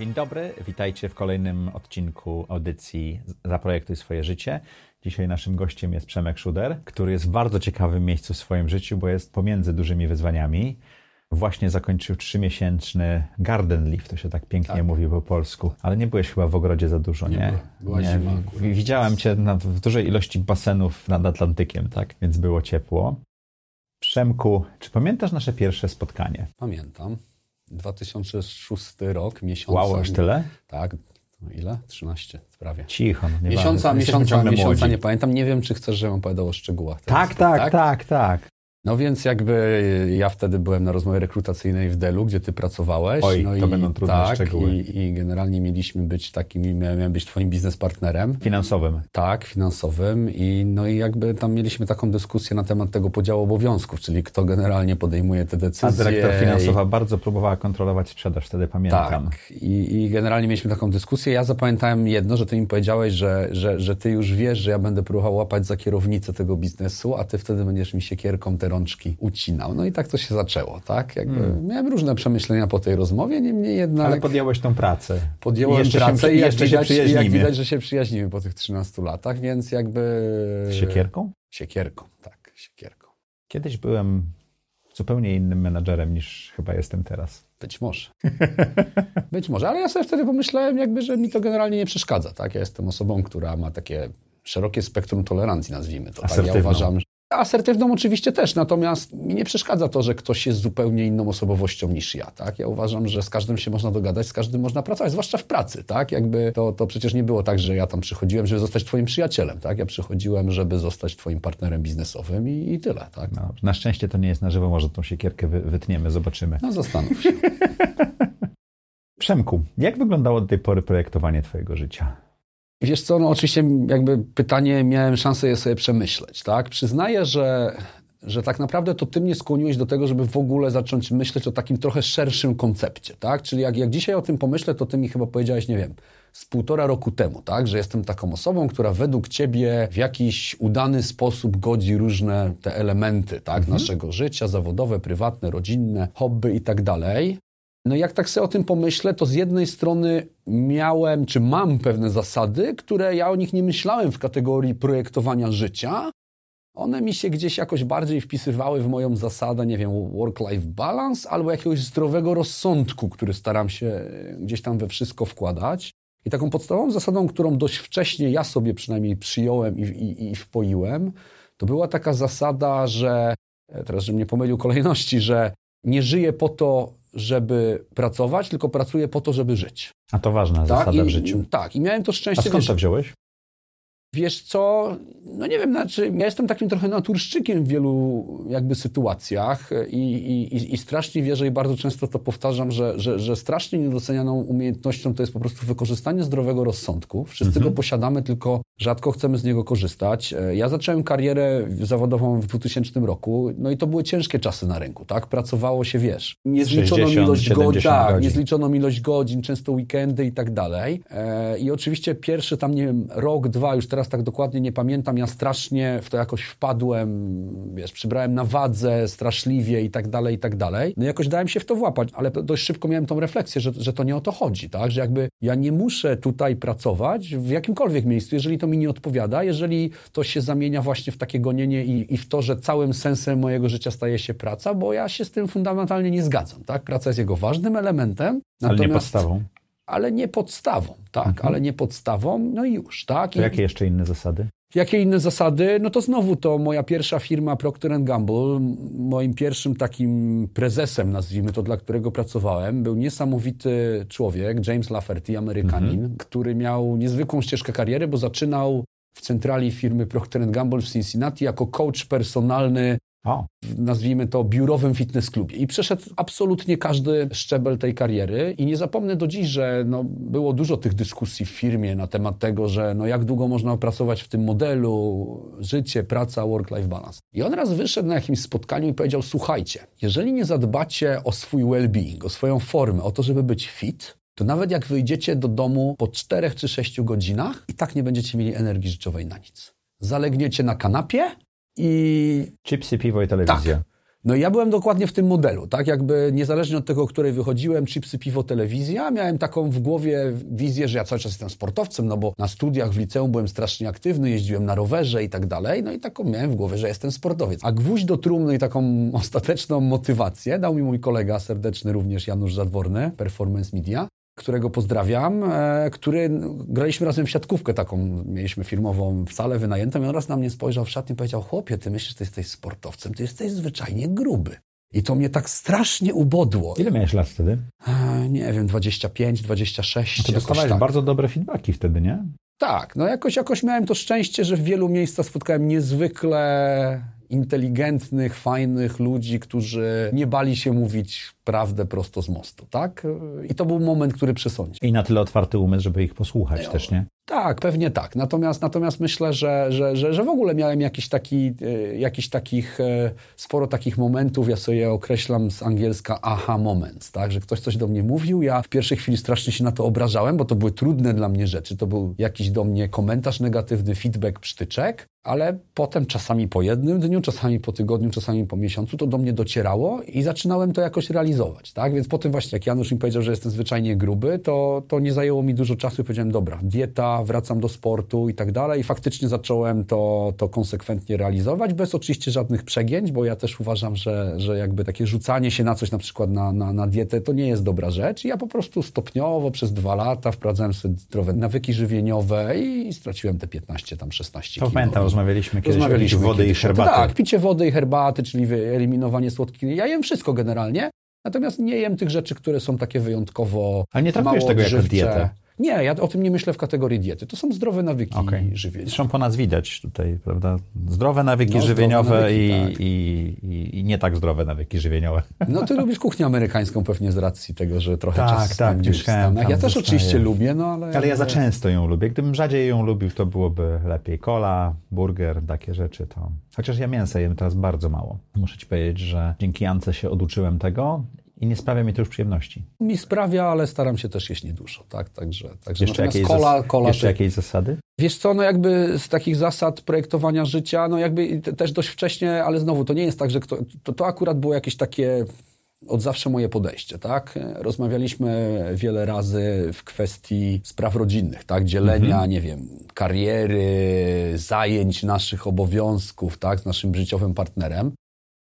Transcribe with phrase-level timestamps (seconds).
[0.00, 4.60] Dzień dobry, witajcie w kolejnym odcinku audycji Zaprojektuj swoje życie.
[5.02, 8.96] Dzisiaj naszym gościem jest Przemek Szuder, który jest w bardzo ciekawym miejscu w swoim życiu,
[8.98, 10.78] bo jest pomiędzy dużymi wyzwaniami.
[11.30, 14.84] Właśnie zakończył trzymiesięczny garden leaf, to się tak pięknie tak.
[14.84, 17.36] mówi po polsku, ale nie byłeś chyba w ogrodzie za dużo, nie?
[17.36, 18.20] Nie, była nie.
[18.56, 22.14] Widziałem cię na, w dużej ilości basenów nad Atlantykiem, tak?
[22.22, 23.20] Więc było ciepło.
[24.00, 26.46] Przemku, czy pamiętasz nasze pierwsze spotkanie?
[26.56, 27.16] Pamiętam.
[27.70, 29.76] 2006 rok, miesiąc.
[29.76, 30.44] Wow, aż tyle?
[30.66, 30.96] Tak.
[31.42, 31.78] No ile?
[31.86, 32.84] 13 prawie.
[32.86, 35.34] Cicho, no nie Miesiąca, miesiąca, miesiąca nie pamiętam.
[35.34, 37.00] Nie wiem, czy chcesz, żebym opowiadał o szczegółach.
[37.00, 38.49] Tak, tak, tak, tak, tak.
[38.84, 43.24] No więc jakby ja wtedy byłem na rozmowie rekrutacyjnej w Delu, gdzie ty pracowałeś.
[43.24, 44.74] Oj, no to i, będą trudne tak, szczegóły.
[44.74, 48.36] I, I generalnie mieliśmy być takim, miałem być twoim biznespartnerem.
[48.40, 49.00] Finansowym.
[49.12, 50.30] Tak, finansowym.
[50.30, 54.44] I no i jakby tam mieliśmy taką dyskusję na temat tego podziału obowiązków, czyli kto
[54.44, 55.88] generalnie podejmuje te decyzje.
[55.88, 56.86] A dyrektor finansowa i...
[56.86, 59.24] bardzo próbowała kontrolować sprzedaż, wtedy pamiętam.
[59.24, 59.50] Tak.
[59.50, 61.32] I, I generalnie mieliśmy taką dyskusję.
[61.32, 64.78] Ja zapamiętałem jedno, że ty mi powiedziałeś, że, że, że ty już wiesz, że ja
[64.78, 69.16] będę próbował łapać za kierownicę tego biznesu, a ty wtedy będziesz mi siekierką te rączki
[69.22, 69.74] odcinał.
[69.74, 71.16] No i tak to się zaczęło, tak?
[71.16, 71.66] Jakby hmm.
[71.66, 74.06] Miałem różne przemyślenia po tej rozmowie, niemniej jednak...
[74.06, 75.20] Ale podjąłeś tą pracę.
[75.40, 79.02] Podjąłem jeszcze pracę się, i jak widać, jak widać, że się przyjaźnimy po tych 13
[79.02, 80.68] latach, więc jakby...
[80.70, 81.32] Siekierką?
[81.50, 83.08] Siekierką, tak, siekierką.
[83.48, 84.22] Kiedyś byłem
[84.94, 87.46] zupełnie innym menadżerem niż chyba jestem teraz.
[87.60, 88.10] Być może.
[89.32, 92.54] Być może, ale ja sobie wtedy pomyślałem jakby, że mi to generalnie nie przeszkadza, tak?
[92.54, 94.08] Ja jestem osobą, która ma takie
[94.42, 96.22] szerokie spektrum tolerancji, nazwijmy to.
[96.22, 96.46] Tak?
[96.46, 96.98] Ja uważam,
[97.30, 102.14] Asertywną oczywiście też, natomiast mi nie przeszkadza to, że ktoś jest zupełnie inną osobowością niż
[102.14, 102.58] ja, tak?
[102.58, 105.84] Ja uważam, że z każdym się można dogadać, z każdym można pracować, zwłaszcza w pracy,
[105.84, 106.12] tak?
[106.12, 109.60] Jakby to, to przecież nie było tak, że ja tam przychodziłem, żeby zostać twoim przyjacielem,
[109.60, 109.78] tak?
[109.78, 113.32] Ja przychodziłem, żeby zostać twoim partnerem biznesowym i, i tyle, tak?
[113.32, 116.58] No, na szczęście to nie jest na żywo, może tą siekierkę wy, wytniemy, zobaczymy.
[116.62, 117.32] No zastanów się.
[119.18, 122.29] Przemku, jak wyglądało do tej pory projektowanie twojego życia?
[122.82, 126.68] Wiesz co, no oczywiście jakby pytanie miałem szansę je sobie przemyśleć, tak?
[126.68, 127.76] Przyznaję, że,
[128.22, 131.52] że tak naprawdę to ty mnie skłoniłeś do tego, żeby w ogóle zacząć myśleć o
[131.52, 133.42] takim trochę szerszym koncepcie, tak?
[133.42, 135.94] Czyli jak, jak dzisiaj o tym pomyślę, to ty mi chyba powiedziałeś, nie wiem,
[136.32, 137.68] z półtora roku temu, tak?
[137.68, 143.40] Że jestem taką osobą, która według ciebie w jakiś udany sposób godzi różne te elementy,
[143.40, 143.58] tak?
[143.58, 143.72] Mhm.
[143.72, 147.38] Naszego życia, zawodowe, prywatne, rodzinne, hobby i tak dalej.
[147.84, 152.10] No jak tak sobie o tym pomyślę, to z jednej strony miałem, czy mam pewne
[152.10, 156.10] zasady, które ja o nich nie myślałem w kategorii projektowania życia.
[156.74, 161.50] One mi się gdzieś jakoś bardziej wpisywały w moją zasadę, nie wiem, work-life balance albo
[161.50, 165.90] jakiegoś zdrowego rozsądku, który staram się gdzieś tam we wszystko wkładać.
[166.24, 171.12] I taką podstawową zasadą, którą dość wcześnie ja sobie przynajmniej przyjąłem i, i, i wpoiłem,
[171.56, 173.34] to była taka zasada, że,
[173.86, 175.52] teraz żebym nie pomylił kolejności, że
[175.84, 179.92] nie żyję po to, żeby pracować, tylko pracuję po to, żeby żyć.
[180.12, 180.68] A to ważna tak?
[180.68, 181.44] zasada w życiu.
[181.50, 182.42] Tak, i miałem to szczęście.
[182.46, 183.12] A skąd to wziąłeś?
[184.14, 189.70] Wiesz co, no nie wiem, znaczy ja jestem takim trochę naturszczykiem w wielu jakby sytuacjach
[189.90, 194.34] i, i, i strasznie wierzę i bardzo często to powtarzam, że, że, że strasznie niedocenianą
[194.42, 197.24] umiejętnością to jest po prostu wykorzystanie zdrowego rozsądku.
[197.24, 197.64] Wszyscy mhm.
[197.64, 200.32] go posiadamy, tylko rzadko chcemy z niego korzystać.
[200.32, 204.78] E, ja zacząłem karierę zawodową w 2000 roku, no i to były ciężkie czasy na
[204.78, 205.26] rynku, tak?
[205.26, 210.52] Pracowało się, wiesz, niezliczoną 60, ilość godzin, tak, niezliczoną ilość godzin, często weekendy i tak
[210.52, 211.02] dalej.
[211.10, 214.72] E, I oczywiście pierwszy tam, nie wiem, rok, dwa, już teraz teraz tak dokładnie nie
[214.72, 220.34] pamiętam, ja strasznie w to jakoś wpadłem, wiesz, przybrałem na wadze straszliwie i tak dalej,
[220.34, 220.94] i tak dalej.
[220.96, 223.92] No jakoś dałem się w to włapać, ale dość szybko miałem tą refleksję, że, że
[223.92, 228.04] to nie o to chodzi, tak, że jakby ja nie muszę tutaj pracować w jakimkolwiek
[228.04, 232.14] miejscu, jeżeli to mi nie odpowiada, jeżeli to się zamienia właśnie w takie gonienie i,
[232.14, 235.30] i w to, że całym sensem mojego życia staje się praca, bo ja się z
[235.30, 238.40] tym fundamentalnie nie zgadzam, tak, praca jest jego ważnym elementem.
[238.62, 239.42] Ale nie podstawą
[239.90, 241.46] ale nie podstawą, tak, mhm.
[241.46, 243.32] ale nie podstawą, no i już, tak.
[243.32, 244.46] To jakie jeszcze inne zasady?
[244.74, 245.78] Jakie inne zasady?
[245.80, 248.60] No to znowu to moja pierwsza firma Procter Gamble,
[248.98, 256.00] moim pierwszym takim prezesem, nazwijmy to, dla którego pracowałem, był niesamowity człowiek, James Lafferty, Amerykanin,
[256.00, 256.16] mhm.
[256.16, 258.84] który miał niezwykłą ścieżkę kariery, bo zaczynał
[259.16, 263.46] w centrali firmy Procter Gamble w Cincinnati jako coach personalny O.
[263.78, 265.56] nazwijmy to, biurowym fitness klubie.
[265.56, 268.54] I przeszedł absolutnie każdy szczebel tej kariery.
[268.58, 272.38] I nie zapomnę do dziś, że no, było dużo tych dyskusji w firmie na temat
[272.38, 275.26] tego, że no, jak długo można pracować w tym modelu,
[275.58, 277.20] życie, praca, work-life balance.
[277.32, 281.64] I on raz wyszedł na jakimś spotkaniu i powiedział, słuchajcie, jeżeli nie zadbacie o swój
[281.64, 285.94] well-being, o swoją formę, o to, żeby być fit, to nawet jak wyjdziecie do domu
[285.98, 289.74] po 4 czy 6 godzinach, i tak nie będziecie mieli energii życiowej na nic.
[289.98, 291.30] Zalegniecie na kanapie
[291.80, 293.76] i Chipsy, piwo i telewizja.
[293.76, 293.90] Tak.
[294.24, 295.86] No i ja byłem dokładnie w tym modelu, tak?
[295.86, 300.88] Jakby niezależnie od tego, o której wychodziłem, chipsy, piwo, telewizja, miałem taką w głowie wizję,
[300.88, 304.30] że ja cały czas jestem sportowcem, no bo na studiach w liceum byłem strasznie aktywny,
[304.30, 307.60] jeździłem na rowerze i tak dalej, no i taką miałem w głowie, że jestem sportowiec.
[307.62, 312.54] A gwóźdź do trumny i taką ostateczną motywację dał mi mój kolega serdeczny również Janusz
[312.54, 314.08] Zadworny, Performance Media,
[314.40, 316.30] którego pozdrawiam, e, który
[316.68, 320.50] graliśmy razem w siatkówkę taką, mieliśmy filmową w salę wynajętą i on raz na mnie
[320.50, 324.08] spojrzał w szatni i powiedział, chłopie, ty myślisz, że ty jesteś sportowcem, ty jesteś zwyczajnie
[324.08, 324.56] gruby.
[324.92, 326.74] I to mnie tak strasznie ubodło.
[326.78, 327.58] Ile miałeś lat wtedy?
[327.86, 330.18] E, nie wiem, 25, 26.
[330.18, 330.80] No to jakoś dostawałeś tak.
[330.80, 332.24] bardzo dobre feedbacki wtedy, nie?
[332.58, 338.98] Tak, no jakoś, jakoś miałem to szczęście, że w wielu miejscach spotkałem niezwykle inteligentnych, fajnych
[338.98, 343.06] ludzi, którzy nie bali się mówić prawdę prosto z mostu, tak?
[343.50, 344.78] I to był moment, który przesądził.
[344.82, 347.04] I na tyle otwarty umysł, żeby ich posłuchać też, nie?
[347.30, 348.16] Tak, pewnie tak.
[348.16, 352.80] Natomiast, natomiast myślę, że, że, że, że w ogóle miałem jakiś taki, e, jakiś takich,
[352.80, 357.32] e, sporo takich momentów, ja sobie je określam z angielska aha moments, tak?
[357.32, 360.36] Że ktoś coś do mnie mówił, ja w pierwszej chwili strasznie się na to obrażałem,
[360.36, 361.76] bo to były trudne dla mnie rzeczy.
[361.76, 367.20] To był jakiś do mnie komentarz negatywny, feedback, przytyczek, ale potem czasami po jednym dniu,
[367.20, 371.39] czasami po tygodniu, czasami po miesiącu to do mnie docierało i zaczynałem to jakoś realizować,
[371.74, 371.94] tak?
[371.94, 375.42] Więc potem właśnie jak Janusz mi powiedział, że jestem zwyczajnie gruby, to, to nie zajęło
[375.42, 379.28] mi dużo czasu i powiedziałem, dobra, dieta, wracam do sportu i tak dalej i faktycznie
[379.28, 384.58] zacząłem to, to konsekwentnie realizować, bez oczywiście żadnych przegięć, bo ja też uważam, że, że
[384.58, 387.62] jakby takie rzucanie się na coś, na przykład na, na, na dietę, to nie jest
[387.62, 388.24] dobra rzecz.
[388.24, 393.38] I ja po prostu stopniowo przez dwa lata wprowadzałem sobie zdrowe nawyki żywieniowe i straciłem
[393.38, 394.74] te 15, tam 16 To kilo.
[394.74, 396.68] pamiętam, rozmawialiśmy kiedyś Rozmawialiśmy o wody i kiedyś tym.
[396.68, 396.90] herbaty.
[396.90, 399.76] Tak, picie wody i herbaty, czyli wyeliminowanie słodkich.
[399.76, 400.90] Ja jem wszystko generalnie,
[401.24, 404.88] natomiast nie jem tych rzeczy, które są takie wyjątkowo Ale nie traktujesz mało tego jako
[404.88, 405.30] dietę.
[405.60, 407.26] Nie, ja o tym nie myślę w kategorii diety.
[407.26, 408.50] To są zdrowe nawyki Okej.
[408.56, 408.86] żywienia.
[408.86, 410.56] Zresztą po nas widać tutaj, prawda?
[410.88, 412.80] Zdrowe nawyki No, zdrowe żywieniowe nawyki, i, tak.
[412.80, 412.84] i,
[413.42, 415.22] i, i nie tak zdrowe nawyki żywieniowe.
[415.48, 419.04] No ty lubisz kuchnię amerykańską pewnie z racji tego, że trochę Tak, czasu tak, spędzisz
[419.04, 419.80] tam, Ja też zostaję.
[419.84, 420.96] oczywiście lubię, no ale...
[420.96, 422.10] Ale ja za często ją lubię.
[422.10, 424.18] Gdybym rzadziej ją lubił, to byłoby lepiej.
[424.18, 426.30] Kola, burger, takie rzeczy to...
[426.56, 428.18] Chociaż ja mięsa jem teraz bardzo mało.
[428.36, 431.04] Muszę ci powiedzieć, że dzięki Jance się oduczyłem tego
[431.40, 432.64] i nie sprawia mi to już przyjemności.
[432.80, 435.08] Mi sprawia, ale staram się też jeść niedużo, tak?
[435.08, 437.76] Także, także Jeszcze, jakieś, kola, kola jeszcze jakieś zasady?
[437.98, 442.44] Wiesz co, no jakby z takich zasad projektowania życia, no jakby te- też dość wcześnie,
[442.44, 445.24] ale znowu to nie jest tak, że kto, to, to akurat było jakieś takie
[445.88, 447.38] od zawsze moje podejście, tak?
[447.54, 451.64] Rozmawialiśmy wiele razy w kwestii spraw rodzinnych, tak?
[451.64, 456.60] Dzielenia, nie wiem, kariery, zajęć, naszych obowiązków, tak?
[456.60, 457.92] Z naszym życiowym partnerem.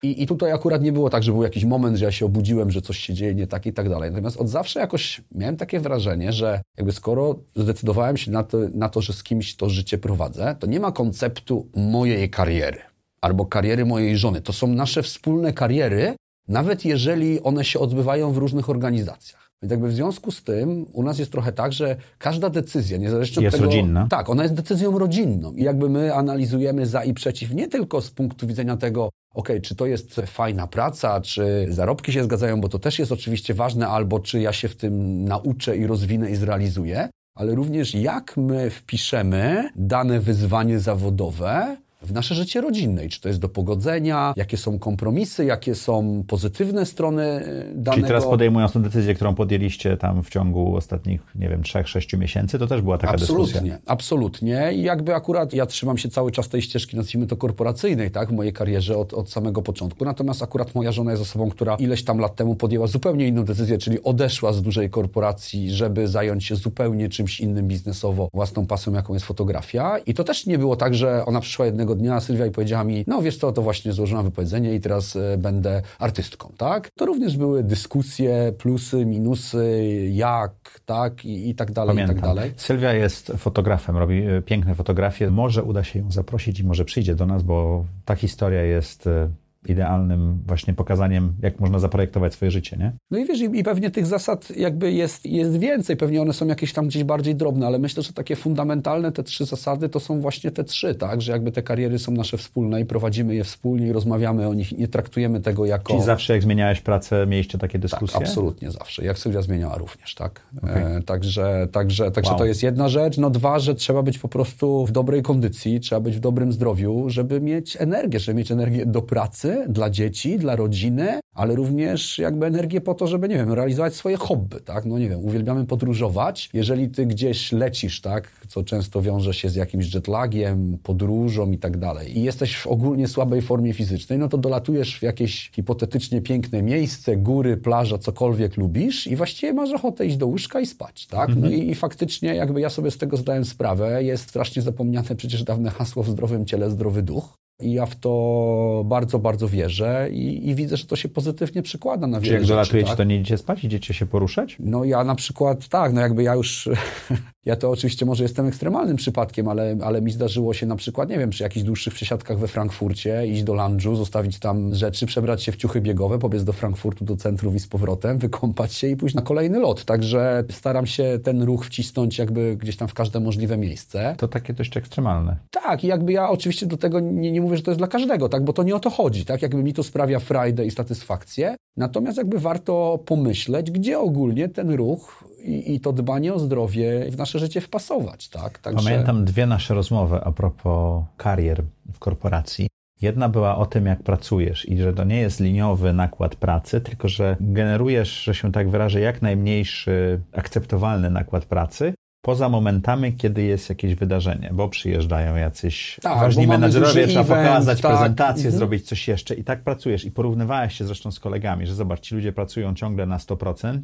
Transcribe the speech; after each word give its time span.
I, 0.04 0.24
I 0.24 0.28
tutaj 0.28 0.52
akurat 0.52 0.82
nie 0.82 0.92
było 0.92 1.10
tak, 1.10 1.24
że 1.24 1.32
był 1.32 1.44
jakiś 1.44 1.66
moment, 1.66 1.98
że 1.98 2.06
ja 2.06 2.12
się 2.12 2.26
obudziłem, 2.26 2.72
że 2.72 2.82
coś 2.82 2.98
się 2.98 3.14
dzieje 3.14 3.36
nie 3.36 3.48
tak 3.48 3.66
i 3.66 3.74
tak 3.74 3.90
dalej. 3.90 4.12
Natomiast 4.12 4.38
od 4.38 4.50
zawsze 4.50 4.80
jakoś 4.80 5.22
miałem 5.32 5.58
takie 5.58 5.80
wrażenie, 5.80 6.34
że 6.34 6.62
jakby 6.78 6.92
skoro 6.92 7.36
zdecydowałem 7.56 8.18
się 8.18 8.32
na 8.32 8.44
to, 8.44 8.58
na 8.74 8.90
to, 8.90 9.02
że 9.02 9.14
z 9.14 9.24
kimś 9.24 9.56
to 9.56 9.70
życie 9.70 9.98
prowadzę, 9.98 10.56
to 10.60 10.68
nie 10.68 10.80
ma 10.80 10.92
konceptu 10.92 11.70
mojej 11.76 12.30
kariery 12.30 12.80
albo 13.22 13.46
kariery 13.46 13.86
mojej 13.86 14.18
żony. 14.18 14.42
To 14.42 14.54
są 14.54 14.68
nasze 14.68 15.04
wspólne 15.04 15.54
kariery, 15.54 16.16
nawet 16.48 16.86
jeżeli 16.86 17.44
one 17.44 17.66
się 17.66 17.80
odbywają 17.80 18.32
w 18.32 18.38
różnych 18.38 18.70
organizacjach. 18.70 19.51
Więc 19.62 19.72
jakby 19.72 19.88
w 19.88 19.94
związku 19.94 20.32
z 20.32 20.44
tym 20.44 20.86
u 20.94 21.04
nas 21.04 21.20
jest 21.20 21.32
trochę 21.32 21.52
tak, 21.52 21.74
że 21.74 21.96
każda 22.18 22.50
decyzja, 22.50 22.98
niezależnie 22.98 23.44
Jest 23.44 23.56
od 23.56 23.62
tego... 23.62 23.72
rodzinna. 23.72 24.08
Tak, 24.10 24.30
ona 24.30 24.44
jest 24.44 24.56
decyzją 24.56 25.00
rodzinną. 25.00 25.54
I 25.54 25.64
jakby 25.64 25.90
my 25.90 26.16
analizujemy 26.16 26.86
za 26.86 27.04
i 27.04 27.14
przeciw 27.14 27.54
nie 27.54 27.68
tylko 27.68 28.02
z 28.02 28.12
punktu 28.12 28.48
widzenia 28.48 28.78
tego, 28.78 29.10
okej, 29.34 29.62
czy 29.62 29.76
to 29.76 29.86
jest 29.86 30.22
fajna 30.26 30.68
praca, 30.68 31.22
czy 31.22 31.68
zarobki 31.70 32.14
się 32.14 32.24
zgadzają, 32.24 32.62
bo 32.62 32.70
to 32.70 32.80
też 32.80 33.00
jest 33.00 33.12
oczywiście 33.12 33.54
ważne, 33.54 33.88
albo 33.88 34.20
czy 34.20 34.40
ja 34.42 34.54
się 34.54 34.68
w 34.68 34.76
tym 34.76 35.26
nauczę 35.26 35.78
i 35.78 35.88
rozwinę 35.88 36.32
i 36.32 36.36
zrealizuję, 36.36 37.10
ale 37.36 37.56
również 37.56 37.96
jak 37.96 38.38
my 38.38 38.70
wpiszemy 38.70 39.70
dane 39.76 40.20
wyzwanie 40.20 40.80
zawodowe 40.80 41.78
w 42.02 42.14
nasze 42.14 42.36
życie 42.36 42.62
rodzinne. 42.62 43.06
I 43.06 43.10
czy 43.10 43.22
to 43.22 43.28
jest 43.28 43.40
do 43.40 43.50
pogodzenia, 43.50 44.34
jakie 44.36 44.58
są 44.58 44.80
kompromisy, 44.80 45.46
jakie 45.46 45.76
są 45.76 46.24
pozytywne 46.28 46.86
strony 46.86 47.24
y, 47.24 47.66
danego... 47.76 47.92
Czyli 47.92 48.08
teraz 48.08 48.26
podejmując 48.26 48.74
tę 48.74 48.82
decyzję, 48.82 49.16
którą 49.16 49.36
podjęliście 49.36 49.98
tam 49.98 50.24
w 50.24 50.30
ciągu 50.30 50.76
ostatnich, 50.76 51.22
nie 51.36 51.50
wiem, 51.50 51.64
trzech, 51.64 51.90
sześciu 51.90 52.18
miesięcy, 52.18 52.60
to 52.60 52.68
też 52.68 52.82
była 52.82 52.98
taka 52.98 53.18
dyskusja. 53.18 53.44
Absolutnie, 53.44 53.80
absolutnie. 53.86 54.74
I 54.74 54.82
jakby 54.82 55.16
akurat 55.16 55.54
ja 55.54 55.66
trzymam 55.66 55.98
się 55.98 56.10
cały 56.10 56.32
czas 56.32 56.50
tej 56.50 56.62
ścieżki, 56.62 56.98
nazwijmy 56.98 57.28
to 57.28 57.38
korporacyjnej, 57.38 58.12
tak, 58.12 58.30
w 58.30 58.34
mojej 58.34 58.54
karierze 58.54 58.98
od, 58.98 59.14
od 59.14 59.32
samego 59.32 59.62
początku. 59.62 60.06
Natomiast 60.06 60.44
akurat 60.44 60.76
moja 60.76 60.92
żona 60.92 61.12
jest 61.12 61.24
osobą, 61.24 61.50
która 61.50 61.76
ileś 61.76 62.04
tam 62.04 62.20
lat 62.20 62.36
temu 62.36 62.56
podjęła 62.56 62.88
zupełnie 62.88 63.28
inną 63.28 63.44
decyzję, 63.44 63.78
czyli 63.78 64.04
odeszła 64.04 64.54
z 64.54 64.62
dużej 64.62 64.90
korporacji, 64.90 65.72
żeby 65.72 66.08
zająć 66.08 66.46
się 66.46 66.56
zupełnie 66.56 67.10
czymś 67.10 67.40
innym 67.40 67.68
biznesowo, 67.68 68.30
własną 68.34 68.66
pasją, 68.68 68.94
jaką 68.94 69.14
jest 69.14 69.26
fotografia. 69.26 69.98
I 69.98 70.14
to 70.14 70.24
też 70.24 70.46
nie 70.46 70.58
było 70.58 70.76
tak, 70.76 70.96
że 70.96 71.26
ona 71.26 71.40
przyszła 71.40 71.66
jednego 71.66 71.91
dnia, 71.96 72.20
Sylwia, 72.20 72.46
i 72.46 72.52
powiedziała 72.52 72.84
mi, 72.84 73.04
no 73.08 73.22
wiesz 73.22 73.38
co, 73.38 73.52
to 73.52 73.62
właśnie 73.62 73.94
złożyłam 73.94 74.26
wypowiedzenie 74.26 74.76
i 74.76 74.80
teraz 74.80 75.16
e, 75.16 75.38
będę 75.38 75.82
artystką, 76.00 76.54
tak? 76.58 76.90
To 76.96 77.06
również 77.06 77.38
były 77.38 77.64
dyskusje, 77.64 78.54
plusy, 78.58 79.06
minusy, 79.06 79.82
jak, 80.12 80.80
tak, 80.86 81.26
i, 81.26 81.50
i 81.50 81.56
tak 81.56 81.72
dalej, 81.72 81.96
i 81.96 82.00
tak 82.00 82.08
Pamiętam. 82.08 82.36
dalej. 82.36 82.52
Sylwia 82.58 82.94
jest 82.94 83.32
fotografem, 83.38 83.98
robi 83.98 84.22
e, 84.26 84.42
piękne 84.42 84.76
fotografie. 84.76 85.32
Może 85.32 85.64
uda 85.64 85.84
się 85.84 86.00
ją 86.00 86.12
zaprosić 86.12 86.60
i 86.60 86.64
może 86.64 86.86
przyjdzie 86.86 87.16
do 87.16 87.26
nas, 87.26 87.44
bo 87.44 87.86
ta 88.06 88.16
historia 88.16 88.62
jest 88.62 89.08
e, 89.08 89.30
idealnym 89.68 90.44
właśnie 90.48 90.74
pokazaniem, 90.74 91.34
jak 91.42 91.60
można 91.60 91.80
zaprojektować 91.80 92.34
swoje 92.34 92.52
życie, 92.52 92.78
nie? 92.78 92.92
No 93.12 93.18
i 93.18 93.26
wiesz, 93.26 93.42
i, 93.42 93.60
i 93.60 93.64
pewnie 93.64 93.92
tych 93.92 94.06
zasad 94.06 94.58
jakby 94.58 94.92
jest, 94.92 95.26
jest 95.26 95.58
więcej, 95.58 95.98
pewnie 95.98 96.22
one 96.22 96.34
są 96.34 96.48
jakieś 96.48 96.74
tam 96.74 96.88
gdzieś 96.88 97.04
bardziej 97.04 97.36
drobne, 97.36 97.68
ale 97.68 97.80
myślę, 97.80 98.04
że 98.04 98.14
takie 98.14 98.36
fundamentalne 98.36 99.12
te 99.12 99.24
trzy 99.24 99.46
zasady 99.46 99.90
to 99.90 100.00
są 100.00 100.22
właśnie 100.22 100.52
te 100.52 100.64
trzy, 100.64 100.96
tak? 100.96 101.22
Że 101.22 101.32
jakby 101.32 101.52
te 101.52 101.64
kariery 101.64 102.00
są 102.00 102.12
nasze 102.12 102.38
wspólne 102.38 102.82
i 102.82 102.86
prowadzimy 102.86 103.36
je 103.36 103.44
wspólnie 103.44 103.88
i 103.88 103.92
rozmawiamy 103.92 104.48
o 104.48 104.54
nich 104.54 104.74
i 104.74 104.78
nie 104.78 104.88
traktujemy 104.88 105.42
tego 105.42 105.66
jako... 105.66 105.94
Czyli 105.94 106.06
zawsze 106.06 106.34
jak 106.34 106.42
zmieniałeś 106.44 106.82
pracę, 106.82 107.28
mieliście 107.28 107.58
takie 107.58 107.80
dyskusje? 107.80 108.20
Tak, 108.20 108.28
absolutnie 108.28 108.72
zawsze. 108.72 109.06
Jak 109.06 109.20
Sylwia 109.20 109.42
zmieniała 109.42 109.78
również, 109.78 110.16
tak? 110.16 110.42
Okay. 110.64 110.86
E, 110.86 111.02
także 111.02 111.68
także, 111.72 112.12
także 112.12 112.32
wow. 112.32 112.40
to 112.40 112.46
jest 112.46 112.64
jedna 112.64 112.90
rzecz. 112.90 113.18
No 113.18 113.30
dwa, 113.30 113.60
że 113.60 113.76
trzeba 113.76 114.04
być 114.04 114.20
po 114.20 114.28
prostu 114.28 114.86
w 114.86 114.92
dobrej 114.92 115.22
kondycji, 115.22 115.80
trzeba 115.80 116.02
być 116.02 116.16
w 116.16 116.20
dobrym 116.20 116.54
zdrowiu, 116.54 117.10
żeby 117.10 117.42
mieć 117.42 117.78
energię, 117.80 118.20
żeby 118.20 118.38
mieć 118.38 118.52
energię 118.52 118.86
do 118.86 119.02
pracy, 119.02 119.51
dla 119.70 119.90
dzieci, 119.90 120.38
dla 120.38 120.56
rodziny, 120.56 121.20
ale 121.36 121.56
również 121.56 122.18
jakby 122.18 122.46
energię 122.46 122.82
po 122.82 122.94
to, 122.94 123.08
żeby, 123.08 123.30
nie 123.30 123.36
wiem, 123.36 123.54
realizować 123.54 123.96
swoje 123.96 124.18
hobby, 124.18 124.58
tak? 124.66 124.86
No 124.86 125.00
nie 125.00 125.10
wiem, 125.10 125.20
uwielbiamy 125.20 125.66
podróżować. 125.66 126.50
Jeżeli 126.54 126.90
ty 126.90 127.06
gdzieś 127.06 127.52
lecisz, 127.52 128.02
tak, 128.02 128.32
co 128.48 128.64
często 128.64 129.02
wiąże 129.02 129.34
się 129.34 129.50
z 129.50 129.56
jakimś 129.56 129.94
jetlagiem, 129.94 130.78
podróżą 130.84 131.52
i 131.52 131.58
tak 131.58 131.78
dalej 131.78 132.18
i 132.18 132.24
jesteś 132.24 132.58
w 132.58 132.68
ogólnie 132.68 133.08
słabej 133.08 133.42
formie 133.42 133.74
fizycznej, 133.74 134.20
no 134.20 134.28
to 134.28 134.38
dolatujesz 134.38 135.00
w 135.00 135.02
jakieś 135.02 135.52
hipotetycznie 135.52 136.22
piękne 136.22 136.62
miejsce, 136.62 137.18
góry, 137.18 137.58
plaża, 137.58 137.98
cokolwiek 137.98 138.58
lubisz 138.58 139.08
i 139.08 139.16
właściwie 139.16 139.54
masz 139.54 139.72
ochotę 139.72 140.06
iść 140.06 140.18
do 140.18 140.28
łóżka 140.28 140.60
i 140.60 140.66
spać, 140.66 141.08
tak? 141.08 141.30
No 141.30 141.36
mhm. 141.36 141.54
i, 141.54 141.70
i 141.70 141.76
faktycznie 141.76 142.36
jakby 142.36 142.62
ja 142.62 142.70
sobie 142.70 142.92
z 142.92 142.98
tego 142.98 143.18
zdałem 143.18 143.46
sprawę, 143.46 144.04
jest 144.04 144.24
strasznie 144.30 144.62
zapomniane 144.62 145.16
przecież 145.16 145.44
dawne 145.44 145.70
hasło 145.70 146.04
w 146.04 146.10
zdrowym 146.10 146.46
ciele, 146.46 146.70
zdrowy 146.72 147.02
duch. 147.02 147.38
I 147.62 147.74
ja 147.74 147.86
w 147.86 147.96
to 147.96 148.84
bardzo, 148.86 149.20
bardzo 149.20 149.48
wierzę 149.48 150.10
i, 150.12 150.50
i 150.50 150.56
widzę, 150.56 150.78
że 150.78 150.86
to 150.86 150.96
się 150.96 151.10
pozytywnie 151.10 151.62
przekłada 151.62 152.08
na 152.08 152.20
wiele 152.20 152.36
Czy 152.36 152.40
jak 152.40 152.50
dolatujecie, 152.50 152.88
tak? 152.88 152.98
to 152.98 153.04
nie 153.04 153.16
idziecie 153.16 153.38
spać? 153.38 153.64
Idziecie 153.64 153.94
się 153.94 154.06
poruszać? 154.06 154.58
No 154.60 154.84
ja 154.84 155.04
na 155.04 155.16
przykład, 155.16 155.68
tak, 155.68 155.94
no 155.94 156.02
jakby 156.02 156.24
ja 156.24 156.36
już 156.36 156.70
Ja 157.46 157.56
to 157.56 157.70
oczywiście 157.70 158.06
może 158.06 158.24
jestem 158.24 158.48
ekstremalnym 158.48 158.98
przypadkiem, 158.98 159.48
ale, 159.48 159.78
ale 159.84 160.02
mi 160.02 160.12
zdarzyło 160.12 160.54
się 160.54 160.66
na 160.66 160.76
przykład, 160.76 161.10
nie 161.10 161.20
wiem, 161.20 161.30
przy 161.30 161.44
jakichś 161.44 161.66
dłuższych 161.66 161.94
przesiadkach 161.94 162.40
we 162.40 162.48
Frankfurcie, 162.48 163.28
iść 163.28 163.44
do 163.44 163.54
lunchu, 163.54 163.96
zostawić 163.96 164.40
tam 164.40 164.76
rzeczy, 164.76 165.06
przebrać 165.06 165.44
się 165.44 165.52
w 165.52 165.56
ciuchy 165.56 165.82
biegowe, 165.82 166.20
pobiec 166.20 166.44
do 166.44 166.54
Frankfurtu, 166.54 167.06
do 167.06 167.16
centrum 167.16 167.56
i 167.56 167.60
z 167.60 167.68
powrotem, 167.68 168.18
wykąpać 168.18 168.74
się 168.74 168.88
i 168.88 168.96
pójść 168.96 169.16
na 169.16 169.22
kolejny 169.22 169.60
lot. 169.60 169.86
Także 169.86 170.44
staram 170.52 170.88
się 170.88 171.20
ten 171.24 171.44
ruch 171.44 171.66
wcisnąć 171.66 172.18
jakby 172.18 172.58
gdzieś 172.58 172.78
tam 172.78 172.88
w 172.88 172.94
każde 172.94 173.20
możliwe 173.20 173.58
miejsce. 173.58 174.16
To 174.18 174.28
takie 174.28 174.54
dość 174.54 174.78
ekstremalne. 174.78 175.38
Tak, 175.52 175.84
i 175.84 175.88
jakby 175.88 176.12
ja 176.12 176.30
oczywiście 176.30 176.66
do 176.66 176.78
tego 176.78 177.00
nie, 177.00 177.32
nie 177.32 177.42
mówię, 177.42 177.58
że 177.58 177.64
to 177.64 177.72
jest 177.72 177.80
dla 177.80 177.88
każdego, 177.88 178.30
tak, 178.30 178.44
bo 178.44 178.54
to 178.54 178.64
nie 178.64 178.76
o 178.76 178.80
to 178.80 178.90
chodzi, 178.90 179.26
tak, 179.26 179.42
jakby 179.42 179.64
mi 179.64 179.74
to 179.74 179.84
sprawia 179.84 180.20
frajdę 180.20 180.66
i 180.66 180.72
satysfakcję, 180.72 181.56
natomiast 181.78 182.18
jakby 182.18 182.40
warto 182.40 183.00
pomyśleć, 183.06 183.72
gdzie 183.72 184.00
ogólnie 184.00 184.50
ten 184.50 184.72
ruch 184.72 185.24
i, 185.44 185.76
i, 185.76 185.80
to 185.80 185.94
dbanie 185.94 186.34
o 186.34 186.40
zdrowie 186.40 187.12
w 187.12 187.18
nasze 187.18 187.40
życie 187.40 187.62
wpasować. 187.62 188.30
Tak? 188.30 188.60
Także... 188.60 188.90
Pamiętam 188.90 189.26
dwie 189.26 189.46
nasze 189.46 189.74
rozmowy 189.74 190.20
a 190.24 190.32
propos 190.32 191.04
karier 191.18 191.64
w 191.94 192.00
korporacji. 192.00 192.68
Jedna 193.02 193.30
była 193.30 193.58
o 193.58 193.66
tym, 193.66 193.86
jak 193.86 194.04
pracujesz 194.04 194.70
i 194.70 194.78
że 194.78 194.94
to 194.94 195.04
nie 195.04 195.20
jest 195.20 195.40
liniowy 195.40 195.94
nakład 195.94 196.36
pracy, 196.36 196.82
tylko 196.82 197.08
że 197.08 197.38
generujesz, 197.40 198.24
że 198.24 198.36
się 198.36 198.52
tak 198.52 198.70
wyrażę, 198.70 199.00
jak 199.00 199.22
najmniejszy 199.22 200.22
akceptowalny 200.34 201.10
nakład 201.10 201.46
pracy, 201.46 201.94
poza 202.22 202.50
momentami, 202.50 203.14
kiedy 203.14 203.44
jest 203.44 203.70
jakieś 203.70 203.96
wydarzenie, 203.96 204.50
bo 204.54 204.70
przyjeżdżają 204.70 205.36
jacyś 205.36 206.00
tak, 206.02 206.20
ważni 206.20 206.48
menedżerowie, 206.48 207.08
trzeba 207.08 207.22
event, 207.22 207.48
pokazać 207.48 207.82
tak. 207.82 207.92
prezentację, 207.92 208.46
mhm. 208.46 208.58
zrobić 208.58 208.88
coś 208.88 209.08
jeszcze 209.08 209.36
i 209.36 209.44
tak 209.44 209.64
pracujesz. 209.64 210.06
I 210.06 210.12
porównywałeś 210.12 210.78
się 210.78 210.86
zresztą 210.86 211.12
z 211.12 211.20
kolegami, 211.20 211.68
że 211.68 211.76
zobacz, 211.76 212.00
ci 212.00 212.16
ludzie 212.16 212.34
pracują 212.34 212.76
ciągle 212.76 213.06
na 213.06 213.18
100%, 213.18 213.80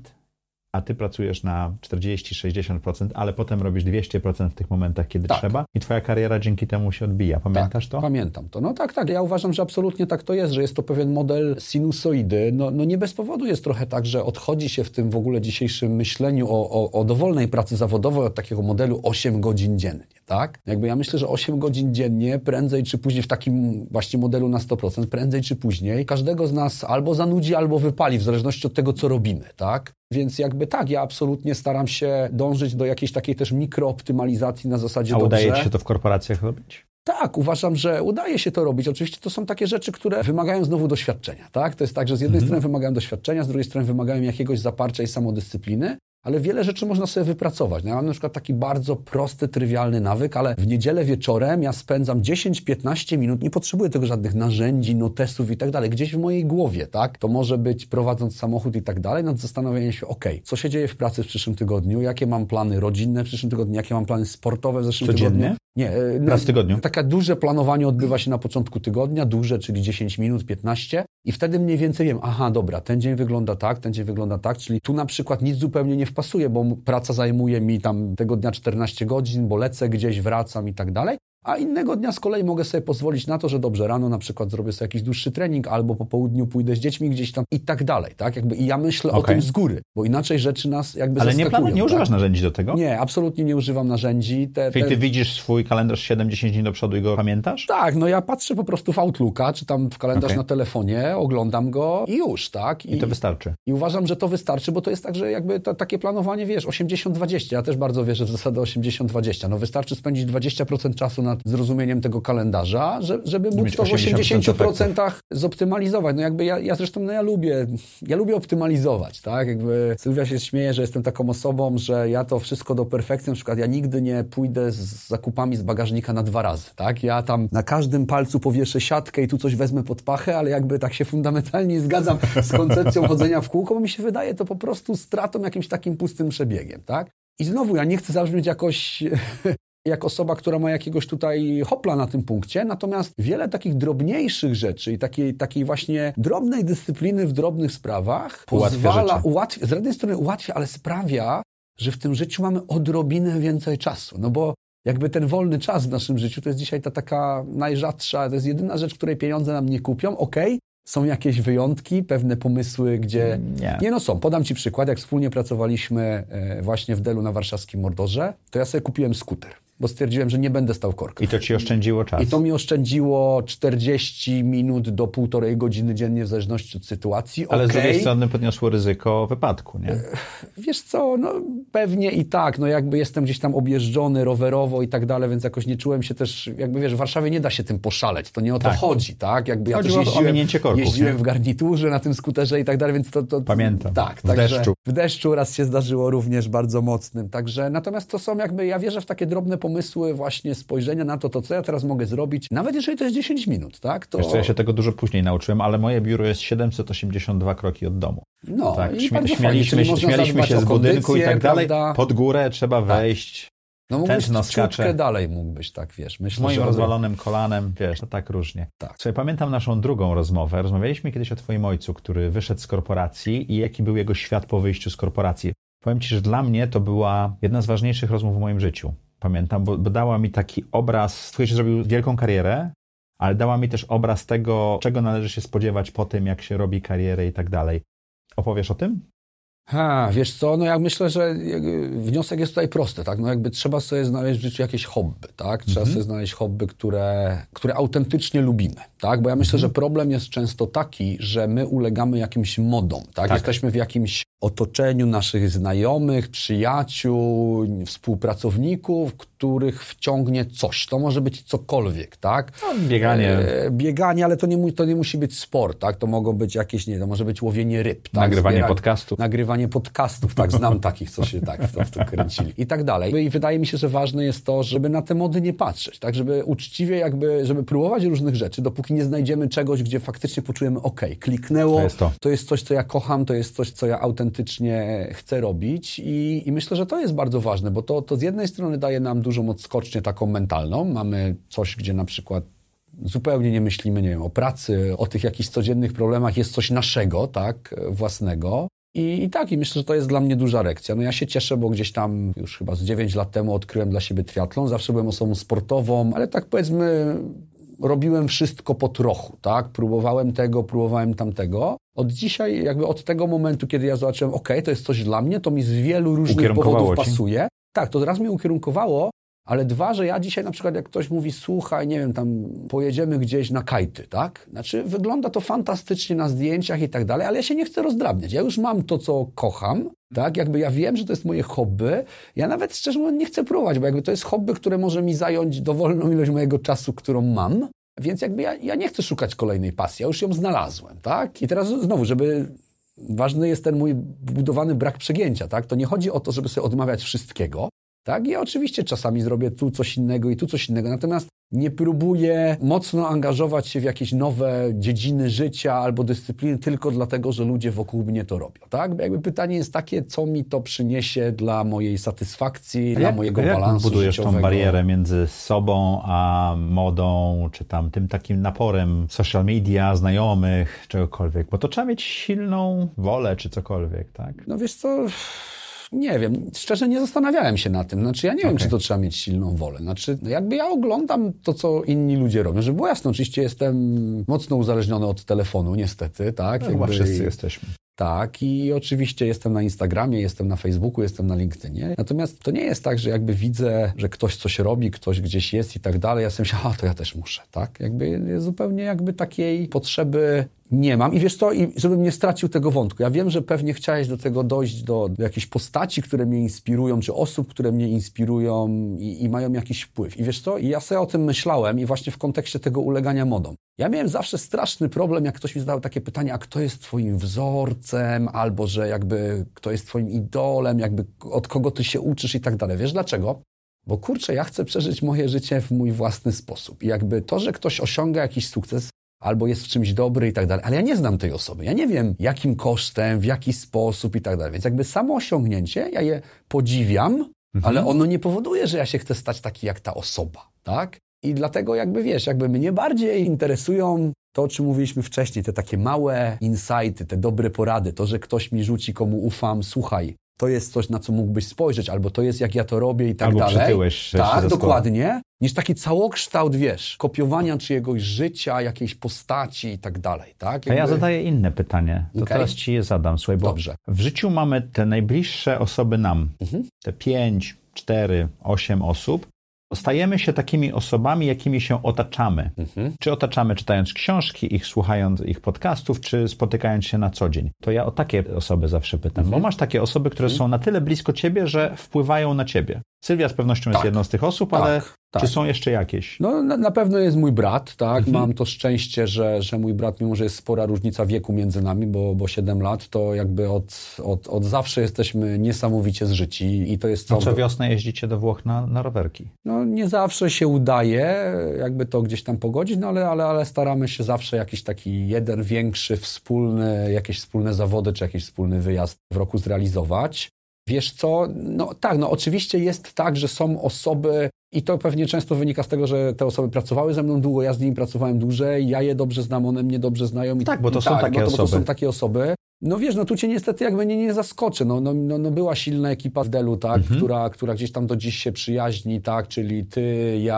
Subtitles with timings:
[0.71, 5.39] a ty pracujesz na 40-60%, ale potem robisz 200% w tych momentach, kiedy tak.
[5.39, 7.39] trzeba i twoja kariera dzięki temu się odbija.
[7.39, 8.01] Pamiętasz tak, to?
[8.01, 8.62] Pamiętam to.
[8.62, 9.09] No tak, tak.
[9.09, 12.51] Ja uważam, że absolutnie tak to jest, że jest to pewien model sinusoidy.
[12.53, 15.41] No, no nie bez powodu jest trochę tak, że odchodzi się w tym w ogóle
[15.41, 20.60] dzisiejszym myśleniu o, o, o dowolnej pracy zawodowej od takiego modelu 8 godzin dziennie, tak?
[20.65, 24.57] Jakby ja myślę, że 8 godzin dziennie, prędzej czy później w takim właśnie modelu na
[24.57, 28.93] 100%, prędzej czy później, każdego z nas albo zanudzi, albo wypali, w zależności od tego,
[28.93, 29.93] co robimy, tak?
[30.12, 35.15] Więc jakby tak, ja absolutnie staram się dążyć do jakiejś takiej też mikrooptymalizacji na zasadzie
[35.15, 35.38] A dobrze.
[35.38, 36.88] udaje ci się to w korporacjach robić?
[37.03, 38.88] Tak, uważam, że udaje się to robić.
[38.88, 41.48] Oczywiście to są takie rzeczy, które wymagają znowu doświadczenia.
[41.51, 41.75] Tak?
[41.75, 42.48] To jest tak, że z jednej mhm.
[42.48, 47.05] strony wymagają doświadczenia, z drugiej strony wymagają jakiegoś zaparcia i samodyscypliny, ale wiele rzeczy można
[47.07, 47.83] sobie wypracować.
[47.83, 51.74] No ja mam na przykład taki bardzo prosty, trywialny nawyk, ale w niedzielę wieczorem ja
[51.74, 56.45] spędzam 10-15 minut, nie potrzebuję tego żadnych narzędzi, notesów i tak dalej, gdzieś w mojej
[56.45, 57.17] głowie, tak?
[57.17, 60.88] To może być prowadząc samochód i tak dalej, nad zastanowieniem się, ok, co się dzieje
[60.88, 64.25] w pracy w przyszłym tygodniu, jakie mam plany rodzinne w przyszłym tygodniu, jakie mam plany
[64.25, 65.38] sportowe w zeszłym Codziennie?
[65.38, 65.66] tygodniu.
[65.77, 66.79] Nie, e, raz w tygodniu.
[66.79, 71.60] Takie duże planowanie odbywa się na początku tygodnia, duże, czyli 10 minut, 15 i wtedy
[71.60, 74.93] mniej więcej wiem, aha, dobra, ten dzień wygląda tak, ten dzień wygląda tak, czyli tu
[74.93, 79.48] na przykład nic zupełnie nie wpasuje, bo praca zajmuje mi tam tego dnia 14 godzin,
[79.48, 83.27] bo lecę gdzieś, wracam i tak dalej a innego dnia z kolei mogę sobie pozwolić
[83.27, 86.47] na to, że dobrze, rano na przykład zrobię sobie jakiś dłuższy trening, albo po południu
[86.47, 88.35] pójdę z dziećmi gdzieś tam i tak dalej, tak?
[88.35, 89.21] Jakby i ja myślę okay.
[89.21, 91.85] o tym z góry, bo inaczej rzeczy nas jakby Ale nie, planuj, nie tak?
[91.85, 92.73] używasz narzędzi do tego?
[92.73, 94.47] Nie, absolutnie nie używam narzędzi.
[94.47, 97.65] Te, Czyli ty widzisz swój kalendarz 7-10 dni do przodu i go pamiętasz?
[97.65, 100.37] Tak, no ja patrzę po prostu w Outlooka, czy tam w kalendarz okay.
[100.37, 102.85] na telefonie, oglądam go i już, tak?
[102.85, 103.53] I, I, to wystarczy.
[103.65, 106.65] I uważam, że to wystarczy, bo to jest tak, że jakby to, takie planowanie, wiesz,
[106.65, 112.01] 80-20, ja też bardzo wierzę w zasadę 80-20, no wystarczy spędzić 20% czasu nad zrozumieniem
[112.01, 116.15] tego kalendarza, żeby móc to w 80%, 80% zoptymalizować.
[116.15, 117.67] No jakby ja, ja zresztą, no ja lubię,
[118.08, 119.48] ja lubię optymalizować, tak?
[119.48, 123.36] Jakby Sylwia się śmieje, że jestem taką osobą, że ja to wszystko do perfekcji, na
[123.36, 127.03] przykład ja nigdy nie pójdę z zakupami z bagażnika na dwa razy, tak?
[127.03, 130.79] Ja tam na każdym palcu powieszę siatkę i tu coś wezmę pod pachę, ale jakby
[130.79, 134.56] tak się fundamentalnie zgadzam z koncepcją chodzenia w kółko, bo mi się wydaje to po
[134.56, 137.10] prostu stratą jakimś takim pustym przebiegiem, tak?
[137.39, 139.03] I znowu, ja nie chcę zabrzmieć jakoś
[139.88, 144.94] jak osoba, która ma jakiegoś tutaj hopla na tym punkcie, natomiast wiele takich drobniejszych rzeczy
[144.94, 150.53] i takiej, takiej właśnie drobnej dyscypliny w drobnych sprawach pozwala, ułatwia, z jednej strony ułatwia,
[150.53, 151.41] ale sprawia,
[151.79, 154.53] że w tym życiu mamy odrobinę więcej czasu, no bo
[154.86, 158.48] jakby ten wolny czas w naszym życiu to jest dzisiaj ta taka najrzadsza, to jest
[158.48, 163.39] jedyna rzecz, której pieniądze nam nie kupią, okej, okay, są jakieś wyjątki, pewne pomysły, gdzie...
[163.60, 163.77] Nie.
[163.82, 164.20] nie no są.
[164.20, 164.88] Podam Ci przykład.
[164.88, 169.66] Jak wspólnie pracowaliśmy e, właśnie w Delu na warszawskim Mordorze, to ja sobie kupiłem skuter
[169.79, 171.24] bo stwierdziłem, że nie będę stał korka.
[171.24, 172.22] I to ci oszczędziło czas.
[172.22, 177.48] I to mi oszczędziło 40 minut do półtorej godziny dziennie, w zależności od sytuacji.
[177.50, 177.67] Ale okay.
[177.67, 180.01] z drugiej strony podniosło ryzyko wypadku, nie?
[180.57, 181.34] Wiesz co, no
[181.72, 185.67] pewnie i tak, no jakby jestem gdzieś tam objeżdżony rowerowo i tak dalej, więc jakoś
[185.67, 188.55] nie czułem się też, jakby wiesz, w Warszawie nie da się tym poszaleć, to nie
[188.55, 188.77] o to Tak.
[188.77, 189.48] chodzi, tak?
[189.48, 191.19] Jakby ja Chodzi też jeździłem, korków, jeździłem nie?
[191.19, 193.24] w garniturze na tym skuterze i tak dalej, więc to...
[193.24, 193.93] to Pamiętam.
[193.93, 194.74] Tak, W także deszczu.
[194.86, 199.01] w deszczu raz się zdarzyło również bardzo mocnym, także natomiast to są jakby, ja wierzę
[199.01, 202.75] w takie drobne pomysły właśnie spojrzenia na to, to co ja teraz mogę zrobić, nawet
[202.75, 204.07] jeżeli to jest 10 minut, tak?
[204.07, 204.17] To...
[204.17, 208.00] Wiesz co, ja się tego dużo później nauczyłem, ale moje biuro jest 782 kroki od
[208.00, 208.24] domu.
[208.47, 211.67] No, tak, i śmie- bardzo fajnie, śmialiśmy, się, śmialiśmy z budynku i kondycję, tak dalej.
[211.67, 211.93] prawda?
[211.93, 213.47] Pod górę trzeba wejść.
[213.89, 214.93] No mógłbyś ciutkę skacze.
[214.93, 216.19] dalej mógłbyś, tak, wiesz.
[216.19, 218.67] Myślę, moim rozwalonym kolanem, wiesz, to tak różnie.
[218.77, 218.95] Tak.
[218.97, 220.62] Słuchaj, pamiętam naszą drugą rozmowę.
[220.62, 224.59] Rozmawialiśmy kiedyś o twoim ojcu, który wyszedł z korporacji i jaki był jego świat po
[224.59, 225.53] wyjściu z korporacji.
[225.83, 228.93] Powiem ci, że dla mnie to była jedna z ważniejszych rozmów w moim życiu.
[229.19, 232.71] Pamiętam, bo, bo dała mi taki obraz, twój ojciec zrobił wielką karierę,
[233.19, 236.81] ale dała mi też obraz tego, czego należy się spodziewać po tym, jak się robi
[236.81, 237.81] karierę i tak dalej.
[238.36, 239.00] Opowiesz o tym?
[239.69, 241.36] Ha, wiesz co, no ja myślę, że
[241.91, 243.19] wniosek jest tutaj prosty, tak?
[243.19, 245.65] No jakby trzeba sobie znaleźć w życiu jakieś hobby, tak?
[245.65, 245.93] Trzeba Mhm.
[245.93, 249.21] sobie znaleźć hobby, które, które autentycznie lubimy, tak?
[249.21, 249.62] Bo ja myślę, Mhm.
[249.62, 253.13] że problem jest często taki, że my ulegamy jakimś modom, tak?
[253.15, 253.31] Tak.
[253.31, 260.86] Jesteśmy w jakimś otoczeniu naszych znajomych, przyjaciół, współpracowników, których wciągnie coś.
[260.86, 262.51] To może być cokolwiek, tak?
[262.62, 263.29] No, bieganie.
[263.29, 265.98] E, bieganie, ale to nie, to nie musi być sport, tak?
[265.98, 268.13] To mogą być jakieś, nie to może być łowienie ryb, tak?
[268.13, 269.20] Nagrywanie Zbieranie- podcastów.
[269.20, 272.53] Nagrywanie podcastów, tak, znam takich, co się tak w to, w to kręcili.
[272.58, 273.25] I tak dalej.
[273.25, 276.15] I wydaje mi się, że ważne jest to, żeby na te mody nie patrzeć, tak?
[276.15, 281.01] Żeby uczciwie jakby, żeby próbować różnych rzeczy, dopóki nie znajdziemy czegoś, gdzie faktycznie poczujemy, ok,
[281.20, 282.12] kliknęło, To jest to.
[282.22, 284.26] to jest coś, co ja kocham, to jest coś, co ja autentycznie
[285.13, 288.48] chcę robić i, i myślę, że to jest bardzo ważne, bo to, to z jednej
[288.48, 292.43] strony daje nam dużą odskocznię taką mentalną, mamy coś, gdzie na przykład
[293.03, 297.27] zupełnie nie myślimy, nie wiem, o pracy, o tych jakichś codziennych problemach, jest coś naszego,
[297.27, 298.67] tak, własnego.
[298.93, 300.96] I, I tak, i myślę, że to jest dla mnie duża lekcja.
[300.96, 304.00] No ja się cieszę, bo gdzieś tam już chyba z 9 lat temu odkryłem dla
[304.00, 304.67] siebie triatlon.
[304.67, 307.15] Zawsze byłem osobą sportową, ale tak powiedzmy
[307.81, 309.69] robiłem wszystko po trochu, tak?
[309.69, 311.78] Próbowałem tego, próbowałem tamtego.
[311.95, 315.39] Od dzisiaj, jakby od tego momentu, kiedy ja zobaczyłem, ok, to jest coś dla mnie,
[315.39, 316.95] to mi z wielu różnych powodów ci?
[316.95, 317.47] pasuje.
[317.73, 319.10] Tak, to raz mnie ukierunkowało,
[319.47, 323.19] ale dwa, że ja dzisiaj na przykład jak ktoś mówi, słuchaj, nie wiem, tam pojedziemy
[323.19, 324.47] gdzieś na kajty, tak?
[324.51, 328.33] Znaczy wygląda to fantastycznie na zdjęciach i tak dalej, ale ja się nie chcę rozdrabniać.
[328.33, 330.38] Ja już mam to, co kocham, tak?
[330.38, 331.91] Jakby ja wiem, że to jest moje hobby.
[332.36, 335.13] Ja nawet szczerze mówiąc nie chcę próbować, bo jakby to jest hobby, które może mi
[335.13, 337.67] zająć dowolną ilość mojego czasu, którą mam.
[337.99, 341.41] Więc jakby ja, ja nie chcę szukać kolejnej pasji, ja już ją znalazłem, tak?
[341.41, 342.51] I teraz znowu, żeby
[343.10, 343.95] ważny jest ten mój
[344.33, 345.65] budowany brak przegięcia, tak?
[345.65, 347.69] To nie chodzi o to, żeby sobie odmawiać wszystkiego,
[348.08, 348.28] tak?
[348.28, 353.08] Ja oczywiście czasami zrobię tu coś innego i tu coś innego, natomiast nie próbuję mocno
[353.08, 358.26] angażować się w jakieś nowe dziedziny życia albo dyscypliny tylko dlatego, że ludzie wokół mnie
[358.26, 358.96] to robią, tak?
[358.96, 363.56] Bo jakby pytanie jest takie, co mi to przyniesie dla mojej satysfakcji, dla mojego jak
[363.56, 364.38] balansu budujesz życiowego.
[364.38, 371.50] tą barierę między sobą a modą, czy tam tym takim naporem social media, znajomych, czegokolwiek?
[371.50, 374.48] Bo to trzeba mieć silną wolę, czy cokolwiek, tak?
[374.48, 375.06] No wiesz co,
[375.91, 378.00] nie wiem, szczerze nie zastanawiałem się na tym.
[378.00, 378.63] Znaczy ja nie wiem, Okej.
[378.65, 379.80] czy to trzeba mieć silną wolę.
[379.80, 382.62] Znaczy no jakby ja oglądam to, co inni ludzie robią.
[382.62, 383.76] Żeby było jasne, oczywiście jestem
[384.28, 386.62] mocno uzależniony od telefonu, niestety, tak?
[386.62, 387.69] No, Jakby- wszyscy jesteśmy.
[387.95, 391.95] Tak, i oczywiście jestem na Instagramie, jestem na Facebooku, jestem na LinkedInie.
[391.97, 395.76] Natomiast to nie jest tak, że jakby widzę, że ktoś coś robi, ktoś gdzieś jest
[395.76, 396.23] i tak dalej.
[396.23, 397.80] Ja sobie myślę, a to ja też muszę, tak?
[397.80, 401.13] Jakby zupełnie jakby takiej potrzeby nie mam.
[401.13, 403.03] I wiesz co, i żebym nie stracił tego wątku.
[403.03, 406.99] Ja wiem, że pewnie chciałeś do tego dojść, do, do jakichś postaci, które mnie inspirują,
[406.99, 408.67] czy osób, które mnie inspirują
[408.99, 410.17] i, i mają jakiś wpływ.
[410.17, 413.25] I wiesz co, i ja sobie o tym myślałem i właśnie w kontekście tego ulegania
[413.25, 413.56] modom.
[413.77, 417.17] Ja miałem zawsze straszny problem, jak ktoś mi zadał takie pytanie, a kto jest twoim
[417.17, 422.41] wzorcem, albo że jakby kto jest twoim idolem, jakby od kogo ty się uczysz i
[422.41, 422.77] tak dalej.
[422.77, 423.41] Wiesz dlaczego?
[423.88, 426.84] Bo kurczę, ja chcę przeżyć moje życie w mój własny sposób.
[426.84, 430.47] I jakby to, że ktoś osiąga jakiś sukces, albo jest w czymś dobry i tak
[430.47, 431.65] dalej, ale ja nie znam tej osoby.
[431.65, 434.51] Ja nie wiem, jakim kosztem, w jaki sposób i tak dalej.
[434.51, 437.30] Więc jakby samo osiągnięcie, ja je podziwiam,
[437.63, 440.97] ale ono nie powoduje, że ja się chcę stać taki jak ta osoba, tak?
[441.23, 445.77] I dlatego jakby wiesz, jakby mnie bardziej interesują to, o czym mówiliśmy wcześniej, te takie
[445.77, 450.73] małe insighty, te dobre porady, to, że ktoś mi rzuci, komu ufam, słuchaj, to jest
[450.73, 453.39] coś, na co mógłbyś spojrzeć, albo to jest, jak ja to robię i tak Albo
[453.39, 453.58] dalej.
[453.58, 455.21] przytyłeś się Tak, ze dokładnie.
[455.41, 460.67] Niż taki całokształt, wiesz, kopiowania czyjegoś życia, jakiejś postaci i tak dalej, tak?
[460.67, 462.06] A ja Jakby- zadaję inne pytanie.
[462.13, 462.28] To Okej.
[462.38, 463.17] teraz ci je zadam.
[463.19, 463.76] Słuchaj, bo Dobrze.
[463.88, 466.30] w życiu mamy te najbliższe osoby nam.
[466.41, 466.63] Mhm.
[466.84, 469.28] Te pięć, cztery, osiem osób.
[469.73, 472.51] Stajemy się takimi osobami, jakimi się otaczamy.
[472.58, 472.93] Mhm.
[472.99, 477.51] Czy otaczamy czytając książki, ich słuchając ich podcastów, czy spotykając się na co dzień.
[477.62, 479.41] To ja o takie osoby zawsze pytam, Mhm.
[479.41, 482.82] bo masz takie osoby, które są na tyle blisko ciebie, że wpływają na ciebie.
[483.05, 483.86] Sylwia z pewnością jest Tak.
[483.86, 484.81] jedną z tych osób, Tak, ale
[485.12, 485.21] tak.
[485.21, 486.19] czy są jeszcze jakieś?
[486.19, 487.97] No, na, na pewno jest mój brat, tak.
[487.97, 488.13] Mhm.
[488.13, 491.88] Mam to szczęście, że, że mój brat, mimo że jest spora różnica wieku między nami,
[491.88, 496.88] bo, bo 7 lat, to jakby od, od, od zawsze jesteśmy niesamowicie zżyci i to
[496.88, 497.17] jest co.
[497.17, 499.27] co wiosnę jeździcie do Włoch na, na rowerki.
[499.45, 503.88] No, nie zawsze się udaje, jakby to gdzieś tam pogodzić, no ale, ale, ale staramy
[503.88, 509.17] się zawsze jakiś taki jeden większy, wspólny, jakieś wspólne zawody czy jakiś wspólny wyjazd w
[509.17, 510.29] roku zrealizować.
[510.67, 515.36] Wiesz co, no tak, no oczywiście jest tak, że są osoby i to pewnie często
[515.36, 518.67] wynika z tego, że te osoby pracowały ze mną długo, ja z nimi pracowałem dłużej,
[518.67, 520.39] ja je dobrze znam, one mnie dobrze znają.
[520.39, 522.36] I, Tak, bo to są takie bo to, Bo to są takie osoby.
[522.62, 524.65] No wiesz, no tu cię niestety jakby nie, nie zaskoczy.
[524.65, 527.00] No, no, no, no była silna ekipa z Delu, tak, Mhm.
[527.00, 530.38] która, która gdzieś tam do dziś się przyjaźni, tak, czyli ty, ja,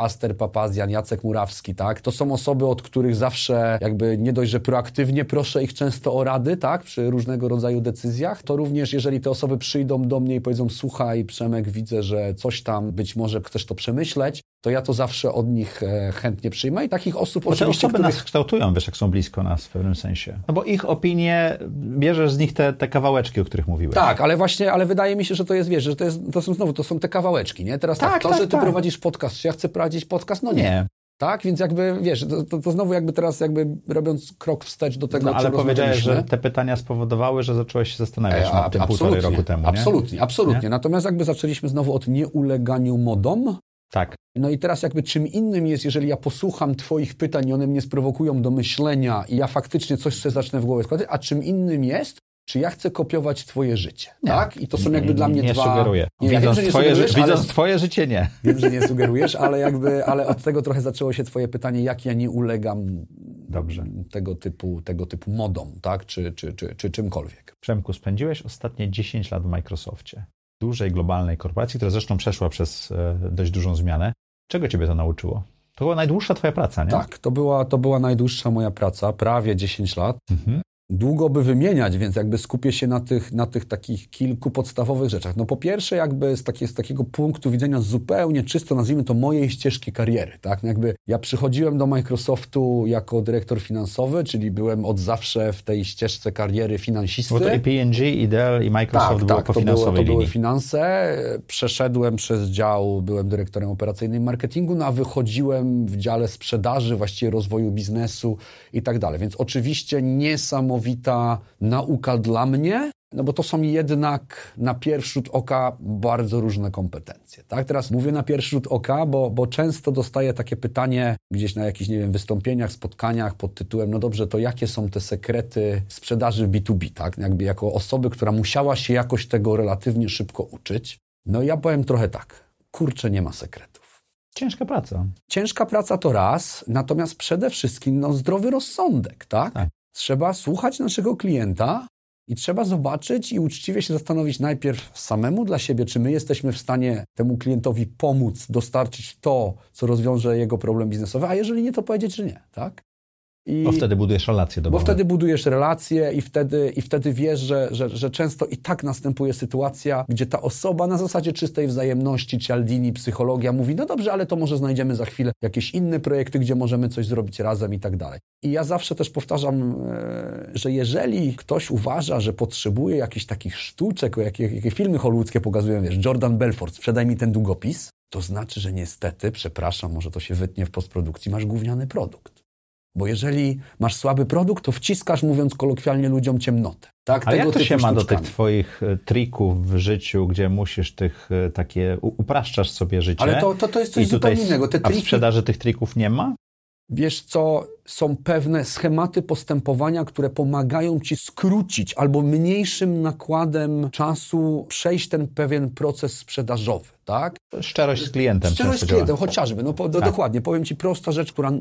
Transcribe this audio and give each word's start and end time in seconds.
Aster 0.00 0.36
Papazjan, 0.36 0.90
Jacek 0.90 1.24
Murawski, 1.24 1.74
tak. 1.74 2.00
To 2.00 2.12
są 2.12 2.32
osoby, 2.32 2.66
od 2.66 2.82
których 2.82 3.16
zawsze 3.16 3.78
jakby 3.80 4.18
nie 4.18 4.32
dość, 4.32 4.50
że 4.50 4.60
proaktywnie 4.60 5.24
proszę 5.24 5.62
ich 5.64 5.74
często 5.74 6.14
o 6.14 6.24
rady, 6.24 6.56
tak, 6.56 6.82
przy 6.82 7.10
różnego 7.10 7.48
rodzaju 7.48 7.80
decyzjach, 7.80 8.42
to 8.42 8.56
również 8.56 8.92
jeżeli 8.92 9.20
te 9.20 9.30
osoby 9.30 9.58
przyjdą 9.58 10.02
do 10.02 10.20
mnie 10.20 10.34
i 10.34 10.40
powiedzą, 10.40 10.68
słuchaj 10.68 11.24
Przemek, 11.24 11.68
widzę, 11.68 12.02
że 12.02 12.34
coś 12.34 12.62
tam 12.62 12.92
być 12.92 13.16
może 13.16 13.40
chcesz 13.40 13.66
to 13.66 13.74
przemyśleć, 13.74 14.40
to 14.64 14.70
ja 14.70 14.82
to 14.82 14.92
zawsze 14.92 15.32
od 15.32 15.48
nich 15.48 15.82
e, 15.82 16.12
chętnie 16.12 16.50
przyjmę 16.50 16.84
i 16.84 16.88
takich 16.88 17.16
osób 17.16 17.44
Bo 17.44 17.50
te 17.50 17.54
oczywiście, 17.54 17.86
osoby 17.86 17.98
których... 17.98 18.14
nas 18.14 18.24
kształtują, 18.24 18.74
wiesz, 18.74 18.86
jak 18.86 18.96
są 18.96 19.10
blisko 19.10 19.42
nas 19.42 19.66
w 19.66 19.68
pewnym 19.68 19.94
sensie. 19.94 20.38
No 20.48 20.54
bo 20.54 20.64
ich 20.64 20.84
opinie, 20.84 21.58
bierzesz 21.70 22.32
z 22.32 22.38
nich 22.38 22.52
te, 22.52 22.72
te 22.72 22.88
kawałeczki, 22.88 23.40
o 23.40 23.44
których 23.44 23.68
mówiłeś. 23.68 23.94
Tak, 23.94 24.20
ale 24.20 24.36
właśnie, 24.36 24.72
ale 24.72 24.86
wydaje 24.86 25.16
mi 25.16 25.24
się, 25.24 25.34
że 25.34 25.44
to 25.44 25.54
jest, 25.54 25.68
wiesz, 25.68 25.84
że 25.84 25.96
to, 25.96 26.04
jest, 26.04 26.20
to 26.32 26.42
są 26.42 26.54
znowu, 26.54 26.72
to 26.72 26.84
są 26.84 26.98
te 26.98 27.08
kawałeczki, 27.08 27.64
nie? 27.64 27.78
Teraz 27.78 27.98
tak, 27.98 28.12
Tak, 28.12 28.22
to, 28.22 28.28
tak, 28.28 28.38
że 28.38 28.44
ty 28.44 28.50
tak. 28.50 28.60
prowadzisz 28.60 28.98
podcast, 28.98 29.36
czy 29.36 29.48
ja 29.48 29.52
chcę 29.52 29.68
prowadzić 29.68 30.04
podcast, 30.04 30.42
no 30.42 30.52
nie. 30.52 30.62
Nie, 30.62 30.86
Tak, 31.18 31.42
więc 31.42 31.60
jakby, 31.60 31.98
wiesz, 32.02 32.26
to, 32.28 32.42
to, 32.42 32.58
to 32.58 32.72
znowu 32.72 32.92
jakby 32.92 33.12
teraz 33.12 33.40
jakby 33.40 33.66
robiąc 33.88 34.32
krok 34.38 34.64
wstecz 34.64 34.98
do 34.98 35.08
tego, 35.08 35.30
no, 35.30 35.36
ale 35.36 35.50
powiedziałeś, 35.50 35.98
że 35.98 36.22
te 36.22 36.38
pytania 36.38 36.76
spowodowały, 36.76 37.42
że 37.42 37.54
zacząłeś 37.54 37.90
się 37.90 37.96
zastanawiać 37.96 38.48
E, 38.50 38.54
nad 38.54 38.72
tym 38.72 38.82
półtorej 38.82 39.20
roku 39.20 39.42
temu, 39.42 39.62
nie? 39.62 39.68
Absolutnie, 39.68 40.22
absolutnie. 40.22 40.62
Nie? 40.62 40.68
Natomiast 40.68 41.06
jakby 41.06 41.24
zaczęliśmy 41.24 41.68
znowu 41.68 41.94
od 41.94 42.08
nieuleganiu 42.08 42.98
modom. 42.98 43.58
Tak. 43.90 44.14
No 44.36 44.50
i 44.50 44.58
teraz 44.58 44.82
jakby 44.82 45.02
czym 45.02 45.26
innym 45.26 45.66
jest, 45.66 45.84
jeżeli 45.84 46.08
ja 46.08 46.16
posłucham 46.16 46.74
twoich 46.74 47.14
pytań 47.14 47.48
i 47.48 47.52
one 47.52 47.66
mnie 47.66 47.80
sprowokują 47.80 48.42
do 48.42 48.50
myślenia 48.50 49.24
i 49.28 49.36
ja 49.36 49.46
faktycznie 49.46 49.96
coś 49.96 50.14
sobie 50.14 50.32
zacznę 50.32 50.60
w 50.60 50.64
głowie 50.64 50.84
składać, 50.84 51.06
a 51.10 51.18
czym 51.18 51.42
innym 51.44 51.84
jest, 51.84 52.18
czy 52.48 52.58
ja 52.58 52.70
chcę 52.70 52.90
kopiować 52.90 53.44
twoje 53.46 53.76
życie, 53.76 54.10
Nie. 54.22 54.30
tak? 54.30 54.56
I 54.56 54.68
to 54.68 54.78
są 54.78 54.92
jakby 54.92 55.08
nie, 55.08 55.14
dla 55.14 55.28
mnie 55.28 55.42
nie 55.42 55.52
dwa... 55.52 55.64
sugeruję. 55.64 56.08
Nie, 56.20 56.26
ja 56.28 56.32
wiem, 56.32 56.40
widząc 56.40 56.56
że 56.56 56.62
nie 56.62 56.68
twoje, 56.68 56.96
sugerujesz, 56.96 57.16
ale- 57.30 57.44
twoje 57.44 57.78
życie, 57.78 58.06
nie. 58.06 58.30
Wiem, 58.44 58.58
że 58.58 58.70
nie 58.70 58.88
sugerujesz, 58.88 59.34
ale 59.36 59.58
jakby, 59.58 60.04
ale 60.04 60.26
od 60.26 60.42
tego 60.42 60.62
trochę 60.62 60.80
zaczęło 60.80 61.12
się 61.12 61.24
twoje 61.24 61.48
pytanie, 61.48 61.82
jak 61.82 62.04
ja 62.04 62.12
nie 62.12 62.30
ulegam 62.30 62.86
Dobrze. 63.48 63.84
tego 64.10 64.34
typu, 64.34 64.82
tego 64.82 65.06
typu 65.06 65.30
modom, 65.30 65.72
tak? 65.82 66.06
Czy, 66.06 66.32
czy, 66.32 66.52
czy, 66.52 66.74
czy 66.76 66.90
czymkolwiek. 66.90 67.54
Przemku, 67.60 67.92
spędziłeś 67.92 68.42
ostatnie 68.42 68.90
10 68.90 69.30
lat 69.30 69.42
w 69.42 69.46
Microsoftie. 69.46 70.24
Dużej, 70.60 70.92
globalnej 70.92 71.36
korporacji, 71.36 71.78
która 71.78 71.90
zresztą 71.90 72.16
przeszła 72.16 72.48
przez 72.48 72.90
e, 72.90 73.18
dość 73.30 73.50
dużą 73.50 73.76
zmianę. 73.76 74.12
Czego 74.48 74.68
ciebie 74.68 74.86
to 74.86 74.94
nauczyło? 74.94 75.42
To 75.76 75.84
była 75.84 75.94
najdłuższa 75.94 76.34
twoja 76.34 76.52
praca, 76.52 76.84
nie? 76.84 76.90
Tak, 76.90 77.18
to 77.18 77.30
była, 77.30 77.64
to 77.64 77.78
była 77.78 77.98
najdłuższa 77.98 78.50
moja 78.50 78.70
praca, 78.70 79.12
prawie 79.12 79.56
10 79.56 79.96
lat. 79.96 80.18
Mhm. 80.30 80.62
Długo 80.90 81.28
by 81.28 81.42
wymieniać, 81.42 81.98
więc 81.98 82.16
jakby 82.16 82.38
skupię 82.38 82.72
się 82.72 82.86
na 82.86 83.00
tych, 83.00 83.32
na 83.32 83.46
tych 83.46 83.64
takich 83.64 84.10
kilku 84.10 84.50
podstawowych 84.50 85.10
rzeczach. 85.10 85.36
No 85.36 85.44
po 85.44 85.56
pierwsze 85.56 85.96
jakby 85.96 86.36
z, 86.36 86.44
takie, 86.44 86.68
z 86.68 86.74
takiego 86.74 87.04
punktu 87.04 87.50
widzenia 87.50 87.80
zupełnie 87.80 88.42
czysto, 88.42 88.74
nazwijmy 88.74 89.04
to 89.04 89.14
mojej 89.14 89.50
ścieżki 89.50 89.92
kariery, 89.92 90.32
tak? 90.40 90.62
No 90.62 90.68
Jakby 90.68 90.94
ja 91.06 91.18
przychodziłem 91.18 91.78
do 91.78 91.86
Microsoftu 91.86 92.84
jako 92.86 93.22
dyrektor 93.22 93.60
finansowy, 93.60 94.24
czyli 94.24 94.50
byłem 94.50 94.84
od 94.84 95.00
zawsze 95.00 95.52
w 95.52 95.62
tej 95.62 95.84
ścieżce 95.84 96.32
kariery 96.32 96.78
finansisty. 96.78 97.34
Bo 97.34 97.40
to 97.40 97.54
i 97.54 97.60
P&G, 97.60 98.10
i 98.10 98.28
Dell, 98.28 98.64
i 98.64 98.70
Microsoft 98.70 99.18
Tak, 99.18 99.26
było 99.26 99.36
tak, 99.36 99.46
po 99.46 99.52
to, 99.52 99.60
było, 99.60 99.92
to 99.92 100.02
były 100.02 100.26
finanse. 100.26 101.08
Przeszedłem 101.46 102.16
przez 102.16 102.48
dział, 102.48 103.02
byłem 103.02 103.28
dyrektorem 103.28 103.70
operacyjnym 103.70 104.22
marketingu, 104.22 104.74
no 104.74 104.84
a 104.84 104.92
wychodziłem 104.92 105.86
w 105.86 105.96
dziale 105.96 106.28
sprzedaży, 106.28 106.96
właściwie 106.96 107.30
rozwoju 107.30 107.72
biznesu 107.72 108.36
i 108.72 108.82
tak 108.82 108.98
dalej. 108.98 109.20
Więc 109.20 109.36
oczywiście 109.36 110.02
niesamowita 110.74 111.38
nauka 111.60 112.18
dla 112.18 112.46
mnie, 112.46 112.90
no 113.12 113.24
bo 113.24 113.32
to 113.32 113.42
są 113.42 113.62
jednak 113.62 114.52
na 114.56 114.74
pierwszy 114.74 115.12
rzut 115.12 115.28
oka 115.32 115.76
bardzo 115.80 116.40
różne 116.40 116.70
kompetencje. 116.70 117.44
Tak? 117.48 117.66
Teraz 117.66 117.90
mówię 117.90 118.12
na 118.12 118.22
pierwszy 118.22 118.50
rzut 118.50 118.66
oka, 118.66 119.06
bo, 119.06 119.30
bo 119.30 119.46
często 119.46 119.92
dostaję 119.92 120.34
takie 120.34 120.56
pytanie 120.56 121.16
gdzieś 121.30 121.54
na 121.54 121.64
jakichś, 121.64 121.90
nie 121.90 121.98
wiem, 121.98 122.12
wystąpieniach, 122.12 122.72
spotkaniach 122.72 123.34
pod 123.34 123.54
tytułem, 123.54 123.90
no 123.90 123.98
dobrze, 123.98 124.26
to 124.26 124.38
jakie 124.38 124.66
są 124.66 124.88
te 124.88 125.00
sekrety 125.00 125.82
sprzedaży 125.88 126.46
w 126.46 126.50
B2B, 126.50 126.90
tak? 126.92 127.18
Jakby 127.18 127.44
jako 127.44 127.72
osoby, 127.72 128.10
która 128.10 128.32
musiała 128.32 128.76
się 128.76 128.94
jakoś 128.94 129.28
tego 129.28 129.56
relatywnie 129.56 130.08
szybko 130.08 130.42
uczyć. 130.42 130.98
No 131.26 131.42
i 131.42 131.46
ja 131.46 131.56
powiem 131.56 131.84
trochę 131.84 132.08
tak, 132.08 132.44
kurczę, 132.70 133.10
nie 133.10 133.22
ma 133.22 133.32
sekretów. 133.32 134.02
Ciężka 134.34 134.64
praca. 134.64 135.06
Ciężka 135.28 135.66
praca 135.66 135.98
to 135.98 136.12
raz, 136.12 136.64
natomiast 136.68 137.16
przede 137.16 137.50
wszystkim 137.50 138.00
no, 138.00 138.12
zdrowy 138.12 138.50
rozsądek, 138.50 139.24
tak? 139.24 139.54
Tak. 139.54 139.68
Trzeba 139.94 140.32
słuchać 140.32 140.78
naszego 140.78 141.16
klienta 141.16 141.86
i 142.28 142.34
trzeba 142.34 142.64
zobaczyć 142.64 143.32
i 143.32 143.40
uczciwie 143.40 143.82
się 143.82 143.94
zastanowić 143.94 144.40
najpierw 144.40 144.98
samemu 144.98 145.44
dla 145.44 145.58
siebie, 145.58 145.84
czy 145.84 146.00
my 146.00 146.12
jesteśmy 146.12 146.52
w 146.52 146.58
stanie 146.58 147.04
temu 147.16 147.38
klientowi 147.38 147.86
pomóc, 147.86 148.46
dostarczyć 148.50 149.16
to, 149.20 149.54
co 149.72 149.86
rozwiąże 149.86 150.38
jego 150.38 150.58
problem 150.58 150.88
biznesowy, 150.88 151.26
a 151.26 151.34
jeżeli 151.34 151.62
nie, 151.62 151.72
to 151.72 151.82
powiedzieć, 151.82 152.14
że 152.14 152.24
nie, 152.24 152.42
tak? 152.52 152.82
I... 153.46 153.64
Bo 153.64 153.72
wtedy 153.72 153.96
budujesz 153.96 154.28
relacje 154.28 154.62
Bo 154.62 154.70
domowe. 154.70 154.84
wtedy 154.84 155.04
budujesz 155.04 155.46
relacje 155.46 156.12
i 156.12 156.20
wtedy, 156.20 156.72
i 156.76 156.82
wtedy 156.82 157.12
wiesz, 157.12 157.40
że, 157.40 157.68
że, 157.70 157.88
że 157.88 158.10
często 158.10 158.46
i 158.46 158.56
tak 158.56 158.84
następuje 158.84 159.32
sytuacja, 159.32 160.04
gdzie 160.08 160.26
ta 160.26 160.42
osoba 160.42 160.86
na 160.86 160.98
zasadzie 160.98 161.32
czystej 161.32 161.66
wzajemności, 161.66 162.38
Cialdini, 162.38 162.92
psychologia 162.92 163.52
mówi, 163.52 163.74
no 163.74 163.86
dobrze, 163.86 164.12
ale 164.12 164.26
to 164.26 164.36
może 164.36 164.56
znajdziemy 164.56 164.96
za 164.96 165.04
chwilę 165.04 165.32
jakieś 165.42 165.70
inne 165.70 166.00
projekty, 166.00 166.38
gdzie 166.38 166.54
możemy 166.54 166.88
coś 166.88 167.06
zrobić 167.06 167.40
razem 167.40 167.74
i 167.74 167.78
tak 167.78 167.96
dalej. 167.96 168.20
I 168.42 168.50
ja 168.50 168.64
zawsze 168.64 168.94
też 168.94 169.10
powtarzam, 169.10 169.76
e, 169.90 170.50
że 170.54 170.72
jeżeli 170.72 171.34
ktoś 171.34 171.70
uważa, 171.70 172.20
że 172.20 172.32
potrzebuje 172.32 172.96
jakichś 172.96 173.26
takich 173.26 173.56
sztuczek, 173.56 174.16
jakie, 174.16 174.44
jakie 174.48 174.70
filmy 174.70 174.98
hollywoodzkie 174.98 175.40
pokazują, 175.40 175.82
wiesz, 175.82 176.04
Jordan 176.04 176.38
Belfort, 176.38 176.74
sprzedaj 176.74 177.06
mi 177.06 177.16
ten 177.16 177.32
długopis, 177.32 177.90
to 178.10 178.20
znaczy, 178.20 178.60
że 178.60 178.72
niestety, 178.72 179.32
przepraszam, 179.32 179.92
może 179.92 180.10
to 180.10 180.20
się 180.20 180.34
wytnie 180.34 180.66
w 180.66 180.70
postprodukcji, 180.70 181.32
masz 181.32 181.46
gówniany 181.46 181.86
produkt. 181.86 182.43
Bo 182.96 183.06
jeżeli 183.06 183.60
masz 183.78 183.96
słaby 183.96 184.26
produkt, 184.26 184.64
to 184.64 184.72
wciskasz, 184.72 185.22
mówiąc 185.22 185.54
kolokwialnie, 185.54 186.08
ludziom 186.08 186.40
ciemnotę. 186.40 186.88
Tak, 187.04 187.28
A 187.28 187.34
jak 187.34 187.50
to 187.50 187.64
się 187.64 187.76
ma 187.76 187.88
do 187.92 187.94
tych 187.94 188.18
sztuczkami. 188.18 188.26
twoich 188.26 188.82
e, 188.82 188.96
trików 188.96 189.70
w 189.70 189.76
życiu, 189.76 190.26
gdzie 190.26 190.48
musisz 190.48 190.94
tych 190.94 191.28
e, 191.46 191.50
takie, 191.50 191.98
upraszczasz 192.00 192.70
sobie 192.70 193.02
życie? 193.02 193.22
Ale 193.22 193.40
to, 193.40 193.54
to, 193.54 193.68
to 193.68 193.80
jest 193.80 193.92
coś 193.94 194.08
zupełnie 194.08 194.42
innego. 194.42 194.68
Te 194.68 194.78
A 194.82 194.88
w 194.88 194.92
triki, 194.92 195.00
sprzedaży 195.02 195.42
tych 195.42 195.58
trików 195.58 195.96
nie 195.96 196.10
ma? 196.10 196.34
wiesz 196.90 197.22
co, 197.22 197.66
są 197.86 198.16
pewne 198.16 198.64
schematy 198.64 199.22
postępowania, 199.22 200.04
które 200.04 200.30
pomagają 200.30 201.00
ci 201.00 201.16
skrócić 201.16 201.94
albo 201.94 202.22
mniejszym 202.22 203.02
nakładem 203.02 203.90
czasu 203.90 204.66
przejść 204.68 205.08
ten 205.08 205.28
pewien 205.28 205.70
proces 205.70 206.18
sprzedażowy, 206.18 206.88
tak? 207.04 207.36
Szczerość 207.60 208.04
z 208.04 208.10
klientem. 208.10 208.52
Szczerość 208.52 208.80
z 208.80 208.84
klientem, 208.86 209.16
chociażby. 209.16 209.62
No, 209.62 209.72
po, 209.72 209.88
do, 209.88 210.00
Tak. 210.00 210.08
Dokładnie, 210.08 210.40
powiem 210.40 210.64
Ci 210.64 210.76
prosta 210.76 211.12
rzecz, 211.12 211.32
która 211.32 211.52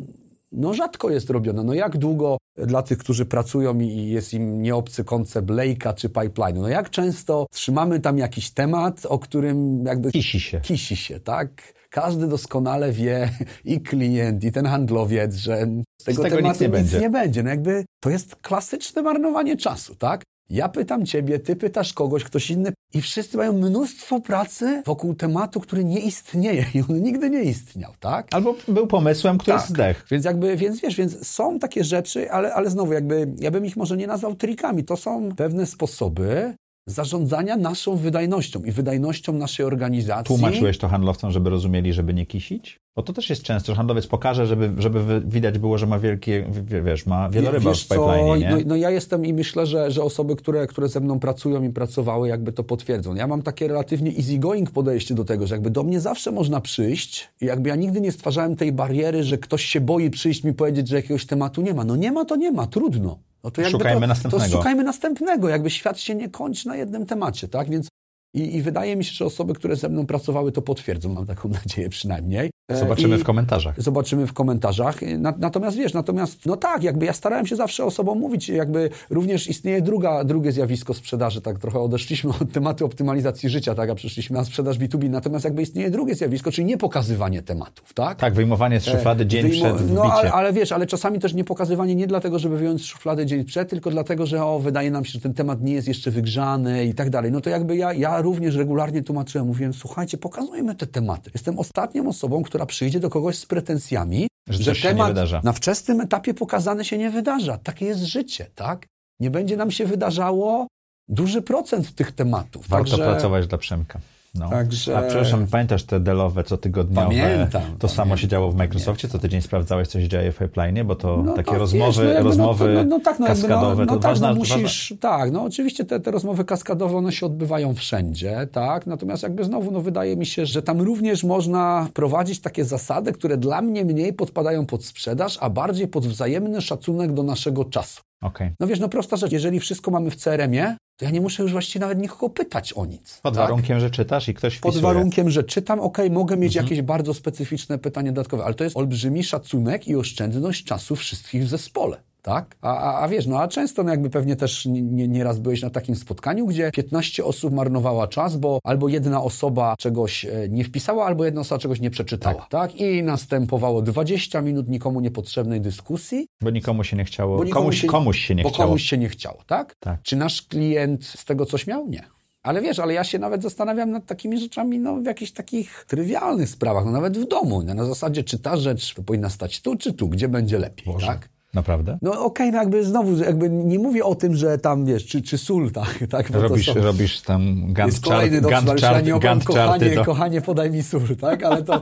no, 0.54 0.74
rzadko 0.74 1.10
jest 1.10 1.30
robiona. 1.30 1.63
No 1.63 1.74
jak 1.74 1.98
długo 1.98 2.38
dla 2.58 2.84
tych, 2.84 2.98
którzy 2.98 3.26
pracują 3.26 3.80
i 3.80 4.08
jest 4.08 4.34
im 4.34 4.62
nieobcy 4.62 5.04
koncept 5.04 5.48
Lake'a 5.48 5.94
czy 5.94 6.10
pipeline'u, 6.10 6.62
no 6.62 6.68
jak 6.68 6.89
często 6.89 7.46
trzymamy 7.52 8.00
tam 8.00 8.18
jakiś 8.18 8.52
temat, 8.52 9.06
o 9.06 9.20
którym 9.20 9.86
jakby 9.86 10.12
Kisi 10.12 10.39
się. 10.39 10.62
kisi 10.62 10.96
się, 10.96 11.20
tak? 11.20 11.74
Każdy 11.89 12.28
doskonale 12.28 12.92
wie, 12.92 13.30
i 13.66 13.82
klient, 13.82 14.44
i 14.44 14.52
ten 14.52 14.66
handlowiec, 14.66 15.36
że 15.36 15.68
z 16.02 16.04
tego, 16.04 16.24
tego 16.24 16.36
tematu 16.36 16.54
nic 16.54 16.62
nie 16.62 16.70
będzie. 16.70 17.00
nie 17.00 17.10
będzie. 17.10 17.44
No 17.44 17.50
jakby 17.50 17.86
to 18.04 18.10
jest 18.10 18.36
klasyczne 18.36 19.02
marnowanie 19.02 19.58
czasu, 19.58 19.96
tak? 19.96 20.24
Ja 20.50 20.70
pytam 20.70 21.06
ciebie, 21.06 21.40
ty 21.40 21.56
pytasz 21.56 21.94
kogoś, 21.94 22.24
ktoś 22.24 22.50
inny 22.52 22.74
i 22.94 23.02
wszyscy 23.02 23.38
mają 23.38 23.54
mnóstwo 23.54 24.22
pracy 24.22 24.82
wokół 24.86 25.14
tematu, 25.16 25.60
który 25.60 25.84
nie 25.86 26.00
istnieje 26.00 26.66
i 26.76 26.82
on 26.90 27.02
nigdy 27.02 27.30
nie 27.30 27.42
istniał, 27.44 27.94
tak? 28.00 28.28
Albo 28.32 28.56
był 28.68 28.88
pomysłem, 28.88 29.38
który 29.38 29.58
Tak. 29.58 29.68
zdech. 29.68 30.06
Więc 30.12 30.26
jakby, 30.26 30.58
więc 30.58 30.82
wiesz, 30.82 30.96
więc 30.96 31.28
są 31.28 31.60
takie 31.60 31.84
rzeczy, 31.84 32.32
ale, 32.32 32.54
ale 32.54 32.70
znowu 32.70 32.94
jakby, 32.94 33.34
ja 33.40 33.52
bym 33.52 33.66
ich 33.66 33.78
może 33.78 33.98
nie 33.98 34.08
nazwał 34.08 34.36
trikami. 34.36 34.84
To 34.84 34.98
są 34.98 35.36
pewne 35.36 35.66
sposoby 35.66 36.54
zarządzania 36.88 37.58
naszą 37.58 37.96
wydajnością 37.96 38.64
i 38.64 38.72
wydajnością 38.72 39.34
naszej 39.34 39.66
organizacji. 39.66 40.36
Tłumaczyłeś 40.36 40.78
to 40.78 40.88
handlowcom, 40.88 41.32
żeby 41.32 41.50
rozumieli, 41.50 41.94
żeby 41.94 42.14
nie 42.14 42.26
kisić? 42.26 42.80
Bo 42.96 43.04
to 43.04 43.14
też 43.14 43.30
jest 43.30 43.44
często, 43.44 43.72
że 43.72 43.76
handlowiec 43.76 44.08
pokaże, 44.08 44.48
żeby, 44.48 44.72
żeby 44.78 45.22
widać 45.26 45.60
było, 45.60 45.78
że 45.78 45.88
ma 45.88 46.00
wielkie, 46.00 46.46
w- 46.50 46.86
wiesz, 46.86 47.06
ma 47.06 47.30
wieloryba 47.30 47.70
w 47.70 47.74
Wiesz 47.74 47.86
co, 47.86 47.96
pipeline, 47.96 48.40
nie? 48.40 48.50
no, 48.50 48.58
no 48.66 48.76
ja 48.76 48.90
jestem 48.90 49.26
i 49.26 49.34
myślę, 49.34 49.66
że, 49.66 49.92
że 49.92 50.04
osoby, 50.04 50.36
które, 50.36 50.68
które 50.68 50.90
ze 50.90 51.00
mną 51.00 51.20
pracują 51.20 51.64
i 51.64 51.70
pracowały, 51.70 52.28
jakby 52.28 52.52
to 52.52 52.64
potwierdzą. 52.64 53.16
Ja 53.16 53.28
mam 53.28 53.42
takie 53.42 53.68
relatywnie 53.68 54.12
easygoing 54.18 54.72
podejście 54.72 55.16
do 55.16 55.26
tego, 55.26 55.48
że 55.48 55.56
jakby 55.56 55.70
do 55.70 55.84
mnie 55.84 56.00
zawsze 56.00 56.32
można 56.32 56.62
przyjść 56.62 57.30
i 57.42 57.46
jakby 57.46 57.70
ja 57.70 57.76
nigdy 57.76 58.02
nie 58.02 58.12
stwarzałem 58.12 58.56
tej 58.56 58.72
bariery, 58.72 59.24
że 59.24 59.38
ktoś 59.38 59.66
się 59.66 59.82
boi 59.82 60.10
przyjść 60.10 60.44
mi 60.44 60.54
powiedzieć, 60.54 60.88
że 60.88 60.96
jakiegoś 60.96 61.26
tematu 61.26 61.62
nie 61.62 61.74
ma. 61.74 61.84
No 61.84 61.96
nie 61.96 62.12
ma, 62.12 62.26
to 62.26 62.36
nie 62.36 62.52
ma, 62.52 62.68
trudno. 62.68 63.20
No 63.44 63.52
to 63.52 63.70
Szukajmy 63.70 64.02
to, 64.02 64.08
następnego. 64.08 64.46
To 64.46 64.52
szukajmy 64.58 64.84
następnego. 64.84 65.50
Jakby 65.50 65.70
świat 65.70 66.00
się 66.00 66.16
nie 66.16 66.30
kończy 66.30 66.68
na 66.68 66.76
jednym 66.76 67.06
temacie, 67.06 67.48
tak? 67.48 67.70
Więc 67.70 67.88
i, 68.34 68.56
I 68.56 68.62
wydaje 68.62 68.96
mi 68.96 69.04
się, 69.06 69.13
że 69.13 69.26
osoby, 69.26 69.54
które 69.54 69.76
ze 69.76 69.89
mną 69.89 70.06
pracowały, 70.06 70.52
to 70.52 70.62
potwierdzą. 70.62 71.13
Mam 71.13 71.26
taką 71.26 71.50
nadzieję 71.63 71.89
przynajmniej. 71.89 72.50
E, 72.72 72.76
Zobaczymy 72.78 73.15
I- 73.15 73.19
w 73.19 73.24
komentarzach. 73.24 73.82
Zobaczymy 73.82 74.28
w 74.28 74.34
komentarzach. 74.34 75.02
Na, 75.02 75.34
natomiast 75.39 75.78
wiesz, 75.78 75.93
natomiast, 75.93 76.46
no 76.46 76.58
tak, 76.58 76.84
jakby 76.84 77.06
ja 77.06 77.13
starałem 77.13 77.46
się 77.48 77.56
zawsze 77.56 77.86
osobom 77.86 78.19
mówić, 78.19 78.50
jakby 78.50 78.89
również 79.10 79.48
istnieje 79.48 79.82
druga, 79.82 80.24
drugie 80.24 80.52
zjawisko 80.52 80.93
sprzedaży, 80.93 81.41
tak 81.41 81.60
trochę 81.60 81.80
odeszliśmy 81.80 82.30
od 82.41 82.52
tematu 82.52 82.86
optymalizacji 82.86 83.50
życia, 83.50 83.76
tak, 83.76 83.89
a 83.89 83.96
przeszliśmy 83.96 84.38
na 84.38 84.46
sprzedaż 84.46 84.80
B2B, 84.80 85.10
natomiast 85.10 85.46
jakby 85.46 85.62
istnieje 85.62 85.89
drugie 85.89 86.15
zjawisko, 86.15 86.52
czyli 86.52 86.65
nie 86.65 86.78
pokazywanie 86.78 87.41
tematów, 87.41 87.93
tak? 87.93 88.19
Tak, 88.19 88.34
wyjmowanie 88.34 88.80
z 88.80 88.86
szuflady 88.86 89.26
dzień 89.26 89.46
Wyjmo- 89.52 89.76
przed. 89.76 89.91
No, 89.93 90.04
ale, 90.04 90.32
ale 90.32 90.54
wiesz, 90.54 90.72
ale 90.72 90.86
czasami 90.88 91.19
też 91.19 91.34
nie 91.34 91.43
pokazywanie 91.43 91.96
nie 91.96 92.08
dlatego, 92.08 92.39
żeby 92.39 92.58
wyjąć 92.58 92.82
z 92.82 92.86
szuflady 92.86 93.26
dzień 93.26 93.43
przed, 93.46 93.69
tylko 93.69 93.89
dlatego, 93.91 94.26
że 94.26 94.46
o, 94.46 94.60
wydaje 94.60 94.91
nam 94.91 95.06
się, 95.06 95.12
że 95.12 95.19
ten 95.19 95.34
temat 95.34 95.62
nie 95.62 95.74
jest 95.74 95.88
jeszcze 95.88 96.12
wygrzany 96.12 96.86
i 96.86 96.93
tak 96.93 97.10
dalej. 97.10 97.32
No 97.32 97.41
to 97.41 97.50
jakby 97.50 97.76
ja, 97.78 97.93
ja 97.93 98.22
również 98.24 98.56
regularnie 98.56 99.04
tłumaczyłem, 99.04 99.48
mówiłem, 99.48 99.74
słuchajcie, 99.74 100.18
pokazujmy 100.18 100.76
te 100.76 100.88
tematy. 100.88 101.32
Jestem 101.34 101.60
ostatnią 101.60 102.08
osobą, 102.08 102.44
która 102.44 102.66
przyjdzie 102.66 103.00
do 103.00 103.10
kogoś 103.10 103.38
z 103.38 103.46
pretensjami, 103.46 104.28
Że 104.50 104.72
nie 104.72 104.82
temat 104.82 105.44
na 105.44 105.54
wczesnym 105.54 106.02
etapie 106.02 106.34
pokazany 106.34 106.86
się 106.86 106.98
nie 106.98 107.10
wydarza. 107.12 107.58
Takie 107.58 107.86
jest 107.86 108.02
życie, 108.02 108.46
tak? 108.56 108.86
Nie 109.20 109.32
będzie 109.32 109.58
nam 109.58 109.72
się 109.72 109.86
wydarzało 109.86 110.68
duży 111.08 111.42
procent 111.42 111.96
tych 111.96 112.12
tematów. 112.12 112.68
Warto 112.68 112.90
Także... 112.90 113.06
pracować 113.06 113.48
dla 113.48 113.58
Przemka. 113.58 114.00
No. 114.36 114.50
Także- 114.50 114.98
A 114.98 115.02
przepraszam, 115.02 115.48
pamiętasz 115.48 115.84
te 115.84 116.00
delowe, 116.00 116.43
cotygodniowe? 116.43 117.08
Pamiętam, 117.08 117.62
To 117.80 117.88
samo 117.88 117.98
pamiętam, 117.98 118.17
się 118.17 118.28
działo 118.28 118.52
w 118.52 118.56
Microsoftie? 118.56 119.08
Co 119.08 119.19
tydzień 119.19 119.41
sprawdzałeś, 119.41 119.88
co 119.88 120.00
się 120.02 120.08
dzieje 120.08 120.32
w 120.32 120.38
pipeline, 120.38 120.88
bo 120.88 120.96
to 120.96 121.24
No 121.26 121.34
takie 121.34 121.52
tak, 121.52 121.60
rozmowy, 121.60 122.04
wiesz, 122.06 122.17
no 122.17 122.24
rozmowy 122.24 122.74
no, 122.74 122.84
no, 122.84 122.89
no 122.89 123.00
tak, 123.00 123.19
no 123.19 123.28
jakby, 123.28 123.41
kaskadowe, 123.41 123.86
no, 123.86 123.93
no 123.93 123.93
to 123.93 124.00
tak, 124.00 124.12
ważna, 124.12 124.34
no 124.34 124.39
ważna, 124.39 124.58
musisz, 124.58 124.93
tak, 125.00 125.32
no 125.32 125.43
oczywiście 125.43 125.86
te, 125.86 126.00
te 126.00 126.12
rozmowy 126.12 126.46
kaskadowe, 126.46 126.98
one 126.98 127.12
się 127.12 127.26
odbywają 127.26 127.74
wszędzie, 127.74 128.48
tak, 128.52 128.88
natomiast 128.88 129.24
jakby 129.24 129.43
znowu, 129.43 129.72
no 129.72 129.82
wydaje 129.82 130.17
mi 130.17 130.26
się, 130.26 130.46
że 130.46 130.62
tam 130.62 130.82
również 130.82 131.24
można 131.24 131.86
wprowadzić 131.89 132.39
takie 132.39 132.65
zasady, 132.65 133.12
które 133.12 133.38
dla 133.38 133.62
mnie 133.62 133.86
mniej 133.86 134.13
podpadają 134.13 134.65
pod 134.65 134.86
sprzedaż, 134.86 135.38
a 135.41 135.50
bardziej 135.50 135.88
pod 135.88 136.08
wzajemny 136.08 136.62
szacunek 136.62 137.13
do 137.13 137.24
naszego 137.24 137.65
czasu. 137.65 138.02
Okej. 138.24 138.52
No 138.60 138.68
wiesz, 138.68 138.80
no 138.80 138.90
prosta 138.90 139.18
rzecz, 139.18 139.32
jeżeli 139.32 139.60
wszystko 139.60 139.92
mamy 139.92 140.12
w 140.12 140.16
CRM-ie, 140.16 140.78
to 140.98 141.06
ja 141.06 141.12
nie 141.12 141.22
muszę 141.22 141.44
już 141.44 141.52
właściwie 141.52 141.80
nawet 141.80 142.00
nikogo 142.00 142.30
pytać 142.30 142.74
o 142.74 142.86
nic. 142.86 143.20
Pod 143.24 143.34
tak? 143.34 143.44
warunkiem, 143.44 143.80
że 143.80 143.90
czytasz 143.90 144.28
i 144.30 144.34
ktoś 144.34 144.60
Pod 144.60 144.74
wpisuje. 144.74 144.94
warunkiem, 144.94 145.30
że 145.30 145.44
czytam, 145.44 145.80
ok, 145.80 145.98
mogę 146.12 146.38
mieć 146.38 146.58
Mhm. 146.58 146.66
jakieś 146.66 146.82
bardzo 146.86 147.14
specyficzne 147.14 147.78
pytanie 147.78 148.12
dodatkowe, 148.12 148.44
ale 148.44 148.54
to 148.54 148.64
jest 148.64 148.78
olbrzymi 148.78 149.24
szacunek 149.24 149.88
i 149.88 149.96
oszczędność 149.96 150.64
czasu 150.66 150.96
wszystkich 150.96 151.44
w 151.44 151.48
zespole. 151.48 151.98
Tak? 152.24 152.56
A, 152.62 152.78
a, 152.78 153.04
a 153.04 153.08
wiesz, 153.08 153.28
no 153.28 153.40
a 153.40 153.48
często 153.48 153.84
no 153.84 153.92
jakby 153.92 154.10
pewnie 154.10 154.36
też 154.36 154.66
nie, 154.66 154.82
nie, 154.82 155.08
nieraz 155.08 155.40
byłeś 155.40 155.62
na 155.62 155.70
takim 155.70 155.96
spotkaniu, 155.96 156.46
gdzie 156.46 156.72
15 156.72 157.26
osób 157.26 157.54
marnowała 157.54 158.08
czas, 158.08 158.38
bo 158.38 158.60
albo 158.64 158.88
jedna 158.90 159.24
osoba 159.24 159.76
czegoś 159.80 160.26
e, 160.26 160.32
nie 160.50 160.64
wpisała, 160.64 161.06
albo 161.06 161.26
jedna 161.26 161.42
osoba 161.42 161.60
czegoś 161.60 161.80
nie 161.80 161.90
przeczytała. 161.90 162.48
Tak. 162.50 162.76
I 162.76 163.04
następowało 163.04 163.82
20 163.82 164.42
minut 164.42 164.70
nikomu 164.70 165.02
niepotrzebnej 165.02 165.62
dyskusji, 165.62 166.28
Bo 166.42 166.50
nikomu 166.50 166.84
się 166.84 166.98
nie 166.98 167.06
chciało, 167.06 167.38
bo 167.46 167.52
komuś, 167.52 167.86
komuś 167.86 168.20
się 168.20 168.36
nie 168.36 168.44
bo 168.44 168.50
chciało. 168.50 168.68
komuś 168.68 168.84
się 168.84 168.98
nie 168.98 169.10
chciało, 169.10 169.38
tak? 169.48 169.76
Tak. 169.80 170.02
Czy 170.04 170.16
nasz 170.16 170.42
klient 170.42 171.06
z 171.06 171.26
tego 171.26 171.46
coś 171.46 171.68
miał? 171.68 171.88
Nie. 171.88 172.04
Ale 172.44 172.62
wiesz, 172.62 172.80
ale 172.80 172.94
ja 172.94 173.04
się 173.04 173.20
nawet 173.20 173.44
zastanawiam 173.44 173.92
nad 173.92 174.06
takimi 174.06 174.40
rzeczami, 174.40 174.80
no 174.80 174.96
w 174.98 175.06
jakichś 175.06 175.32
takich 175.32 175.86
trywialnych 175.88 176.50
sprawach, 176.50 176.86
no 176.86 176.92
nawet 176.92 177.18
w 177.18 177.28
domu, 177.28 177.64
no, 177.64 177.74
na 177.74 177.86
zasadzie, 177.86 178.24
czy 178.24 178.40
ta 178.40 178.58
rzecz 178.58 178.94
powinna 179.06 179.30
stać 179.30 179.62
tu, 179.62 179.76
czy 179.76 179.94
tu, 179.94 180.10
gdzie 180.10 180.28
będzie 180.28 180.60
lepiej, 180.60 180.86
Boże. 180.94 181.08
tak? 181.08 181.30
Naprawdę? 181.54 181.98
No 182.02 182.26
okej, 182.26 182.52
no 182.52 182.58
jakby 182.58 182.86
znowu, 182.86 183.18
jakby 183.18 183.50
nie 183.50 183.80
mówię 183.80 184.06
o 184.06 184.16
tym, 184.16 184.36
że 184.36 184.58
tam, 184.58 184.86
wiesz, 184.86 185.06
czy, 185.06 185.22
czy 185.22 185.38
sól, 185.38 185.72
tak? 185.72 186.00
tak 186.10 186.30
Robisz, 186.30 186.66
są- 186.66 186.74
robisz 186.74 187.22
tam 187.22 187.74
Gantt 187.74 187.94
jest 187.94 188.06
kolejny 188.06 188.42
chart, 188.42 188.66
Gantt 188.66 189.08
ja 189.08 189.20
Gantt 189.20 189.44
kochanie, 189.46 189.96
do... 189.96 190.06
kochanie, 190.06 190.42
podaj 190.42 190.72
mi 190.72 190.84
sól, 190.84 191.16
tak? 191.22 191.44
Ale 191.44 191.63
to, 191.63 191.82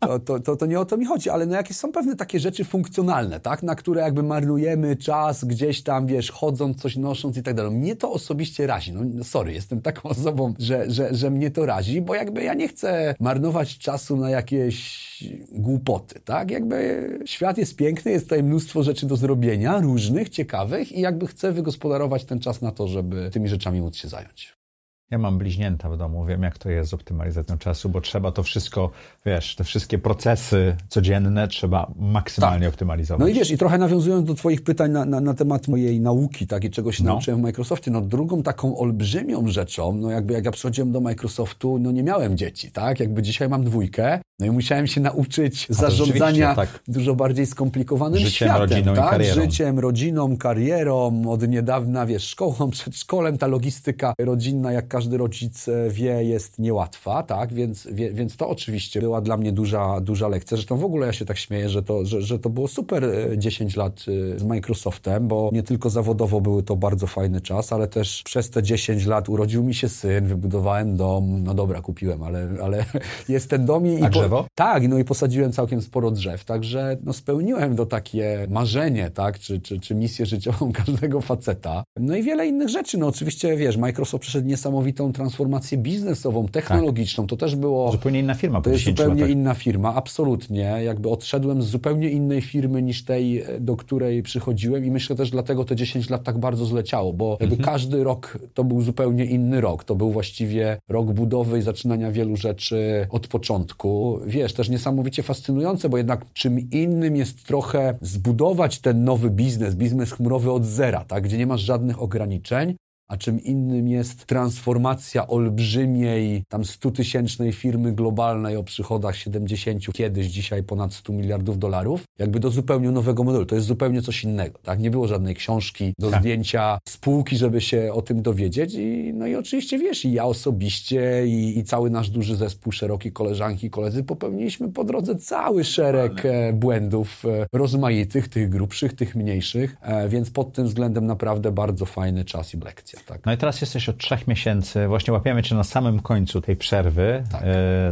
to, 0.00 0.18
to, 0.18 0.40
to, 0.40 0.56
to 0.56 0.66
nie 0.66 0.80
o 0.80 0.84
to 0.84 0.96
mi 0.96 1.06
chodzi, 1.06 1.30
ale 1.30 1.46
no 1.46 1.54
jakieś 1.54 1.76
są 1.76 1.92
pewne 1.92 2.16
takie 2.16 2.40
rzeczy 2.40 2.64
funkcjonalne, 2.64 3.40
tak? 3.40 3.62
Na 3.62 3.74
które 3.74 4.00
jakby 4.00 4.22
marnujemy 4.22 4.96
czas 4.96 5.44
gdzieś 5.44 5.82
tam, 5.82 6.06
wiesz, 6.06 6.30
chodząc, 6.30 6.82
coś 6.82 6.96
nosząc 6.96 7.36
i 7.36 7.42
tak 7.42 7.54
dalej. 7.54 7.72
Mnie 7.72 7.96
to 7.96 8.12
osobiście 8.12 8.66
razi, 8.66 8.92
no, 8.92 9.00
no 9.04 9.24
sorry, 9.24 9.52
jestem 9.52 9.80
taką 9.80 10.08
osobą, 10.16 10.54
że, 10.58 10.90
że, 10.90 11.14
że 11.14 11.30
mnie 11.30 11.50
to 11.50 11.66
razi, 11.66 12.02
bo 12.02 12.14
jakby 12.14 12.42
ja 12.42 12.54
nie 12.54 12.68
chcę 12.68 13.14
marnować 13.20 13.78
czasu 13.78 14.16
na 14.16 14.30
jakieś 14.30 15.06
głupoty, 15.52 16.20
tak? 16.24 16.50
Jakby 16.50 17.08
świat 17.24 17.58
jest 17.58 17.76
piękny, 17.76 18.10
jest 18.10 18.24
tutaj 18.24 18.42
mnóstwo 18.42 18.82
rzeczy 18.82 19.05
do 19.06 19.16
zrobienia, 19.16 19.80
różnych, 19.80 20.28
ciekawych 20.28 20.92
i 20.92 21.00
jakby 21.00 21.26
chcę 21.26 21.52
wygospodarować 21.52 22.24
ten 22.24 22.38
czas 22.40 22.62
na 22.62 22.72
to, 22.72 22.88
żeby 22.88 23.30
tymi 23.30 23.48
rzeczami 23.48 23.80
móc 23.80 23.96
się 23.96 24.08
zająć. 24.08 24.56
Ja 25.10 25.18
mam 25.18 25.38
bliźnięta 25.38 25.90
w 25.90 25.96
domu, 25.96 26.24
wiem 26.26 26.42
jak 26.42 26.58
to 26.58 26.70
jest 26.70 26.90
z 26.90 26.94
optymalizacją 26.94 27.58
czasu, 27.58 27.88
bo 27.88 28.00
trzeba 28.00 28.32
to 28.32 28.42
wszystko, 28.42 28.90
wiesz, 29.26 29.56
te 29.56 29.64
wszystkie 29.64 29.98
procesy 29.98 30.76
codzienne 30.88 31.48
trzeba 31.48 31.92
maksymalnie 31.96 32.68
optymalizować. 32.68 33.20
No 33.20 33.28
i 33.28 33.34
wiesz, 33.34 33.50
i 33.50 33.58
trochę 33.58 33.78
nawiązując 33.78 34.24
do 34.26 34.34
Twoich 34.34 34.62
pytań 34.64 34.90
na, 34.90 35.04
na, 35.04 35.20
na 35.20 35.34
temat 35.34 35.68
mojej 35.68 36.00
nauki, 36.00 36.46
tak, 36.46 36.64
i 36.64 36.70
czego 36.70 36.92
się 36.92 37.04
No. 37.04 37.10
nauczyłem 37.12 37.40
w 37.40 37.42
Microsoftie, 37.42 37.90
no 37.90 38.00
drugą 38.00 38.42
taką 38.42 38.78
olbrzymią 38.78 39.48
rzeczą, 39.48 39.92
no 39.92 40.10
jakby 40.10 40.34
jak 40.34 40.44
ja 40.44 40.50
przychodziłem 40.50 40.92
do 40.92 41.00
Microsoftu, 41.00 41.78
no 41.78 41.92
nie 41.92 42.02
miałem 42.02 42.36
dzieci, 42.36 42.70
tak, 42.70 43.00
jakby 43.00 43.22
dzisiaj 43.22 43.48
mam 43.48 43.64
dwójkę, 43.64 44.20
no 44.38 44.46
i 44.46 44.50
musiałem 44.50 44.86
się 44.86 45.00
nauczyć 45.00 45.66
zarządzania 45.70 46.54
tak. 46.54 46.80
dużo 46.88 47.14
bardziej 47.14 47.46
skomplikowanym 47.46 48.18
Życiem, 48.18 48.30
światem, 48.30 48.60
rodziną 48.60 48.94
tak, 48.94 49.10
karierą. 49.10 49.42
życiem, 49.42 49.78
rodziną, 49.78 50.36
karierą, 50.36 51.22
od 51.28 51.48
niedawna, 51.48 52.06
wiesz, 52.06 52.24
szkołą, 52.24 52.70
przedszkolem, 52.70 53.38
ta 53.38 53.46
logistyka 53.46 54.14
rodzinna, 54.18 54.72
jak 54.72 54.88
każdy 54.88 55.16
rodzic 55.16 55.68
e, 55.68 55.90
wie, 55.90 56.24
jest 56.24 56.58
niełatwa, 56.58 57.22
tak, 57.22 57.52
więc, 57.52 57.88
wie, 57.92 58.12
więc 58.12 58.36
to 58.36 58.48
oczywiście 58.48 59.00
była 59.00 59.20
dla 59.20 59.36
mnie 59.36 59.52
duża, 59.52 60.00
duża 60.00 60.28
lekcja, 60.28 60.56
zresztą 60.56 60.76
w 60.76 60.84
ogóle 60.84 61.06
ja 61.06 61.12
się 61.12 61.24
tak 61.24 61.38
śmieję, 61.38 61.68
że 61.68 61.82
to, 61.82 62.06
że, 62.06 62.22
że 62.22 62.38
to 62.38 62.50
było 62.50 62.68
super 62.68 63.04
e, 63.04 63.38
10 63.38 63.76
lat 63.76 64.04
e, 64.34 64.38
z 64.38 64.42
Microsoftem, 64.42 65.28
bo 65.28 65.50
nie 65.52 65.62
tylko 65.62 65.90
zawodowo 65.90 66.40
były 66.40 66.62
to 66.62 66.76
bardzo 66.76 67.06
fajny 67.06 67.40
czas, 67.40 67.72
ale 67.72 67.88
też 67.88 68.22
przez 68.22 68.50
te 68.50 68.62
10 68.62 69.06
lat 69.06 69.28
urodził 69.28 69.64
mi 69.64 69.74
się 69.74 69.88
syn, 69.88 70.26
wybudowałem 70.26 70.96
dom, 70.96 71.44
no 71.44 71.54
dobra, 71.54 71.82
kupiłem, 71.82 72.22
ale, 72.22 72.48
ale 72.62 72.84
jest 73.28 73.50
ten 73.50 73.66
dom 73.66 73.86
i... 73.86 74.04
I 74.04 74.10
drzewo? 74.26 74.46
tak, 74.54 74.88
no 74.88 74.98
i 74.98 75.04
posadziłem 75.04 75.52
całkiem 75.52 75.82
sporo 75.82 76.10
drzew, 76.10 76.44
także 76.44 76.96
no 77.04 77.12
spełniłem 77.12 77.76
to 77.76 77.86
takie 77.86 78.46
marzenie, 78.50 79.10
tak, 79.10 79.38
czy, 79.38 79.60
czy, 79.60 79.80
czy 79.80 79.94
misję 79.94 80.26
życiową 80.26 80.72
każdego 80.84 81.20
faceta. 81.20 81.84
No 81.96 82.16
i 82.16 82.22
wiele 82.22 82.46
innych 82.46 82.68
rzeczy, 82.68 82.98
no 82.98 83.06
oczywiście, 83.06 83.56
wiesz, 83.56 83.76
Microsoft 83.76 84.22
przeszedł 84.22 84.46
niesamowitą 84.46 85.12
transformację 85.12 85.78
biznesową, 85.78 86.48
technologiczną, 86.48 87.26
to 87.26 87.36
też 87.36 87.56
było... 87.56 87.92
Zupełnie 87.92 88.20
inna 88.20 88.34
firma 88.34 88.60
po 88.60 88.64
To 88.64 88.70
jest 88.70 88.80
10 88.80 88.98
zupełnie 88.98 89.20
latach. 89.20 89.36
inna 89.36 89.54
firma, 89.54 89.94
absolutnie. 89.94 90.62
Jakby 90.84 91.08
odszedłem 91.08 91.62
z 91.62 91.66
zupełnie 91.66 92.10
innej 92.10 92.40
firmy 92.40 92.82
niż 92.82 93.04
tej, 93.04 93.44
do 93.60 93.76
której 93.76 94.22
przychodziłem 94.22 94.84
i 94.84 94.90
myślę 94.90 95.16
też 95.16 95.30
dlatego 95.30 95.64
te 95.64 95.76
10 95.76 96.10
lat 96.10 96.24
tak 96.24 96.38
bardzo 96.38 96.64
zleciało, 96.64 97.12
bo 97.12 97.36
jakby 97.40 97.56
każdy 97.56 98.04
rok 98.04 98.38
to 98.54 98.64
był 98.64 98.82
zupełnie 98.82 99.24
inny 99.24 99.60
rok. 99.60 99.84
To 99.84 99.94
był 99.94 100.10
właściwie 100.10 100.78
rok 100.88 101.12
budowy 101.12 101.58
i 101.58 101.62
zaczynania 101.62 102.12
wielu 102.12 102.36
rzeczy 102.36 103.06
od 103.10 103.28
początku. 103.28 104.15
Wiesz, 104.26 104.52
też 104.52 104.68
niesamowicie 104.68 105.22
fascynujące, 105.22 105.88
bo 105.88 105.96
jednak 105.96 106.32
czym 106.32 106.70
innym 106.70 107.16
jest 107.16 107.46
trochę 107.46 107.98
zbudować 108.00 108.80
ten 108.80 109.04
nowy 109.04 109.30
biznes, 109.30 109.74
biznes 109.74 110.12
chmurowy 110.12 110.52
od 110.52 110.64
zera, 110.64 111.04
tak, 111.04 111.24
gdzie 111.24 111.38
nie 111.38 111.46
masz 111.46 111.60
żadnych 111.60 112.02
ograniczeń, 112.02 112.76
a 113.08 113.16
czym 113.16 113.42
innym 113.42 113.88
jest 113.88 114.26
transformacja 114.26 115.26
olbrzymiej, 115.26 116.44
tam 116.48 116.62
100-tysięcznej 116.62 117.52
firmy 117.52 117.92
globalnej 117.92 118.56
o 118.56 118.62
przychodach 118.62 119.16
70, 119.16 119.92
kiedyś, 119.92 120.26
dzisiaj 120.26 120.62
ponad 120.62 120.94
100 120.94 121.12
miliardów 121.12 121.58
dolarów, 121.58 122.04
jakby 122.18 122.40
do 122.40 122.50
zupełnie 122.50 122.90
nowego 122.90 123.24
modelu. 123.24 123.46
To 123.46 123.54
jest 123.54 123.66
zupełnie 123.66 124.02
coś 124.02 124.24
innego, 124.24 124.58
tak? 124.62 124.78
Nie 124.78 124.90
było 124.90 125.08
żadnej 125.08 125.34
książki 125.34 125.92
do 125.98 126.10
tak. 126.10 126.20
zdjęcia 126.20 126.78
spółki, 126.88 127.36
żeby 127.36 127.60
się 127.60 127.92
o 127.92 128.02
tym 128.02 128.22
dowiedzieć 128.22 128.74
i 128.74 129.12
no 129.14 129.26
i 129.26 129.34
oczywiście 129.34 129.78
wiesz, 129.78 130.04
i 130.04 130.12
ja 130.12 130.24
osobiście 130.24 131.26
i, 131.26 131.58
i 131.58 131.64
cały 131.64 131.90
nasz 131.90 132.10
duży 132.10 132.36
zespół, 132.36 132.72
szeroki 132.72 133.12
koleżanki, 133.12 133.70
koledzy 133.70 134.04
popełniliśmy 134.04 134.72
po 134.72 134.84
drodze 134.84 135.16
cały 135.16 135.64
szereg 135.64 136.26
e, 136.26 136.52
błędów 136.52 137.24
e, 137.24 137.46
rozmaitych, 137.52 138.28
tych 138.28 138.48
grubszych, 138.48 138.92
tych 138.92 139.14
mniejszych, 139.14 139.76
e, 139.80 140.08
więc 140.08 140.30
pod 140.30 140.52
tym 140.52 140.66
względem 140.66 141.06
naprawdę 141.06 141.52
bardzo 141.52 141.86
fajny 141.86 142.24
czas 142.24 142.54
i 142.54 142.58
lekcja. 142.58 142.95
Tak. 143.06 143.26
No 143.26 143.32
i 143.32 143.36
teraz 143.36 143.60
jesteś 143.60 143.88
od 143.88 143.98
trzech 143.98 144.28
miesięcy, 144.28 144.88
właśnie 144.88 145.12
łapiemy 145.12 145.42
cię 145.42 145.54
na 145.54 145.64
samym 145.64 146.00
końcu 146.00 146.40
tej 146.40 146.56
przerwy. 146.56 147.24
Tak. 147.30 147.42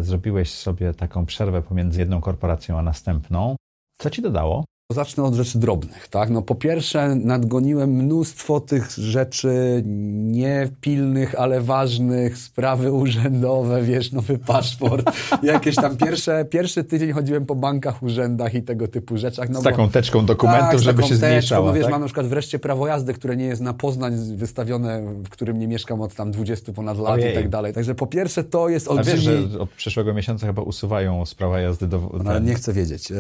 zrobiłeś 0.01 0.51
sobie 0.51 0.95
taką 0.95 1.27
przerwę 1.27 1.63
pomiędzy 1.63 2.01
jedną 2.01 2.21
korporacją 2.21 2.79
a 2.79 2.83
następną. 2.83 3.57
Co 3.99 4.11
ci 4.11 4.23
dodało? 4.23 4.65
Zacznę 4.93 5.25
od 5.25 5.35
rzeczy 5.35 5.59
drobnych, 5.59 6.09
tak? 6.09 6.31
No 6.31 6.43
po 6.43 6.55
pierwsze 6.55 7.15
nadgoniłem 7.17 7.91
mnóstwo 7.91 8.61
tych 8.61 8.91
rzeczy 8.91 9.83
niepilnych, 10.15 11.35
ale 11.41 11.61
ważnych, 11.61 12.39
sprawy 12.39 12.93
urzędowe, 12.93 13.83
wiesz, 13.83 14.13
nowy 14.13 14.39
paszport, 14.39 15.11
jakieś 15.43 15.77
tam 15.77 15.97
pierwsze, 15.97 16.45
pierwszy 16.45 16.85
tydzień 16.85 17.13
chodziłem 17.13 17.47
po 17.47 17.55
bankach, 17.55 18.03
urzędach 18.03 18.55
i 18.55 18.63
tego 18.63 18.89
typu 18.89 19.17
rzeczach. 19.19 19.49
No 19.49 19.61
z 19.61 19.65
taką 19.65 19.89
teczką 19.91 20.27
dokumentów, 20.27 20.71
tak, 20.71 20.79
żeby 20.79 21.03
się 21.03 21.09
teczką, 21.09 21.27
zmniejszała, 21.27 21.67
No 21.67 21.73
wiesz, 21.73 21.83
tak? 21.83 21.93
mam 21.93 22.01
na 22.01 22.07
przykład 22.07 22.27
wreszcie 22.27 22.59
prawo 22.59 22.87
jazdy, 22.87 23.15
które 23.15 23.37
nie 23.37 23.45
jest 23.45 23.63
na 23.63 23.73
Poznań 23.75 24.37
wystawione, 24.37 25.03
w 25.25 25.29
którym 25.29 25.59
nie 25.59 25.69
mieszkam 25.69 26.01
od 26.01 26.15
tam 26.15 26.31
20 26.31 26.73
ponad 26.73 26.99
lat 26.99 27.13
Ojej. 27.13 27.33
i 27.33 27.35
tak 27.35 27.49
dalej. 27.49 27.73
Także 27.73 27.95
po 27.95 28.07
pierwsze 28.07 28.45
to 28.45 28.69
jest 28.69 28.89
olbrzymi... 28.89 29.29
A 29.29 29.31
wiesz, 29.31 29.51
że 29.51 29.59
od 29.59 29.71
przyszłego 29.71 30.15
miesiąca 30.15 30.47
chyba 30.47 30.63
usuwają 30.63 31.27
z 31.27 31.35
prawa 31.35 31.61
jazdy 31.61 31.87
do... 31.87 32.11
No, 32.25 32.39
nie 32.39 32.55
chcę 32.55 32.73
wiedzieć. 32.73 33.13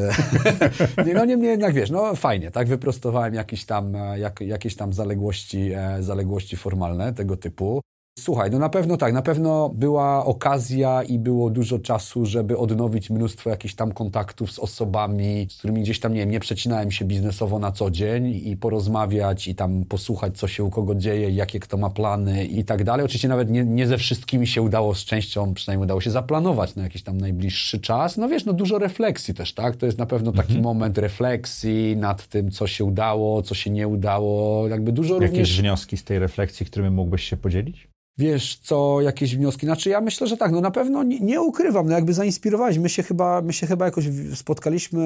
nie, 1.06 1.14
no 1.14 1.24
niemniej 1.24 1.53
jednak 1.54 1.74
wiesz, 1.74 1.90
no 1.90 2.14
fajnie, 2.14 2.50
tak, 2.50 2.68
wyprostowałem 2.68 3.34
jakieś 3.34 3.64
tam, 3.64 3.96
e, 3.96 4.18
jak, 4.18 4.40
jakieś 4.40 4.76
tam 4.76 4.92
zaległości, 4.92 5.72
e, 5.72 6.02
zaległości 6.02 6.56
formalne 6.56 7.12
tego 7.12 7.36
typu. 7.36 7.80
Słuchaj, 8.18 8.50
no 8.50 8.58
na 8.58 8.68
pewno 8.68 8.96
tak, 8.96 9.12
na 9.12 9.22
pewno 9.22 9.68
była 9.68 10.24
okazja 10.24 11.02
i 11.02 11.18
było 11.18 11.50
dużo 11.50 11.78
czasu, 11.78 12.26
żeby 12.26 12.58
odnowić 12.58 13.10
mnóstwo 13.10 13.50
jakichś 13.50 13.74
tam 13.74 13.92
kontaktów 13.92 14.52
z 14.52 14.58
osobami, 14.58 15.46
z 15.50 15.58
którymi 15.58 15.82
gdzieś 15.82 16.00
tam, 16.00 16.14
nie 16.14 16.20
wiem, 16.20 16.30
nie 16.30 16.40
przecinałem 16.40 16.90
się 16.90 17.04
biznesowo 17.04 17.58
na 17.58 17.72
co 17.72 17.90
dzień 17.90 18.26
i 18.44 18.56
porozmawiać 18.56 19.48
i 19.48 19.54
tam 19.54 19.84
posłuchać, 19.84 20.38
co 20.38 20.48
się 20.48 20.64
u 20.64 20.70
kogo 20.70 20.94
dzieje, 20.94 21.30
jakie 21.30 21.60
kto 21.60 21.76
ma 21.76 21.90
plany 21.90 22.44
i 22.44 22.64
tak 22.64 22.84
dalej. 22.84 23.04
Oczywiście 23.04 23.28
nawet 23.28 23.50
nie, 23.50 23.64
nie 23.64 23.86
ze 23.86 23.98
wszystkimi 23.98 24.46
się 24.46 24.62
udało, 24.62 24.94
z 24.94 25.04
częścią 25.04 25.54
przynajmniej 25.54 25.84
udało 25.84 26.00
się 26.00 26.10
zaplanować 26.10 26.74
na 26.74 26.82
jakiś 26.82 27.02
tam 27.02 27.18
najbliższy 27.18 27.80
czas. 27.80 28.16
No 28.16 28.28
wiesz, 28.28 28.44
no 28.44 28.52
dużo 28.52 28.78
refleksji 28.78 29.34
też, 29.34 29.54
tak? 29.54 29.76
To 29.76 29.86
jest 29.86 29.98
na 29.98 30.06
pewno 30.06 30.32
taki 30.32 30.56
mhm. 30.56 30.62
moment 30.62 30.98
refleksji 30.98 31.96
nad 31.96 32.26
tym, 32.26 32.50
co 32.50 32.66
się 32.66 32.84
udało, 32.84 33.42
co 33.42 33.54
się 33.54 33.70
nie 33.70 33.88
udało, 33.88 34.68
jakby 34.68 34.92
dużo 34.92 35.14
Jakieś 35.14 35.30
również... 35.30 35.60
wnioski 35.60 35.96
z 35.96 36.04
tej 36.04 36.18
refleksji, 36.18 36.66
którymi 36.66 36.90
mógłbyś 36.90 37.24
się 37.24 37.36
podzielić? 37.36 37.94
Wiesz 38.18 38.58
co, 38.62 39.00
jakieś 39.00 39.36
wnioski. 39.36 39.66
Znaczy 39.66 39.90
ja 39.90 40.00
myślę, 40.00 40.26
że 40.26 40.36
tak, 40.36 40.52
no 40.52 40.60
na 40.60 40.70
pewno 40.70 41.02
nie, 41.02 41.20
nie 41.20 41.40
ukrywam, 41.40 41.86
no 41.86 41.92
jakby 41.92 42.12
zainspirowałeś. 42.12 42.78
My 42.78 42.88
się 42.88 43.02
chyba, 43.02 43.42
my 43.42 43.52
się 43.52 43.66
chyba 43.66 43.84
jakoś 43.84 44.04
spotkaliśmy 44.34 45.04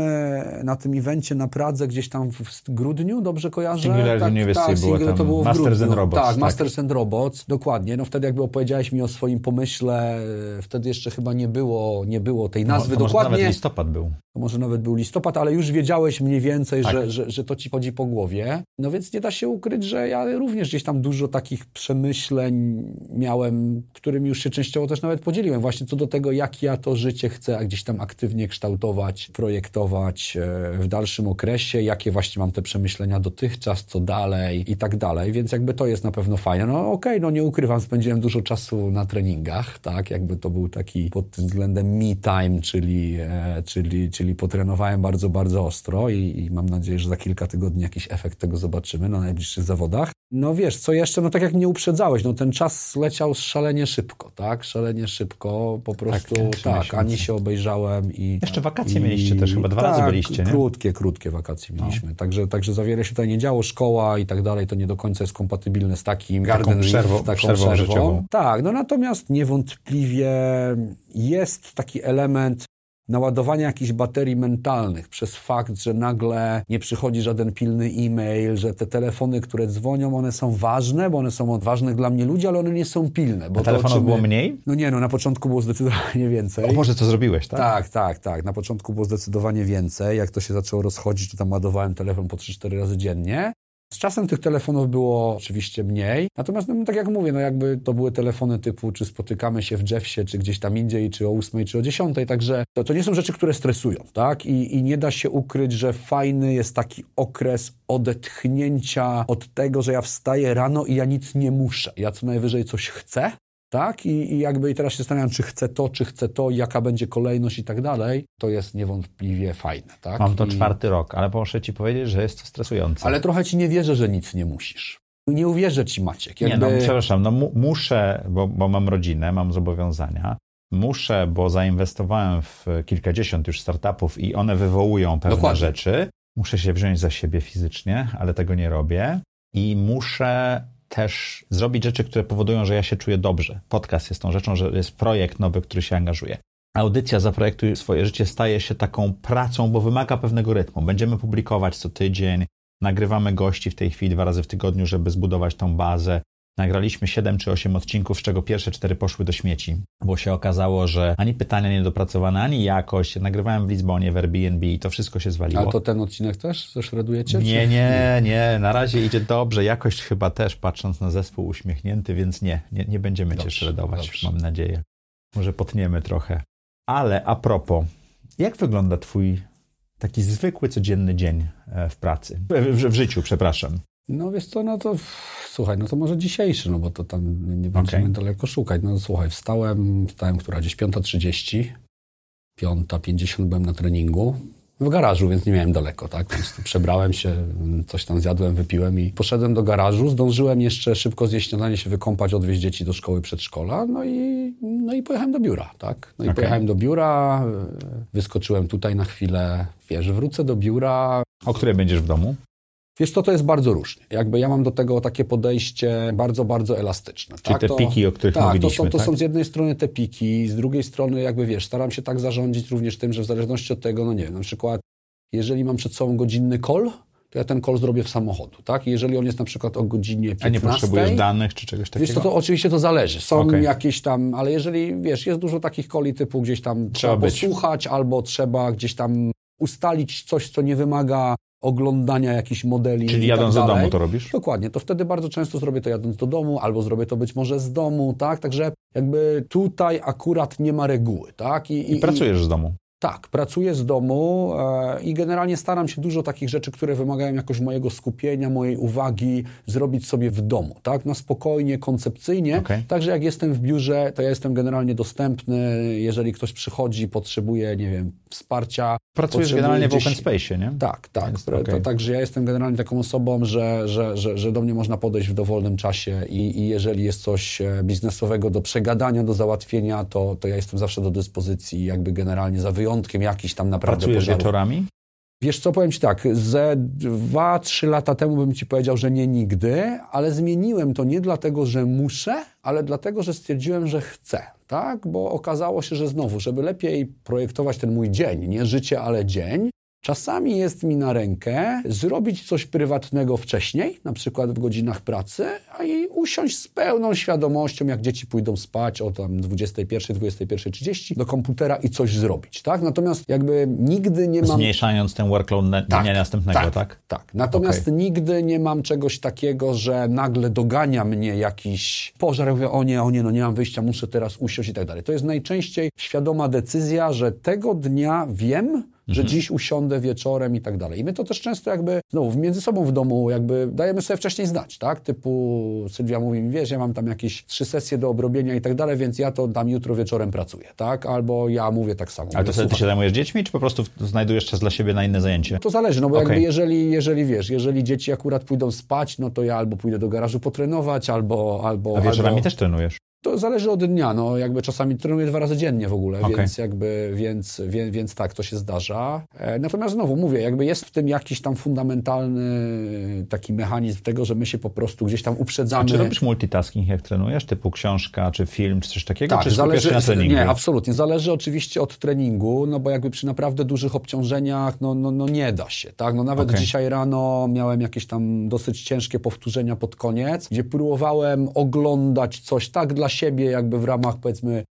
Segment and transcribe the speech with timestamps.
[0.64, 3.82] na tym evencie na Pradze gdzieś tam w grudniu, dobrze kojarzę?
[3.82, 6.22] Singular tak, University tak, było tam, to było Masters and Robots.
[6.22, 7.96] Tak, tak, Masters and Robots, dokładnie.
[7.96, 10.18] No wtedy jakby opowiedziałeś mi o swoim pomyśle,
[10.62, 13.30] wtedy jeszcze chyba nie było, nie było tej no, nazwy no, dokładnie.
[13.30, 14.10] Może nawet listopad był.
[14.34, 16.92] To może nawet był listopad, ale już wiedziałeś mniej więcej, tak.
[16.92, 18.62] że, że, że to ci chodzi po głowie.
[18.78, 23.82] No więc nie da się ukryć, że ja również gdzieś tam dużo takich przemyśleń miałem,
[23.92, 27.28] którymi już się częściowo też nawet podzieliłem, właśnie co do tego, jak ja to życie
[27.28, 33.20] chcę gdzieś tam aktywnie kształtować, projektować e, w dalszym okresie, jakie właśnie mam te przemyślenia
[33.20, 36.66] dotychczas, co dalej i tak dalej, więc jakby to jest na pewno fajne.
[36.66, 40.68] No okej, okay, no nie ukrywam, spędziłem dużo czasu na treningach, tak, jakby to był
[40.68, 46.44] taki pod tym względem me time, czyli, e, czyli, czyli potrenowałem bardzo, bardzo ostro i,
[46.44, 50.12] i mam nadzieję, że za kilka tygodni jakiś efekt tego zobaczymy na najbliższych zawodach.
[50.30, 54.31] No wiesz, co jeszcze, no tak jak mnie uprzedzałeś, no ten czas leciał szalenie szybko,
[54.35, 54.64] tak?
[54.64, 58.38] Szalenie szybko, po tak, prostu tak, tak ani się obejrzałem i...
[58.42, 60.51] Jeszcze wakacje i, mieliście też, chyba dwa tak, razy byliście, nie?
[60.51, 61.85] krótkie, krótkie wakacje no.
[61.85, 62.14] mieliśmy, no.
[62.14, 64.96] także, także za wiele się tutaj nie działo, szkoła i tak dalej, to nie do
[64.96, 68.27] końca jest kompatybilne z takim garden przerwą, leaf, taką przerwą, przerwą.
[68.31, 70.31] Tak, no natomiast niewątpliwie
[71.14, 72.64] jest taki element
[73.08, 78.86] naładowania jakichś baterii mentalnych przez fakt, że nagle nie przychodzi żaden pilny e-mail, że te
[78.86, 82.70] telefony, które dzwonią, one są ważne, bo one są ważnych dla mnie ludzi, ale one
[82.70, 83.50] nie są pilne.
[83.50, 84.60] Bo A telefonów to, było mniej?
[84.66, 86.64] No nie, no na początku było zdecydowanie więcej.
[86.64, 87.60] O Boże, co zrobiłeś, tak?
[87.60, 88.44] Tak, tak, tak.
[88.44, 90.18] Na początku było zdecydowanie więcej.
[90.18, 93.52] Jak to się zaczęło rozchodzić, to tam ładowałem telefon po 3-4 razy dziennie.
[93.92, 97.94] Z czasem tych telefonów było oczywiście mniej, natomiast no, tak jak mówię, no jakby to
[97.94, 101.64] były telefony typu, czy spotykamy się w Jeffsie, czy gdzieś tam indziej, czy o 8,
[101.64, 104.46] czy o 10, także to, to nie są rzeczy, które stresują, tak?
[104.46, 109.92] I, I nie da się ukryć, że fajny jest taki okres odetchnięcia od tego, że
[109.92, 111.92] ja wstaję rano i ja nic nie muszę.
[111.96, 113.33] Ja co najwyżej coś chcę,
[113.68, 114.07] tak?
[114.07, 117.07] I, I jakby i teraz się zastanawiam, czy chcę to, czy chcę to, jaka będzie
[117.07, 118.24] kolejność i tak dalej.
[118.40, 120.20] To jest niewątpliwie fajne, tak?
[120.20, 120.48] Mam to I...
[120.48, 123.07] czwarty rok, ale muszę ci powiedzieć, że jest to stresujące.
[123.07, 124.98] Ale trochę ci nie wierzę, że nic nie musisz.
[125.26, 126.40] Nie uwierzę ci, Maciek.
[126.40, 126.66] Jakby...
[126.66, 130.37] Nie, no przepraszam, no mu muszę, bo, bo mam rodzinę, mam zobowiązania.
[130.70, 135.61] Muszę, bo zainwestowałem w kilkadziesiąt już startupów i one wywołują pewne Dokładnie.
[135.61, 136.11] rzeczy.
[136.37, 139.20] Muszę się wziąć za siebie fizycznie, ale tego nie robię.
[139.54, 143.61] I muszę też zrobić rzeczy, które powodują, że ja się czuję dobrze.
[143.68, 146.38] Podcast jest tą rzeczą, że jest projekt nowy, który się angażuje.
[146.77, 150.83] Audycja Zaprojektuj swoje życie staje się taką pracą, bo wymaga pewnego rytmu.
[150.83, 152.46] Będziemy publikować co tydzień,
[152.83, 156.22] nagrywamy gości w tej chwili dwa razy w tygodniu, żeby zbudować tą bazę.
[156.58, 160.86] Nagraliśmy 7 czy 8 odcinków, z czego pierwsze 4 poszły do śmieci, bo się okazało,
[160.86, 163.16] że ani pytania niedopracowane, ani jakość.
[163.16, 165.62] Nagrywałem w Lizbonie, w Airbnb i to wszystko się zwaliło.
[165.62, 167.38] Ale to ten odcinek też zeszredujecie?
[167.38, 168.58] Nie, nie, nie.
[168.60, 169.64] Na razie idzie dobrze.
[169.64, 174.06] Jakość chyba też, patrząc na zespół uśmiechnięty, więc nie, nie, nie będziemy dobrze, cię szredować,
[174.06, 174.26] dobrze.
[174.30, 174.82] mam nadzieję.
[175.36, 176.42] Może potniemy trochę.
[176.86, 177.84] Ale a propos,
[178.38, 179.42] jak wygląda twój
[179.98, 182.40] taki zwykły, codzienny dzień e, w pracy?
[182.50, 183.78] W, w, w życiu, przepraszam.
[184.09, 184.96] No wiesz co, no to
[185.50, 187.22] słuchaj, no to może dzisiejszy, no bo to tam
[187.62, 188.12] nie będziemy okay.
[188.12, 188.82] daleko szukać.
[188.84, 191.64] No słuchaj, wstałem, wstałem, która gdzieś 5.30,
[192.61, 194.36] 5.50 byłem na treningu,
[194.80, 196.26] w garażu, więc nie miałem daleko, tak?
[196.32, 197.34] Więc przebrałem się,
[197.86, 200.09] coś tam zjadłem, wypiłem i poszedłem do garażu.
[200.09, 204.94] Zdążyłem jeszcze szybko zjeść śniadanie, się wykąpać, odwieźć dzieci do szkoły przedszkola, no i, no
[204.94, 206.14] i pojechałem do biura, tak?
[206.18, 206.34] No i okay.
[206.34, 207.44] pojechałem do biura,
[208.12, 211.22] wyskoczyłem tutaj na chwilę, wiesz, wrócę do biura.
[211.46, 212.34] O której będziesz w domu?
[213.01, 214.03] Wiesz to to jest bardzo różnie.
[214.11, 217.36] Jakby ja mam do tego takie podejście bardzo, bardzo elastyczne.
[217.36, 217.61] Czyli tak?
[217.61, 218.70] te to, piki, o których tak, mówiliśmy.
[218.70, 219.07] To są, to tak?
[219.07, 222.70] są z jednej strony te piki, z drugiej strony jakby wiesz, staram się tak zarządzić
[222.70, 224.80] również tym, że w zależności od tego, no nie wiem, na przykład
[225.32, 226.90] jeżeli mam przed sobą godzinny call,
[227.30, 228.86] to ja ten call zrobię w samochodu, tak?
[228.86, 230.46] Jeżeli on jest na przykład o godzinie 15...
[230.46, 232.07] A nie potrzebujesz danych czy czegoś takiego?
[232.07, 233.20] Wiesz, to, to oczywiście to zależy.
[233.20, 233.62] Są okay.
[233.62, 237.86] jakieś tam, ale jeżeli, wiesz, jest dużo takich coli typu gdzieś tam trzeba, trzeba posłuchać
[237.86, 243.06] albo trzeba gdzieś tam ustalić coś, co nie wymaga oglądania jakichś modeli.
[243.06, 244.30] Czyli jadąc tak do domu to robisz?
[244.30, 244.70] Dokładnie.
[244.70, 247.72] To wtedy bardzo często zrobię to jadąc do domu, albo zrobię to być może z
[247.72, 248.38] domu, tak?
[248.38, 251.70] Także jakby tutaj akurat nie ma reguły, tak?
[251.70, 252.74] I, i, I pracujesz z domu?
[253.01, 257.61] Tak, pracuję z domu e, i generalnie staram się dużo takich rzeczy, które wymagają jakoś
[257.61, 261.05] mojego skupienia, mojej uwagi, zrobić sobie w domu, tak?
[261.05, 262.59] Na spokojnie, koncepcyjnie.
[262.59, 262.82] Okay.
[262.88, 265.84] Także jak jestem w biurze, to ja jestem generalnie dostępny.
[265.99, 268.96] Jeżeli ktoś przychodzi, potrzebuje, nie wiem, wsparcia.
[269.16, 270.05] Pracujesz generalnie gdzieś...
[270.05, 270.72] w open space, nie?
[270.78, 271.34] Tak, tak.
[271.61, 271.80] okay.
[271.80, 275.34] Także ja jestem generalnie taką osobą, że, że, że, że do mnie można podejść w
[275.34, 280.49] dowolnym czasie i, i jeżeli jest coś e, biznesowego do przegadania, do załatwienia, to, to
[280.49, 284.39] ja jestem zawsze do dyspozycji jakby generalnie za wyjątkiem wyjątkiem jakiś tam naprawdę Pracujesz pożarów.
[284.39, 284.86] wieczorami?
[285.43, 289.26] Wiesz co, powiem Ci tak, ze dwa, trzy lata temu bym Ci powiedział, że nie
[289.26, 295.07] nigdy, ale zmieniłem to nie dlatego, że muszę, ale dlatego, że stwierdziłem, że chcę, tak?
[295.07, 299.70] Bo okazało się, że znowu, żeby lepiej projektować ten mój dzień, nie życie, ale dzień,
[300.09, 305.46] Czasami jest mi na rękę zrobić coś prywatnego wcześniej, na przykład w godzinach pracy,
[305.78, 311.26] a i usiąść z pełną świadomością, jak dzieci pójdą spać o tam 21, 21.30 do
[311.26, 312.82] komputera i coś zrobić, tak?
[312.82, 314.50] Natomiast jakby nigdy nie mam...
[314.50, 316.72] Zmniejszając ten workload na tak, dnia następnego, tak?
[316.72, 317.34] Tak, tak.
[317.34, 317.94] Natomiast okay.
[317.94, 323.02] nigdy nie mam czegoś takiego, że nagle dogania mnie jakiś pożar, ja mówię, o nie,
[323.02, 325.02] o nie, no nie mam wyjścia, muszę teraz usiąść i tak dalej.
[325.02, 329.28] To jest najczęściej świadoma decyzja, że tego dnia wiem, że mhm.
[329.28, 331.00] dziś usiądę wieczorem i tak dalej.
[331.00, 334.46] I my to też często jakby, znowu, między sobą w domu jakby dajemy sobie wcześniej
[334.46, 335.00] znać, tak?
[335.00, 338.74] Typu Sylwia mówi mi, wiesz, ja mam tam jakieś trzy sesje do obrobienia i tak
[338.74, 341.06] dalej, więc ja to tam jutro wieczorem pracuję, tak?
[341.06, 342.30] Albo ja mówię tak samo.
[342.34, 345.04] Ale to wtedy ty się zajmujesz dziećmi, czy po prostu znajdujesz czas dla siebie na
[345.04, 345.59] inne zajęcie?
[345.59, 346.28] To zależy, no bo okay.
[346.28, 350.09] jakby jeżeli, jeżeli wiesz, jeżeli dzieci akurat pójdą spać, no to ja albo pójdę do
[350.09, 351.61] garażu potrenować, albo...
[351.64, 352.44] albo A wieczorami albo...
[352.44, 352.98] też trenujesz?
[353.22, 356.36] To zależy od dnia, no jakby czasami trenuję dwa razy dziennie w ogóle, okay.
[356.36, 359.26] więc jakby, więc, więc, więc tak, to się zdarza.
[359.34, 362.48] E, natomiast znowu mówię, jakby jest w tym jakiś tam fundamentalny
[363.28, 365.84] taki mechanizm tego, że my się po prostu gdzieś tam uprzedzamy.
[365.84, 369.50] A czy robisz multitasking jak trenujesz, typu książka, czy film, czy coś takiego, tak, czy
[369.50, 370.34] zależy, na treningu?
[370.34, 370.92] Nie, absolutnie.
[370.92, 375.52] Zależy oczywiście od treningu, no bo jakby przy naprawdę dużych obciążeniach, no, no, no nie
[375.52, 376.14] da się, tak?
[376.14, 376.60] No nawet okay.
[376.60, 382.94] dzisiaj rano miałem jakieś tam dosyć ciężkie powtórzenia pod koniec, gdzie próbowałem oglądać coś tak
[382.94, 384.64] dla siebie, jakby w ramach powiedzmy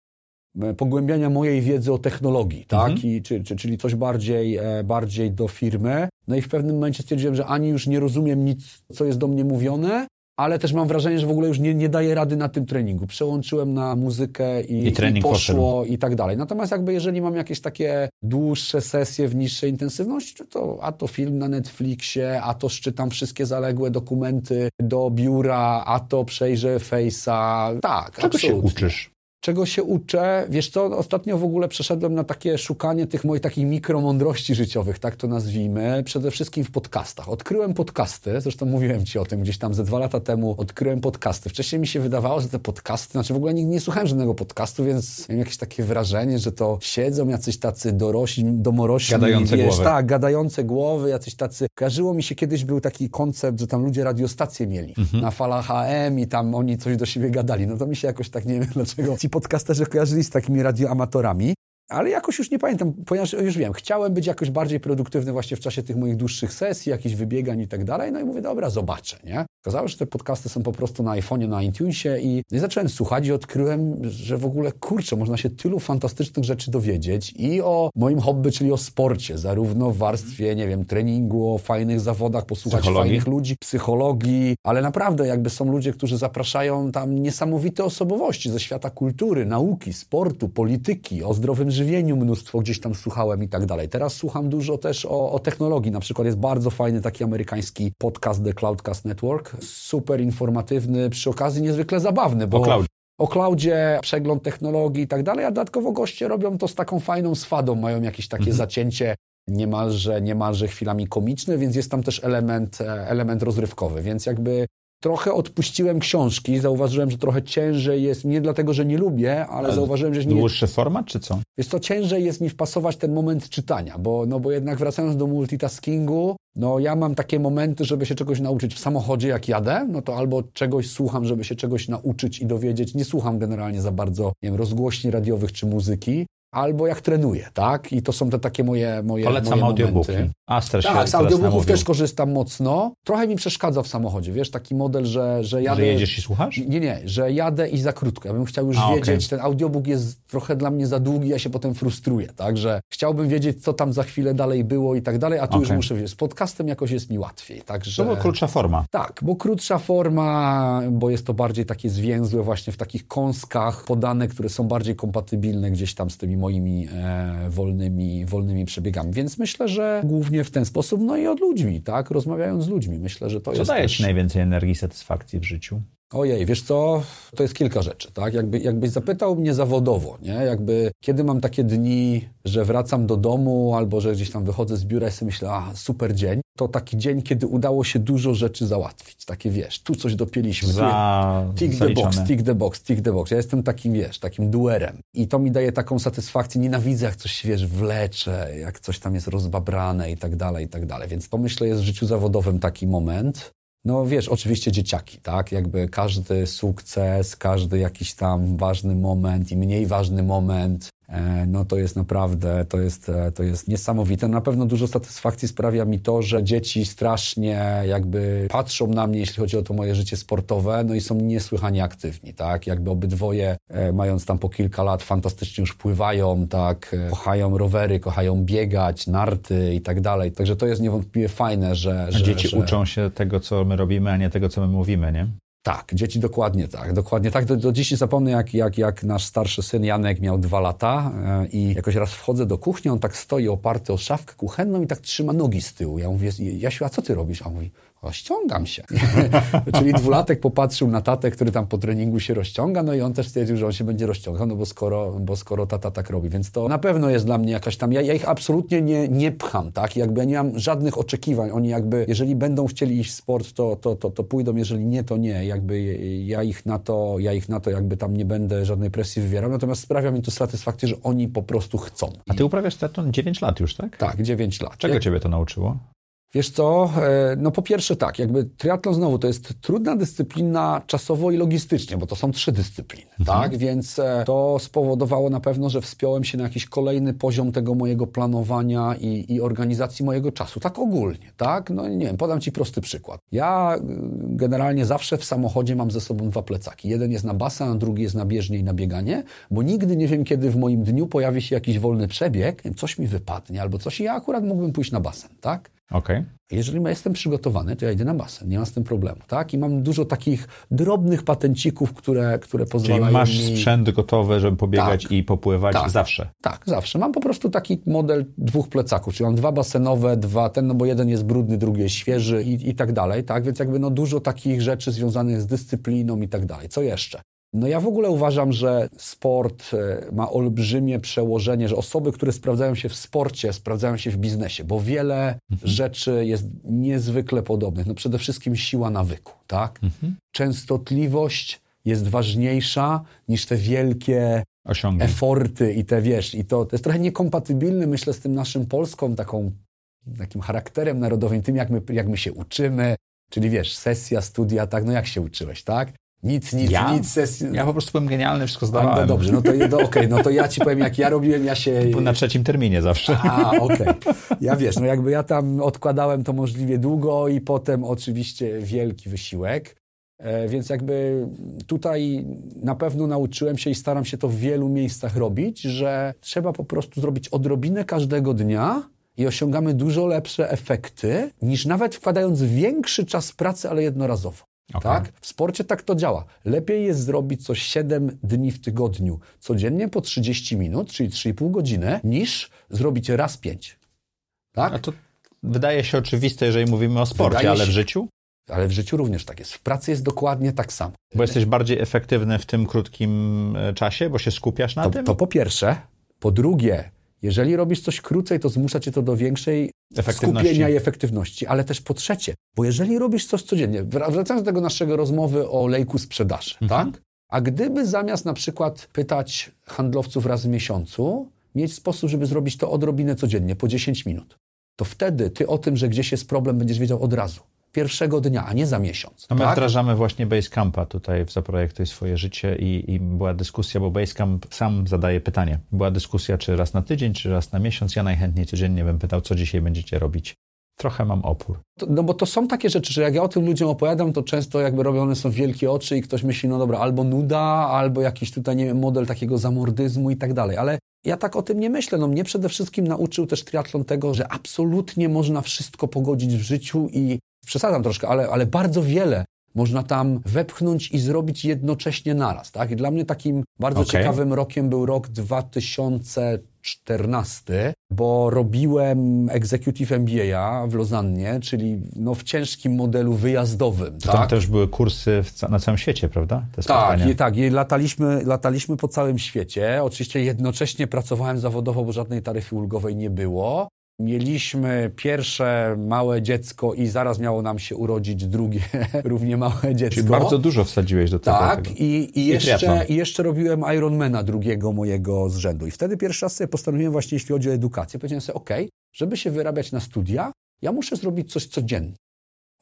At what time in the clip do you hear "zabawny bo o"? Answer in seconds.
102.00-102.64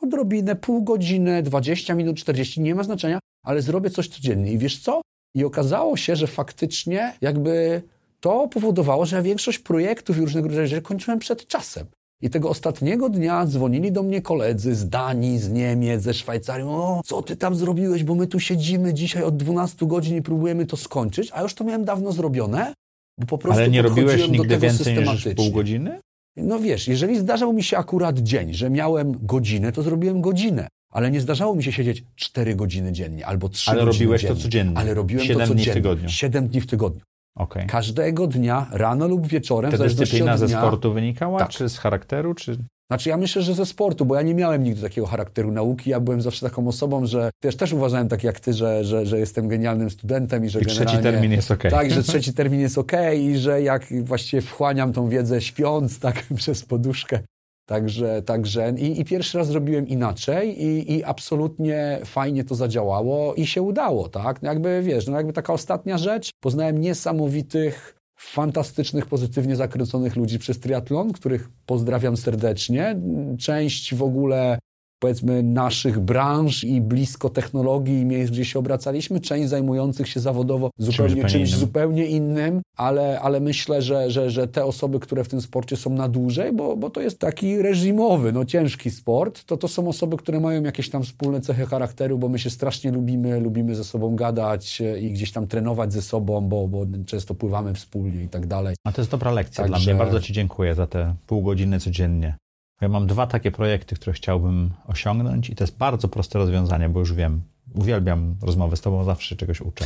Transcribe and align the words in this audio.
Odrobinę, 0.01 0.57
pół 0.57 0.85
godziny, 0.85 1.43
20 1.43 1.95
minut, 1.95 2.17
40, 2.17 2.61
nie 2.61 2.75
ma 2.75 2.83
znaczenia, 2.83 3.19
ale 3.45 3.63
zrobię 3.63 3.91
coś 3.91 4.09
codziennie. 4.09 4.53
I 4.53 4.59
wiesz 4.59 4.81
co? 4.81 5.01
I 5.35 5.45
okazało 5.45 5.97
się, 5.97 6.17
że 6.17 6.27
faktycznie 6.27 7.15
jakby 7.21 7.83
to 8.23 8.49
powodowało, 8.49 9.07
że 9.07 9.17
ja 9.17 9.23
większość 9.23 9.59
projektów 9.59 10.19
i 10.19 10.21
rodzaju 10.21 10.51
rzeczy 10.51 10.83
kończyłem 10.83 11.19
przed 11.19 11.47
czasem. 11.47 11.87
I 12.21 12.31
tego 12.31 12.49
ostatniego 12.51 13.09
dnia 13.09 13.47
dzwonili 13.47 13.93
do 13.93 14.03
mnie 14.03 14.23
koledzy 14.23 14.75
z 14.75 14.89
Danii, 14.89 15.39
z 15.39 15.51
Niemiec, 15.53 16.03
ze 16.03 16.15
Szwajcarii. 16.15 16.67
O, 16.67 17.01
co 17.05 17.23
ty 17.23 17.37
tam 17.37 17.55
zrobiłeś, 17.55 18.05
bo 18.05 18.15
my 18.15 18.27
tu 18.27 18.41
siedzimy 18.41 18.95
dzisiaj 18.95 19.23
od 19.23 19.37
12 19.37 19.87
godzin 19.87 20.17
i 20.17 20.23
próbujemy 20.23 20.67
to 20.67 20.77
skończyć, 20.77 21.31
a 21.33 21.43
już 21.43 21.55
to 21.55 21.65
miałem 21.65 21.85
dawno 21.85 22.13
zrobione, 22.13 22.75
bo 23.21 23.27
po 23.27 23.39
prostu 23.39 23.61
Ale 23.61 23.71
nie 23.71 23.83
robiłeś 23.83 24.29
nigdy 24.29 24.49
tego 24.49 24.61
więcej 24.61 24.99
niż 24.99 25.29
pół 25.37 25.51
godziny? 25.51 26.01
No 26.37 26.61
wiesz, 26.61 26.89
jeżeli 26.89 27.19
zdarzał 27.19 27.53
mi 27.53 27.63
się 27.63 27.79
akurat 27.79 28.19
dzień, 28.19 28.55
że 28.55 28.71
miałem 28.71 29.27
godzinę, 29.27 29.73
to 29.73 29.83
zrobiłem 29.83 30.21
godzinę. 30.21 30.69
Ale 30.93 31.11
nie 31.11 31.21
zdarzało 31.21 31.55
mi 31.55 31.65
się 31.65 31.73
siedzieć 31.73 32.05
4 32.17 32.55
godziny 32.55 32.93
dziennie 32.93 33.27
albo 33.27 33.49
3 33.49 33.71
Ale 33.71 33.85
godziny 33.85 33.93
robiłeś 34.05 34.23
to 34.23 34.29
dziennie. 34.29 34.43
codziennie. 34.43 34.79
Ale 34.79 34.95
robiłem 34.95 35.27
Siedem 35.27 35.49
to 35.49 35.55
dni 35.55 35.63
w 35.63 35.67
codziennie. 35.67 35.83
tygodniu. 35.83 36.09
7 36.09 36.49
dni 36.49 36.61
w 36.61 36.67
tygodniu. 36.67 37.01
Okej. 37.37 37.67
Każdego 37.67 38.27
dnia, 38.27 38.67
rano 38.73 39.09
lub 39.09 39.27
wieczorem, 39.27 39.71
Ta 39.73 39.79
dyscyplina 39.79 40.37
ze 40.37 40.47
dnia. 40.47 40.59
sportu 40.59 40.93
wynikała, 40.93 41.39
Tak. 41.39 41.49
czy 41.49 41.69
z 41.69 41.79
charakteru, 41.79 42.35
czy... 42.35 42.57
Znaczy 42.91 43.09
ja 43.09 43.17
myślę, 43.17 43.43
że 43.43 43.55
ze 43.55 43.67
sportu, 43.67 44.05
bo 44.05 44.15
ja 44.15 44.23
nie 44.23 44.35
miałem 44.35 44.65
nigdy 44.65 44.83
takiego 44.83 45.07
charakteru 45.07 45.53
nauki. 45.53 45.91
Ja 45.91 46.01
byłem 46.01 46.23
zawsze 46.23 46.49
taką 46.49 46.69
osobą, 46.69 47.07
że 47.07 47.31
wiesz, 47.45 47.57
też 47.57 47.73
uważałem 47.73 48.09
tak 48.09 48.25
jak 48.25 48.41
ty, 48.41 48.53
że, 48.53 48.85
że, 48.85 49.07
że 49.07 49.19
jestem 49.19 49.49
genialnym 49.49 49.91
studentem 49.91 50.45
i 50.45 50.49
że 50.49 50.61
I 50.61 50.67
trzeci 50.67 50.99
termin 50.99 51.33
jest 51.33 51.51
okej. 51.51 51.71
Tak, 51.71 51.91
że 51.91 52.03
trzeci 52.13 52.35
termin 52.35 52.61
jest 52.61 52.79
okej 52.79 53.25
i 53.25 53.39
że 53.39 53.63
jak 53.63 53.87
właściwie 54.05 54.43
wchłaniam 54.43 54.93
tą 54.93 55.09
wiedzę 55.09 55.41
śpiąc, 55.41 55.99
tak, 55.99 56.25
przez 56.37 56.65
poduszkę. 56.65 57.21
Także, 57.67 58.23
także 58.23 58.75
i, 58.79 59.01
i 59.01 59.05
pierwszy 59.05 59.39
raz 59.39 59.47
zrobiłem 59.47 59.89
inaczej 59.89 60.63
i, 60.63 60.93
i 60.93 61.05
absolutnie 61.05 62.01
fajnie 62.05 62.45
to 62.45 62.55
zadziałało 62.55 63.35
i 63.35 63.47
się 63.47 63.63
udało, 63.63 64.09
tak? 64.09 64.43
No 64.43 64.49
Jakby, 64.49 64.83
wiesz, 64.83 65.07
no 65.07 65.17
jakby 65.17 65.33
taka 65.33 65.53
ostatnia 65.53 65.99
rzecz, 65.99 66.31
poznałem 66.41 66.81
niesamowitych, 66.81 67.97
fantastycznych, 68.19 69.07
pozytywnie 69.07 69.57
zakręconych 69.57 70.17
ludzi 70.17 70.39
przez 70.39 70.61
triatlon, 70.61 71.13
których 71.13 71.49
pozdrawiam 71.67 72.17
serdecznie. 72.17 73.01
Część 73.39 73.95
w 73.95 74.03
ogóle 74.03 74.59
powiedzmy 75.03 75.43
naszych 75.43 76.01
branż 76.01 76.65
i 76.65 76.81
blisko 76.81 77.29
technologii 77.31 78.01
i 78.01 78.05
miejsc, 78.05 78.33
gdzie 78.33 78.45
się 78.45 78.59
obracaliśmy, 78.59 79.21
część 79.21 79.49
zajmujących 79.49 80.09
się 80.09 80.21
zawodowo 80.21 80.71
zupełnie 80.79 81.11
zupełnie 81.11 81.31
czymś 81.31 81.49
innym. 81.49 81.61
zupełnie 81.61 82.07
innym, 82.07 82.63
ale, 82.77 83.21
ale 83.21 83.41
myślę, 83.41 83.83
że, 83.83 84.11
że, 84.11 84.31
że 84.31 84.49
te 84.49 84.65
osoby, 84.65 85.01
które 85.01 85.25
w 85.25 85.29
tym 85.29 85.41
sporcie 85.41 85.77
są 85.77 85.91
na 85.91 86.09
dłużej, 86.09 86.53
bo, 86.53 86.77
bo 86.77 86.91
to 86.91 87.01
jest 87.01 87.19
taki 87.19 87.63
reżimowy, 87.63 88.33
no 88.33 88.45
ciężki 88.45 88.91
sport, 88.91 89.45
to 89.45 89.57
to 89.57 89.69
są 89.69 89.89
osoby, 89.89 90.17
które 90.17 90.41
mają 90.41 90.63
jakieś 90.63 90.91
tam 90.91 91.03
wspólne 91.03 91.41
cechy 91.41 91.67
charakteru, 91.67 92.19
bo 92.19 92.29
my 92.29 92.39
się 92.39 92.51
strasznie 92.51 92.91
lubimy, 92.91 93.41
lubimy 93.41 93.75
ze 93.75 93.85
sobą 93.85 94.17
gadać 94.17 94.81
e, 94.81 95.01
i 95.01 95.11
gdzieś 95.11 95.33
tam 95.33 95.47
trenować 95.47 95.93
ze 95.93 96.03
sobą, 96.03 96.41
bo, 96.41 96.69
bo 96.69 96.87
często 97.07 97.35
pływamy 97.35 97.75
wspólnie 97.75 98.23
i 98.23 98.29
tak 98.29 98.47
dalej. 98.47 98.77
A 98.85 98.93
to 98.93 99.01
jest 99.01 99.11
dobra 99.11 99.31
lekcja 99.31 99.65
dla 99.65 99.79
mnie. 99.79 99.95
Bardzo 99.95 100.21
Ci 100.21 100.33
dziękuję 100.33 100.75
za 100.75 100.87
te 100.87 101.15
pół 101.27 101.43
godziny 101.43 101.81
codziennie. 101.81 102.42
Ja 102.83 102.89
mam 102.89 103.07
dwa 103.07 103.27
takie 103.27 103.51
projekty, 103.51 103.95
które 103.95 104.13
chciałbym 104.13 104.71
osiągnąć 104.87 105.51
i 105.51 105.57
to 105.57 105.65
jest 105.65 105.77
bardzo 105.77 106.09
proste 106.09 106.39
rozwiązanie, 106.39 106.89
bo 106.89 107.01
już 107.01 107.13
wiem. 107.13 107.43
Uwielbiam 107.75 108.37
rozmowy 108.43 108.77
z 108.77 108.81
Tobą, 108.81 109.05
zawsze 109.05 109.37
czegoś 109.37 109.61
uczę. 109.61 109.85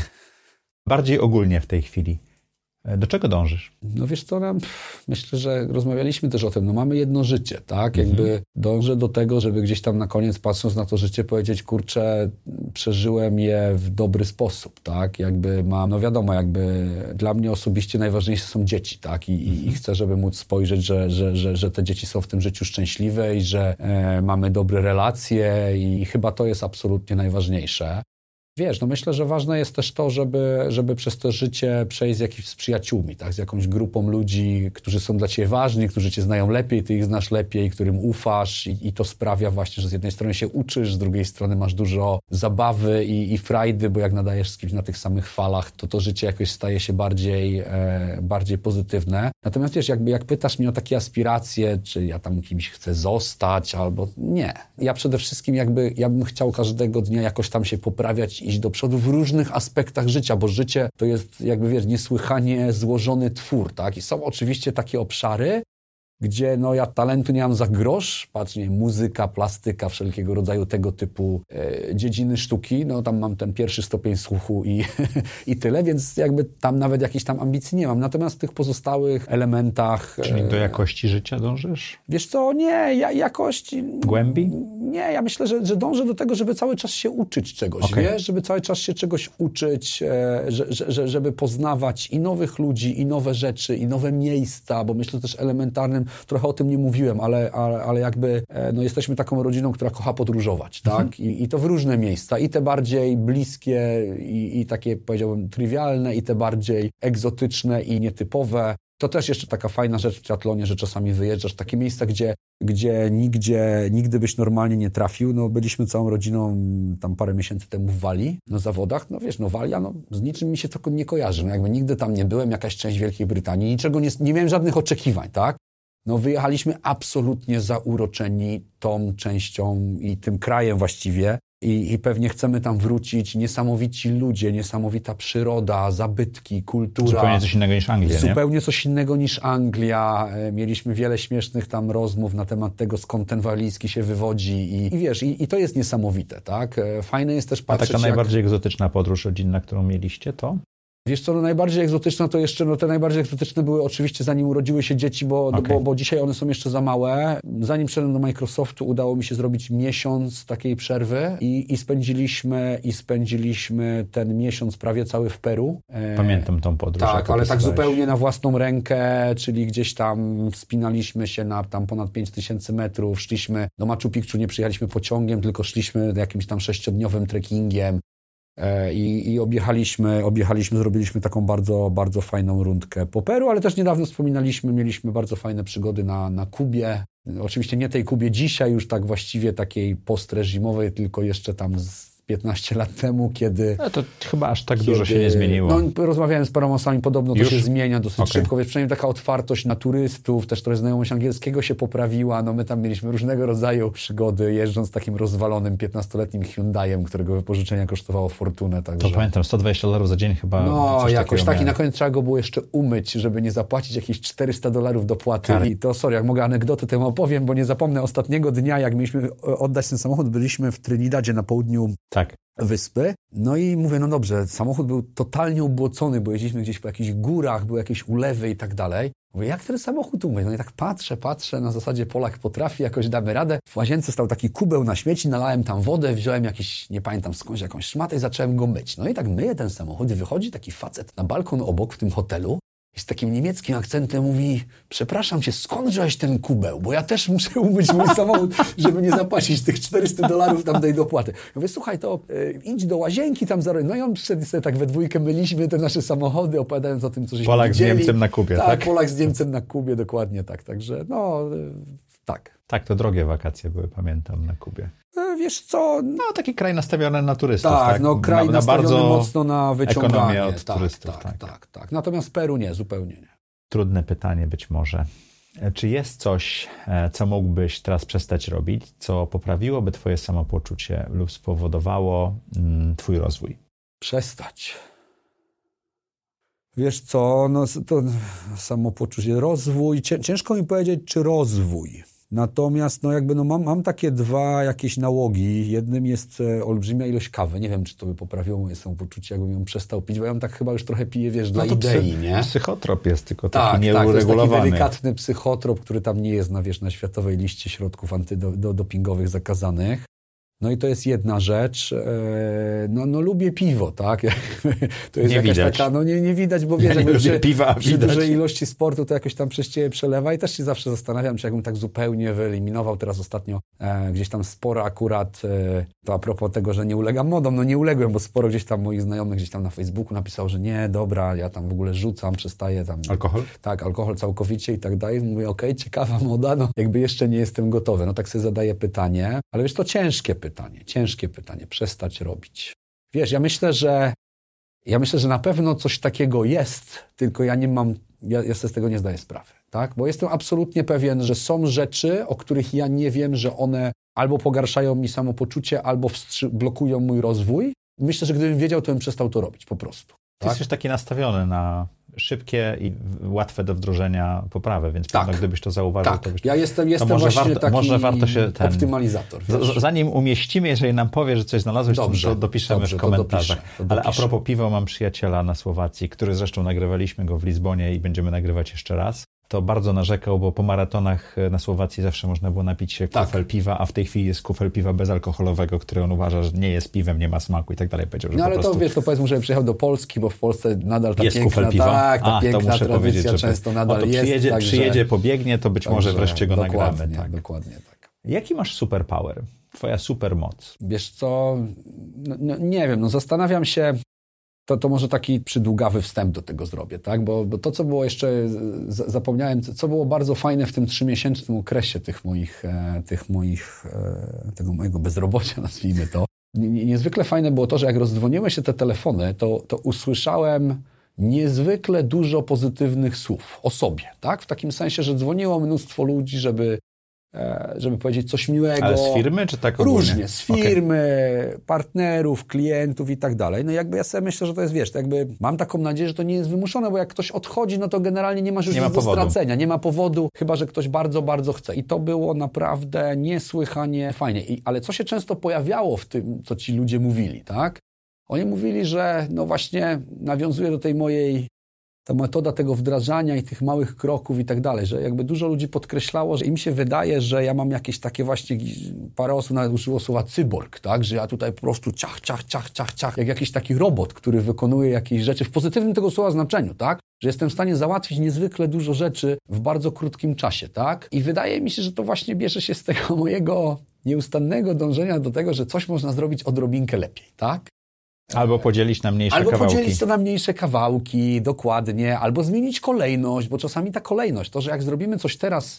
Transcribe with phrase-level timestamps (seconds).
[0.86, 2.18] Bardziej ogólnie w tej chwili.
[2.86, 3.72] E, Do czego dążysz?
[3.94, 4.58] No wiesz co, nam,
[5.08, 7.96] myślę, że rozmawialiśmy też o tym, no mamy jedno życie, tak?
[7.96, 12.30] Jakby dążę do tego, żeby gdzieś tam na koniec patrząc na to życie powiedzieć, kurczę,
[12.74, 15.18] przeżyłem je w dobry sposób, tak?
[15.18, 19.28] Jakby mam, no wiadomo, jakby dla mnie osobiście najważniejsze są dzieci, tak?
[19.28, 22.26] I, i, i chcę, żeby móc spojrzeć, że, że, że, że te dzieci są w
[22.26, 28.02] tym życiu szczęśliwe i że e, mamy dobre relacje i chyba to jest absolutnie najważniejsze.
[28.58, 32.20] Wiesz, no myślę, że ważne jest też to, żeby, żeby przez to życie przejść z
[32.20, 33.34] jakimś przyjaciółmi, tak?
[33.34, 37.04] z jakąś grupą ludzi, którzy są dla ciebie ważni, którzy cię znają lepiej, ty ich
[37.04, 40.94] znasz lepiej, którym ufasz i, i to sprawia właśnie, że z jednej strony się uczysz,
[40.94, 44.82] z drugiej strony masz dużo zabawy i, i frajdy, bo jak nadajesz z kimś na
[44.82, 49.30] tych samych falach, to to życie jakoś staje się bardziej, e, bardziej pozytywne.
[49.44, 53.74] Natomiast wiesz, jakby jak pytasz mnie o takie aspiracje, czy ja tam kimś chcę zostać,
[53.74, 54.52] albo nie.
[54.78, 58.70] Ja przede wszystkim jakby, ja bym chciał każdego dnia jakoś tam się poprawiać iść do
[58.70, 63.96] przodu w różnych aspektach życia, bo życie to jest jakby, wiesz, niesłychanie złożony twór, tak?
[63.96, 65.62] I są oczywiście takie obszary,
[66.20, 70.92] gdzie no ja talentu nie mam za grosz, patrz, nie, muzyka, plastyka, wszelkiego rodzaju tego
[70.92, 74.84] typu e, dziedziny sztuki, no tam mam ten pierwszy stopień słuchu i,
[75.46, 78.00] i tyle, więc jakby tam nawet jakichś tam ambicji nie mam.
[78.00, 80.16] Natomiast w tych pozostałych elementach...
[80.22, 81.98] Czyli do jakości życia dążysz?
[82.08, 83.74] Wiesz co, nie, ja, jakość...
[84.06, 84.46] Głębi?
[84.80, 88.04] Nie, ja myślę, że, że dążę do tego, żeby cały czas się uczyć czegoś, okay.
[88.04, 88.26] wiesz?
[88.26, 93.06] Żeby cały czas się czegoś uczyć, e, że, że, żeby poznawać i nowych ludzi, i
[93.06, 97.50] nowe rzeczy, i nowe miejsca, bo myślę też elementarnym trochę o tym nie mówiłem, ale,
[97.52, 101.06] ale, ale jakby e, no, jesteśmy taką rodziną, która kocha podróżować, tak?
[101.06, 101.30] Mhm.
[101.30, 106.14] I, I, to w różne miejsca, i te bardziej bliskie, i, i takie powiedziałbym trywialne,
[106.14, 108.76] i te bardziej egzotyczne i nietypowe.
[108.98, 112.34] To też jeszcze taka fajna rzecz w triatlonie, że czasami wyjeżdżasz w takie miejsca, gdzie,
[112.62, 115.32] gdzie nigdzie, nigdy byś normalnie nie trafił.
[115.32, 116.56] No, byliśmy całą rodziną
[117.00, 119.10] tam parę miesięcy temu w Walii na zawodach.
[119.10, 121.44] No wiesz, no Walia, no, z niczym mi się to nie kojarzy.
[121.44, 124.76] No, jakby nigdy tam nie byłem, jakaś część Wielkiej Brytanii, niczego nie, nie miałem żadnych
[124.76, 125.56] oczekiwań, tak?
[126.06, 131.38] No wyjechaliśmy absolutnie zauroczeni tą częścią i tym krajem właściwie.
[131.62, 133.34] I, I, pewnie chcemy tam wrócić.
[133.34, 137.10] Niesamowici ludzie, niesamowita przyroda, zabytki, kultura.
[137.10, 138.18] Zupełnie coś innego niż Anglia.
[138.18, 138.60] Zupełnie nie?
[138.60, 140.28] coś innego niż Anglia.
[140.32, 144.52] E, mieliśmy wiele śmiesznych tam rozmów na temat tego, skąd ten walijski się wywodzi.
[144.52, 146.78] I, i wiesz, i, i, to jest niesamowite, tak?
[146.78, 147.90] E, fajne jest też patrzeć.
[147.90, 148.44] A taka najbardziej jak...
[148.44, 150.58] egzotyczna podróż rodzinna, którą mieliście, to?
[151.06, 154.82] Wiesz co, no najbardziej egzotyczne to jeszcze, no te najbardziej egzotyczne były oczywiście zanim urodziły
[154.82, 155.62] się dzieci, bo, okay.
[155.62, 157.40] bo, bo dzisiaj one są jeszcze za małe.
[157.60, 162.92] Zanim wszedłem do Microsoftu udało mi się zrobić miesiąc takiej przerwy i, i spędziliśmy i
[162.92, 165.80] spędziliśmy ten miesiąc prawie cały w Peru.
[165.88, 167.10] E, Pamiętam tą podróż.
[167.12, 172.12] Tak, ale tak zupełnie na własną rękę, czyli gdzieś tam wspinaliśmy się na tam ponad
[172.12, 178.00] 5000 metrów, szliśmy do Machu Picchu, nie przyjechaliśmy pociągiem, tylko szliśmy jakimś tam sześciodniowym trekkingiem.
[178.56, 183.76] E, I, I, objechaliśmy, objechaliśmy, zrobiliśmy taką bardzo, bardzo fajną rundkę po Peru, ale też
[183.76, 187.04] niedawno wspominaliśmy, mieliśmy bardzo fajne przygody na, na Kubie.
[187.40, 192.74] Oczywiście nie tej Kubie dzisiaj, już tak właściwie takiej postreżimowej, tylko jeszcze tam z 15
[192.74, 193.76] lat temu, kiedy...
[193.78, 195.80] No to chyba aż tak kiedy, dużo się nie zmieniło.
[195.80, 197.50] No, rozmawiałem z paroma osobami, podobno to Już?
[197.50, 198.32] się zmienia dosyć okay.
[198.32, 202.64] szybko, więc przynajmniej taka otwartość na turystów, też trochę znajomość angielskiego się poprawiła, no my
[202.64, 208.82] tam mieliśmy różnego rodzaju przygody, jeżdżąc takim rozwalonym 15-letnim Hyundaiem, którego wypożyczenia kosztowało fortunę.
[208.82, 209.08] Także...
[209.08, 210.62] To pamiętam, 120 dolarów za dzień chyba.
[210.62, 214.20] No, jakoś tak i na koniec trzeba go było jeszcze umyć, żeby nie zapłacić jakieś
[214.20, 215.46] 400 dolarów dopłaty.
[215.46, 215.68] Kary.
[215.68, 219.28] I to, sorry, jak mogę anegdotę temu opowiem, bo nie zapomnę ostatniego dnia, jak mieliśmy
[219.42, 223.14] oddać ten samochód, byliśmy w Trinidadzie na południu tak wyspy.
[223.32, 227.64] No i mówię, no dobrze, samochód był totalnie ubłocony, bo jeździliśmy gdzieś po jakichś górach,
[227.64, 229.12] były jakieś ulewy i tak dalej.
[229.34, 230.46] Mówię, jak ten samochód umyć?
[230.46, 233.58] No i tak patrzę, patrzę, na zasadzie Polak potrafi, jakoś damy radę.
[233.68, 237.60] W łazience stał taki kubeł na śmieci, nalałem tam wodę, wziąłem jakiś, nie pamiętam skądś,
[237.60, 238.96] jakąś szmatę i zacząłem go myć.
[238.96, 242.10] No i tak myję ten samochód i wychodzi taki facet na balkon obok w tym
[242.10, 242.58] hotelu
[242.96, 246.80] i z takim niemieckim akcentem mówi, przepraszam cię, skąd wziąłeś ten kubeł?
[246.80, 250.94] Bo ja też muszę umyć mój samochód, żeby nie zapłacić tych 400 dolarów tam tej
[250.94, 251.32] dopłaty.
[251.32, 253.88] Ja mówię, słuchaj, to y, idź do łazienki tam zarobić.
[253.88, 257.26] No i on przyszedł sobie tak we dwójkę myliśmy te nasze samochody, opowiadając o tym,
[257.26, 257.94] co żeśmy Polak widzieli.
[257.94, 258.66] z Niemcem na Kubie, tak?
[258.66, 260.62] Tak, Polak z Niemcem na Kubie, dokładnie tak.
[260.62, 261.72] Także no, y,
[262.24, 262.55] tak.
[262.66, 264.90] Tak, to drogie wakacje były, pamiętam, na Kubie.
[265.16, 266.00] E, wiesz co?
[266.04, 267.70] No, taki kraj nastawiony na turystów.
[267.70, 268.02] Tak, tak?
[268.02, 270.44] no kraj na, na bardzo mocno na wyciąganie.
[270.44, 271.14] od tak, turystów.
[271.14, 271.92] Tak, tak, tak, tak.
[271.92, 273.36] Natomiast Peru nie, zupełnie nie.
[273.68, 275.04] Trudne pytanie być może.
[275.60, 281.32] E, czy jest coś, e, co mógłbyś teraz przestać robić, co poprawiłoby Twoje samopoczucie lub
[281.32, 283.58] spowodowało mm, Twój rozwój?
[283.98, 284.74] Przestać.
[286.76, 288.02] Wiesz co, no to
[288.56, 292.04] samopoczucie, rozwój, ciężko mi powiedzieć, czy rozwój.
[292.30, 295.70] Natomiast no jakby no mam, mam takie dwa jakieś nałogi.
[295.70, 297.60] Jednym jest e, olbrzymia ilość kawy.
[297.60, 300.40] Nie wiem, czy to by poprawiło moje samopoczucie, jakbym ją przestał pić, bo ja ją
[300.40, 302.40] tak chyba już trochę piję, wiesz, dla no idei, psy, nie?
[302.42, 304.26] Psychotrop jest tylko taki tak, nieuregulowany.
[304.26, 307.70] Tak, to jest taki delikatny psychotrop, który tam nie jest na, wiesz, na światowej liście
[307.70, 310.04] środków antydopingowych zakazanych.
[310.60, 311.92] No i to jest jedna rzecz.
[311.92, 314.22] E, no, no lubię piwo, tak?
[315.12, 315.76] To jest nie jakaś widać.
[315.78, 318.10] taka, no nie, nie widać, bo wiesz, Ja lubię przy, piwa, przy widać.
[318.10, 321.46] dużej ilości sportu to jakoś tam przez ciebie przelewa i też się zawsze zastanawiam, czy
[321.46, 326.52] jakbym tak zupełnie wyeliminował teraz ostatnio e, gdzieś tam sporo akurat, e, to a propos
[326.52, 329.50] tego, że nie ulegam modom, no nie uległem, bo sporo gdzieś tam moich znajomych gdzieś
[329.50, 333.00] tam na Facebooku napisało, że nie, dobra, ja tam w ogóle rzucam, przestaję tam...
[333.08, 333.42] Alkohol?
[333.60, 335.20] Tak, alkohol całkowicie i tak dalej.
[335.20, 338.06] Mówię, okej, ciekawa moda, no jakby jeszcze nie jestem gotowy.
[338.06, 340.45] No tak sobie zadaję pytanie, ale wiesz, to ciężkie pytanie,
[340.84, 342.72] ciężkie pytanie, przestać robić.
[343.14, 344.14] Wiesz, ja myślę, że
[344.86, 348.70] ja myślę, że na pewno coś takiego jest, tylko ja nie mam, ja, ja sobie
[348.70, 349.94] z tego nie zdaję sprawy, tak?
[349.96, 354.38] Bo jestem absolutnie pewien, że są rzeczy, o których ja nie wiem, że one albo
[354.38, 356.10] pogarszają mi samopoczucie, albo
[356.52, 357.72] blokują mój rozwój.
[358.00, 360.14] Myślę, że gdybym wiedział, to bym przestał to robić po prostu.
[360.14, 360.50] Ty Tak?
[360.50, 361.86] jesteś taki nastawiony na
[362.18, 362.92] szybkie i
[363.22, 365.22] łatwe do wdrożenia poprawy, więc Tak.
[365.26, 366.44] pewno gdybyś to zauważył, Tak, to byś...
[366.44, 369.42] ja jestem, jestem może właśnie warto- taki może warto się ten- optymalizator.
[369.48, 369.76] Wiesz.
[369.76, 373.06] z- Zanim umieścimy, jeżeli nam powie, że coś znalazłeś, Dobrze, to dopiszemy dobrze, w to
[373.06, 373.58] komentarzach.
[373.58, 374.22] dopiszę, to Ale a dopiszę.
[374.22, 378.70] propos piwa, mam przyjaciela na Słowacji, który zresztą nagrywaliśmy go w Lizbonie i będziemy nagrywać
[378.70, 379.24] jeszcze raz.
[379.48, 383.26] To bardzo narzekał, bo po maratonach e, na Słowacji zawsze można było napić się Tak.
[383.26, 386.68] kufel piwa, a w tej chwili jest kufel piwa bezalkoholowego, który on uważa, że nie
[386.68, 388.06] jest piwem, nie ma smaku i tak dalej.
[388.06, 390.38] Powiedział, że No ale to prostu wiesz, to powiedzmy, że przyjechał do Polski, bo w
[390.38, 391.84] Polsce nadal ta jest piękna, kufel piwa.
[391.84, 394.18] tak, ta a, piękna to muszę powiedzieć, że często nadal to jest.
[394.18, 397.16] przyjedzie, także, przyjedzie, pobiegnie, to być może wreszcie go dokładnie, nagramy.
[397.16, 397.30] Tak.
[397.30, 398.10] Dokładnie tak.
[398.24, 399.42] Jaki masz superpower?
[399.74, 400.76] Twoja supermoc?
[400.80, 401.56] Wiesz co,
[402.16, 403.94] no, no, nie wiem, no zastanawiam się,
[404.66, 407.24] to, to może taki przydługawy wstęp do tego zrobię, tak?
[407.24, 408.48] Bo, bo to, co było jeszcze,
[408.88, 413.86] zapomniałem, co było bardzo fajne w tym trzymiesięcznym okresie tych moich, e, tych moich,
[414.48, 416.24] e, tego mojego bezrobocia, nazwijmy to.
[416.54, 420.82] Nie- Niezwykle fajne było to, że jak rozdzwoniły się te telefony, to, to usłyszałem
[421.18, 424.42] niezwykle dużo pozytywnych słów o sobie, tak?
[424.42, 426.78] W takim sensie, że dzwoniło mnóstwo ludzi, żeby,
[427.76, 428.86] żeby powiedzieć coś miłego.
[428.86, 429.98] Ale z firmy, czy tak ogólnie?
[429.98, 433.64] Różnie, z firmy, partnerów, klientów i tak dalej.
[433.64, 436.22] No jakby ja sobie myślę, że to jest, wiesz, jakby mam taką nadzieję, że to
[436.22, 438.86] nie jest wymuszone, bo jak ktoś odchodzi, no to generalnie nie masz już Nie ma
[438.86, 439.20] nic do powodu.
[439.20, 441.74] stracenia, nie ma powodu, chyba, że ktoś bardzo, bardzo chce.
[441.74, 444.40] I to było naprawdę niesłychanie fajnie.
[444.44, 447.78] I, ale co się często pojawiało w tym, co ci ludzie mówili, tak?
[448.28, 451.48] Oni mówili, że no właśnie nawiązuje do tej mojej
[452.06, 455.68] ta metoda tego wdrażania i tych małych kroków i tak dalej, że jakby dużo ludzi
[455.68, 458.58] podkreślało, że im się wydaje, że ja mam jakieś takie właśnie,
[459.16, 462.70] parę osób nawet użyło słowa cyborg, tak, że ja tutaj po prostu ciach, ciach, ciach,
[462.70, 466.74] ciach, ciach, jak jakiś taki robot, który wykonuje jakieś rzeczy w pozytywnym tego słowa znaczeniu,
[466.74, 471.22] tak, że jestem w stanie załatwić niezwykle dużo rzeczy w bardzo krótkim czasie, tak, i
[471.22, 475.54] wydaje mi się, że to właśnie bierze się z tego mojego nieustannego dążenia do tego,
[475.54, 477.68] że coś można zrobić odrobinkę lepiej, tak,
[478.34, 479.74] Albo podzielić na mniejsze Albo kawałki.
[479.74, 484.70] podzielić to na mniejsze kawałki, dokładnie, albo zmienić kolejność, bo czasami ta kolejność, to, że
[484.70, 485.78] jak zrobimy coś teraz,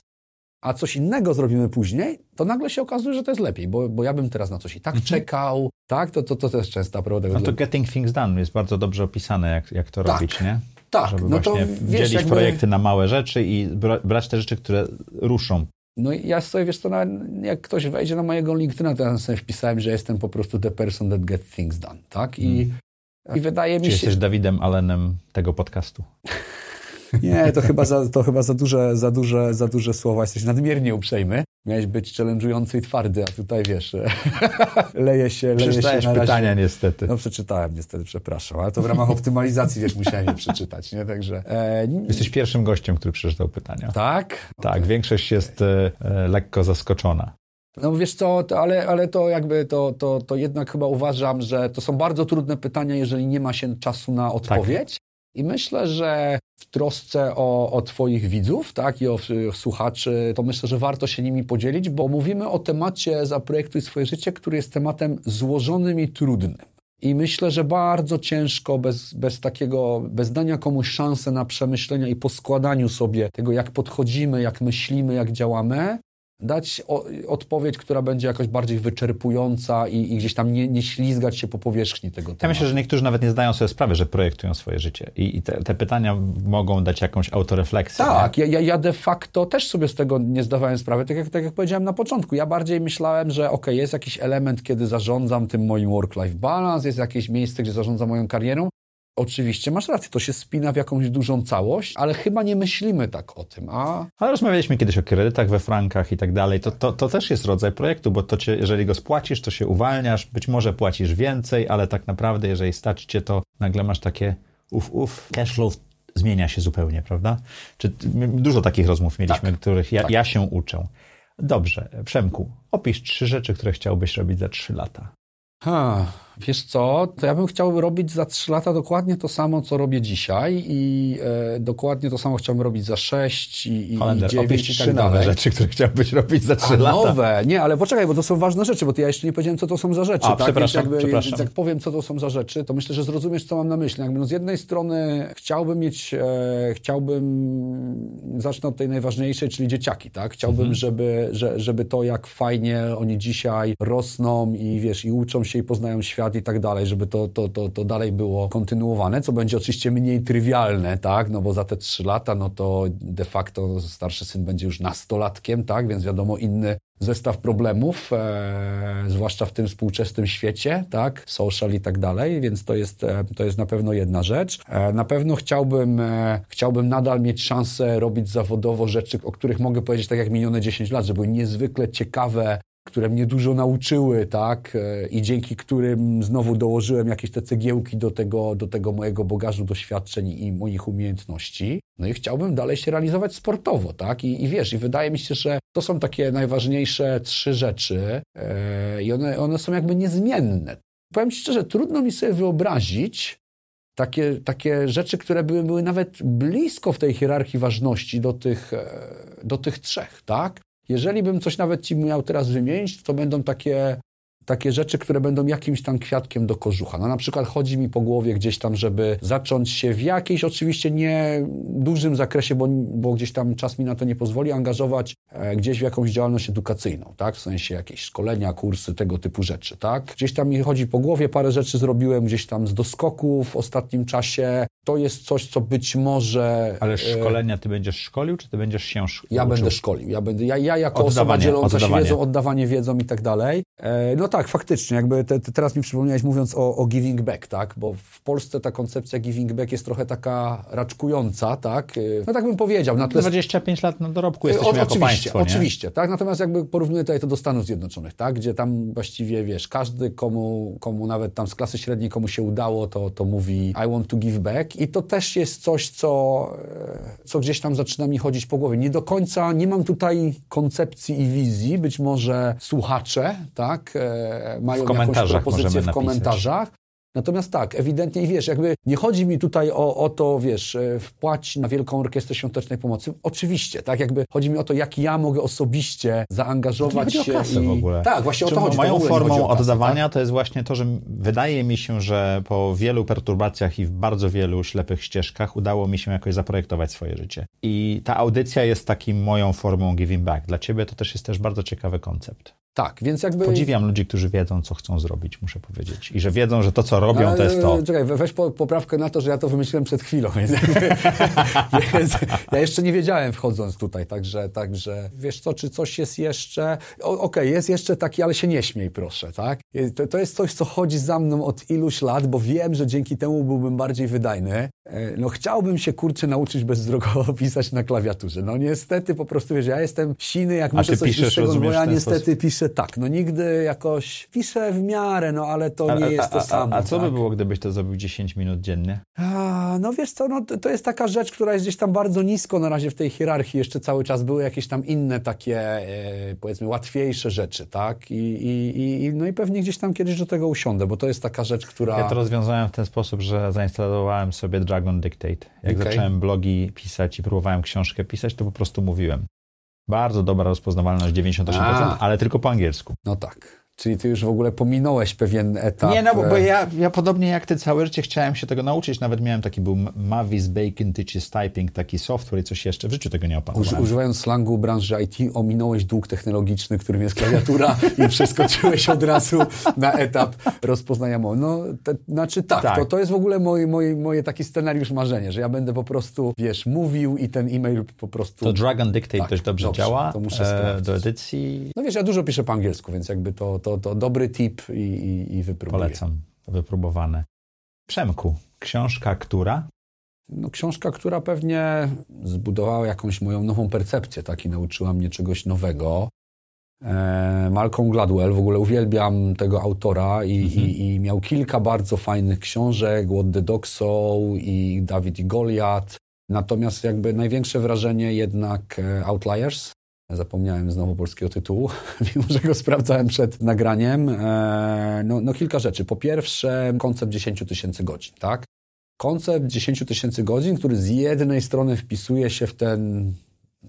[0.63, 4.03] a coś innego zrobimy później, to nagle się okazuje, że to jest lepiej, bo, bo
[4.03, 6.11] ja bym teraz na coś i tak czekał, tak?
[6.11, 7.27] To, to, to też często prawda.
[7.27, 7.43] Mhm.
[7.43, 10.15] No to Getting Things Done jest bardzo dobrze opisane, jak, jak to Tak.
[10.21, 10.59] robić, nie?
[10.89, 14.37] tak, Żeby no to wiesz, dzielić jakby, projekty na małe rzeczy i bra- brać te
[14.37, 14.87] rzeczy, które
[15.21, 15.65] ruszą.
[15.97, 17.09] No i ja sobie, wiesz, to nawet
[17.43, 20.71] jak ktoś wejdzie na mojego LinkedIna, to ja sobie wpisałem, że jestem po prostu the
[20.71, 22.39] person that get things done, tak?
[22.39, 22.71] I,
[23.35, 23.95] i wydaje mi Czy się...
[23.95, 26.03] jesteś Dawidem Allenem tego podcastu?
[27.23, 30.23] Nie, to chyba za, to chyba za, duże, za, duże, za duże słowa.
[30.23, 31.43] Jesteś nadmiernie uprzejmy.
[31.67, 33.95] Miałeś być challenge'ujący i twardy, a tutaj wiesz,
[34.93, 36.21] leje się, leje się Przeczytałeś na razie.
[36.21, 37.07] pytania niestety.
[37.07, 41.05] No przeczytałem niestety, przepraszam, ale to w ramach optymalizacji, wiesz, musiałem je przeczytać, nie?
[41.05, 41.43] Także...
[41.49, 43.91] E, Jesteś pierwszym gościem, który przeczytał pytania.
[43.91, 44.53] tak?
[44.61, 47.33] Tak, większość jest e, e, lekko zaskoczona.
[47.81, 51.69] No wiesz co, to, ale, ale to jakby to, to, to jednak chyba uważam, że
[51.69, 54.97] to są bardzo trudne pytania, jeżeli nie ma się czasu na odpowiedź.
[55.37, 59.17] I myślę, że w trosce o, o Twoich widzów tak, i o,
[59.49, 64.05] o słuchaczy, to myślę, że warto się nimi podzielić, bo mówimy o temacie Zaprojektuj swoje
[64.05, 66.57] życie, który jest tematem złożonym i trudnym.
[67.01, 72.15] I myślę, że bardzo ciężko bez, bez takiego, bez dania komuś szansy na przemyślenia i
[72.15, 75.99] poskładaniu sobie tego, jak podchodzimy, jak myślimy, jak działamy,
[76.39, 81.37] dać o, odpowiedź, która będzie jakoś bardziej wyczerpująca i, i gdzieś tam nie, nie ślizgać
[81.37, 82.47] się po powierzchni tego Ja tematu.
[82.47, 85.11] myślę, że niektórzy nawet nie zdają sobie sprawy, że projektują swoje życie.
[85.15, 88.05] I, i te, te pytania mogą dać jakąś autorefleksję.
[88.05, 91.29] Tak, ja, ja, ja de facto też sobie z tego nie zdawałem sprawy, tak jak,
[91.29, 92.35] tak jak powiedziałem na początku.
[92.35, 96.97] Ja bardziej myślałem, że ok, jest jakiś element, kiedy zarządzam tym moim work-life balance, jest
[96.97, 98.69] jakieś miejsce, gdzie zarządzam moją karierą.
[99.17, 103.37] Oczywiście, masz rację, to się spina w jakąś dużą całość, ale chyba nie myślimy tak
[103.37, 104.05] o tym, a...
[104.17, 106.59] Ale rozmawialiśmy kiedyś o kredytach we frankach i tak dalej.
[106.59, 109.67] To, to, to też jest rodzaj projektu, bo to cię, jeżeli go spłacisz, to się
[109.67, 114.35] uwalniasz, być może płacisz więcej, ale tak naprawdę, jeżeli stać cię, to nagle masz takie
[114.71, 115.73] uf, uf, cashflow
[116.15, 117.37] zmienia się zupełnie, prawda?
[117.77, 117.89] Czy,
[118.27, 119.59] dużo takich rozmów mieliśmy, Tak.
[119.59, 120.11] których ja, Tak.
[120.11, 120.87] ja się uczę.
[121.39, 125.11] Dobrze, Przemku, opisz trzy rzeczy, które chciałbyś robić za trzy lata.
[125.63, 126.05] Ha,
[126.39, 130.01] wiesz co, to ja bym chciał robić za 3 lata dokładnie to samo, co robię
[130.01, 131.17] dzisiaj i
[131.55, 134.77] e, dokładnie to samo chciałbym robić za 6 i, i, Holender, i 9 opisz i
[134.85, 135.23] tak nowe dalej.
[135.25, 136.95] rzeczy, które chciałbyś robić za trzy A, lata.
[137.07, 139.57] nowe, nie, ale poczekaj, bo to są ważne rzeczy, bo to ja jeszcze nie powiedziałem,
[139.57, 140.27] co to są za rzeczy.
[140.27, 140.45] A, tak?
[140.45, 141.29] przepraszam, jakby, przepraszam.
[141.31, 143.77] Więc jak powiem, co to są za rzeczy, to myślę, że zrozumiesz, co mam na
[143.77, 144.03] myśli.
[144.03, 150.11] Jakby, no, z jednej strony chciałbym mieć, e, chciałbym, zacznę od tej najważniejszej, czyli dzieciaki,
[150.11, 150.33] tak?
[150.33, 150.75] Chciałbym, Mhm.
[150.75, 155.63] żeby, że, żeby to, jak fajnie oni dzisiaj rosną i wiesz, i uczą się i
[155.63, 159.57] poznają świat i tak dalej, żeby to, to, to, to dalej było kontynuowane, co będzie
[159.57, 161.29] oczywiście mniej trywialne, tak?
[161.29, 165.63] No bo za te trzy lata, no to de facto starszy syn będzie już nastolatkiem,
[165.63, 165.87] tak?
[165.87, 171.97] Więc wiadomo, inny zestaw problemów, e, zwłaszcza w tym współczesnym świecie, tak, social i tak
[171.97, 174.59] dalej, więc to jest, e, to jest na pewno jedna rzecz.
[174.69, 179.81] E, na pewno chciałbym, e, chciałbym nadal mieć szansę robić zawodowo rzeczy, o których mogę
[179.81, 184.75] powiedzieć tak jak minione 10 lat, że były niezwykle ciekawe, które mnie dużo nauczyły, tak,
[184.75, 189.65] e, i dzięki którym znowu dołożyłem jakieś te cegiełki do tego, do tego mojego bagażu
[189.65, 191.79] doświadczeń i moich umiejętności.
[191.99, 195.35] No i chciałbym dalej się realizować sportowo, tak, i, i wiesz, i wydaje mi się,
[195.35, 200.77] że to są takie najważniejsze trzy rzeczy e, i one, one są jakby niezmienne.
[201.13, 203.39] Powiem Ci szczerze, trudno mi sobie wyobrazić
[203.97, 208.85] takie, takie rzeczy, które były, były nawet blisko w tej hierarchii ważności do tych, e,
[209.43, 210.61] do tych trzech, tak?
[210.89, 213.97] Jeżeli bym coś nawet Ci miał teraz wymienić, to będą takie,
[214.45, 216.97] takie rzeczy, które będą jakimś tam kwiatkiem do kożucha.
[216.97, 220.91] No na przykład chodzi mi po głowie gdzieś tam, żeby zacząć się w jakiejś oczywiście
[220.91, 225.55] nie dużym zakresie, bo, bo gdzieś tam czas mi na to nie pozwoli, angażować e,
[225.55, 227.35] gdzieś w jakąś działalność edukacyjną, tak?
[227.35, 230.05] W sensie jakieś szkolenia, kursy, tego typu rzeczy, tak?
[230.15, 234.05] Gdzieś tam mi chodzi po głowie, parę rzeczy zrobiłem gdzieś tam z doskoku w ostatnim
[234.05, 234.67] czasie.
[234.87, 236.77] To jest coś, co być może...
[236.79, 240.09] Ale e, szkolenia ty będziesz szkolił, czy ty będziesz się sz- ja będę szkolił.
[240.09, 242.03] Ja, będę, ja, ja jako osoba Oddawanie, dzieląca się oddawanie.
[242.03, 243.63] wiedzą, oddawanie wiedzą i tak dalej.
[243.77, 244.95] E, no tak, faktycznie.
[244.95, 247.73] Jakby te, te, teraz mi przypomniałeś mówiąc o, o giving back, tak?
[247.77, 251.97] Bo w Polsce ta koncepcja giving back jest trochę taka raczkująca, tak?
[251.97, 252.97] E, No tak bym powiedział.
[252.97, 255.43] Na tle 25 lat na dorobku o- jesteśmy jako oczywiście, państwo, nie?
[255.45, 256.09] oczywiście, tak?
[256.09, 258.35] Natomiast jakby porównuję tutaj to do Stanów Zjednoczonych, tak?
[258.35, 262.87] Gdzie tam właściwie, wiesz, każdy, komu, komu nawet tam z klasy średniej, komu się udało,
[262.87, 266.09] to, to mówi I want to give back i to też jest coś, co,
[267.21, 268.77] e, co gdzieś tam zaczyna mi chodzić po głowie.
[268.77, 273.66] Nie do końca, nie mam tutaj koncepcji i wizji, być może słuchacze, tak?
[273.95, 275.93] E, mają jakąś propozycję w napisać.
[275.93, 276.71] komentarzach.
[277.17, 280.99] Natomiast tak, ewidentnie, i wiesz, jakby nie chodzi mi tutaj o, o to, wiesz, e,
[280.99, 283.13] wpłać na Wielką Orkiestrę Świątecznej Pomocy.
[283.23, 287.31] Oczywiście, tak, jakby chodzi mi o to, jak ja mogę osobiście zaangażować To nie się.
[287.31, 287.67] o kasę i...
[287.67, 288.01] w ogóle.
[288.01, 288.77] Tak, właśnie o to chodzi.
[288.77, 293.05] Moją formą kasę, oddawania to jest właśnie to, że wydaje mi się, że po wielu
[293.05, 297.45] perturbacjach i w bardzo wielu ślepych ścieżkach udało mi się jakoś zaprojektować swoje życie.
[297.61, 300.47] I ta audycja jest takim moją formą giving back.
[300.47, 302.56] Dla ciebie to też jest też bardzo ciekawy koncept.
[302.77, 303.45] Tak, więc jakby...
[303.45, 306.11] Podziwiam ludzi, którzy wiedzą, co chcą zrobić, muszę powiedzieć.
[306.11, 307.73] I że wiedzą, że to, co robią, to jest to.
[307.73, 310.51] Ale, Czekaj, we- weź po, poprawkę na to, że ja to wymyśliłem przed chwilą, więc,
[311.93, 312.17] więc
[312.51, 317.51] ja jeszcze nie wiedziałem wchodząc tutaj, także, także wiesz co, czy coś jest jeszcze, okej,
[317.51, 319.59] jest jeszcze taki, ale się nie śmiej proszę, tak?
[319.95, 323.17] To, to jest coś, co chodzi za mną od iluś lat, bo wiem, że dzięki
[323.17, 324.69] temu byłbym bardziej wydajny.
[324.85, 328.41] E, No chciałbym się, kurczę, nauczyć bezdrogowo pisać na klawiaturze.
[328.41, 331.53] No niestety po prostu, wiesz, ja jestem siny, jak muszę ty coś piszesz, wyższego, bo
[331.53, 332.39] rozumiesz, ja niestety sposób?
[332.41, 336.41] piszę tak, no nigdy jakoś, piszę w miarę, no ale to nie jest to a,
[336.41, 336.75] samo.
[336.75, 337.05] A, a co tak?
[337.05, 338.99] by było, gdybyś to zrobił 10 minut dziennie?
[339.17, 342.59] A, no wiesz co, no, to, jest taka rzecz, która jest gdzieś tam bardzo nisko
[342.59, 343.57] na razie w tej hierarchii.
[343.57, 348.11] Jeszcze cały czas były jakieś tam inne takie, e, powiedzmy, łatwiejsze rzeczy, tak?
[348.11, 351.23] I, i, i, no i pewnie gdzieś tam kiedyś do tego usiądę, bo to jest
[351.23, 351.99] taka rzecz, która...
[351.99, 355.49] Ja to rozwiązałem w ten sposób, że zainstalowałem sobie Dragon Dictate.
[355.63, 355.83] Jak Okej.
[355.83, 359.25] zacząłem blogi pisać i próbowałem książkę pisać, to po prostu mówiłem.
[359.87, 361.97] Bardzo dobra rozpoznawalność, 98%, A.
[361.99, 362.95] ale tylko po angielsku.
[363.05, 363.56] No tak.
[363.77, 365.91] Czyli ty już w ogóle pominąłeś pewien etap.
[365.91, 368.63] Nie, no bo, bo e, ja, ja podobnie jak ty całe życie chciałem się tego
[368.63, 368.99] nauczyć.
[368.99, 372.87] Nawet miałem taki był Mavis Bacon Teaches Typing, taki software i coś jeszcze.
[372.87, 373.83] W życiu tego nie Uż, opanowałem.
[373.83, 377.75] używając slangu branży IT, ominąłeś dług technologiczny, którym jest klawiatura
[378.05, 379.39] i przeskoczyłeś od razu
[379.77, 381.37] na etap rozpoznania mowy.
[381.37, 382.75] No, te, znaczy tak, Tak.
[382.79, 385.83] To, to jest w ogóle moje, moje, moje taki scenariusz marzenie, że ja będę po
[385.83, 388.45] prostu, wiesz, mówił i ten e-mail po prostu...
[388.45, 390.85] To Dragon Dictate Tak, dość dobrze, dobrze, działa to muszę e, sprawdzić.
[390.85, 391.71] do edycji.
[391.75, 394.73] No wiesz, ja dużo piszę po angielsku, więc jakby to, to, to dobry tip i,
[394.73, 395.83] i, i wypróbuję.
[395.83, 397.23] Polecam, wypróbowane.
[397.87, 399.67] Przemku, książka, która?
[400.29, 401.89] No, książka, która pewnie
[402.23, 406.09] zbudowała jakąś moją nową percepcję, tak, i nauczyła mnie czegoś nowego.
[406.83, 412.39] E, Malcolm Gladwell, w ogóle uwielbiam tego autora i, i, i miał kilka bardzo fajnych
[412.39, 415.97] książek, What the Dog Saw i Dawid i Goliat.
[416.29, 419.71] Natomiast jakby największe wrażenie jednak e, Outliers.
[420.11, 421.69] Zapomniałem znowu polskiego tytułu,
[422.15, 424.09] mimo że go sprawdzałem przed nagraniem.
[424.09, 425.85] E, no, no kilka rzeczy.
[425.85, 428.45] Po pierwsze, koncept 10 tysięcy godzin, tak?
[428.97, 433.13] Koncept 10 tysięcy godzin, który z jednej strony wpisuje się w ten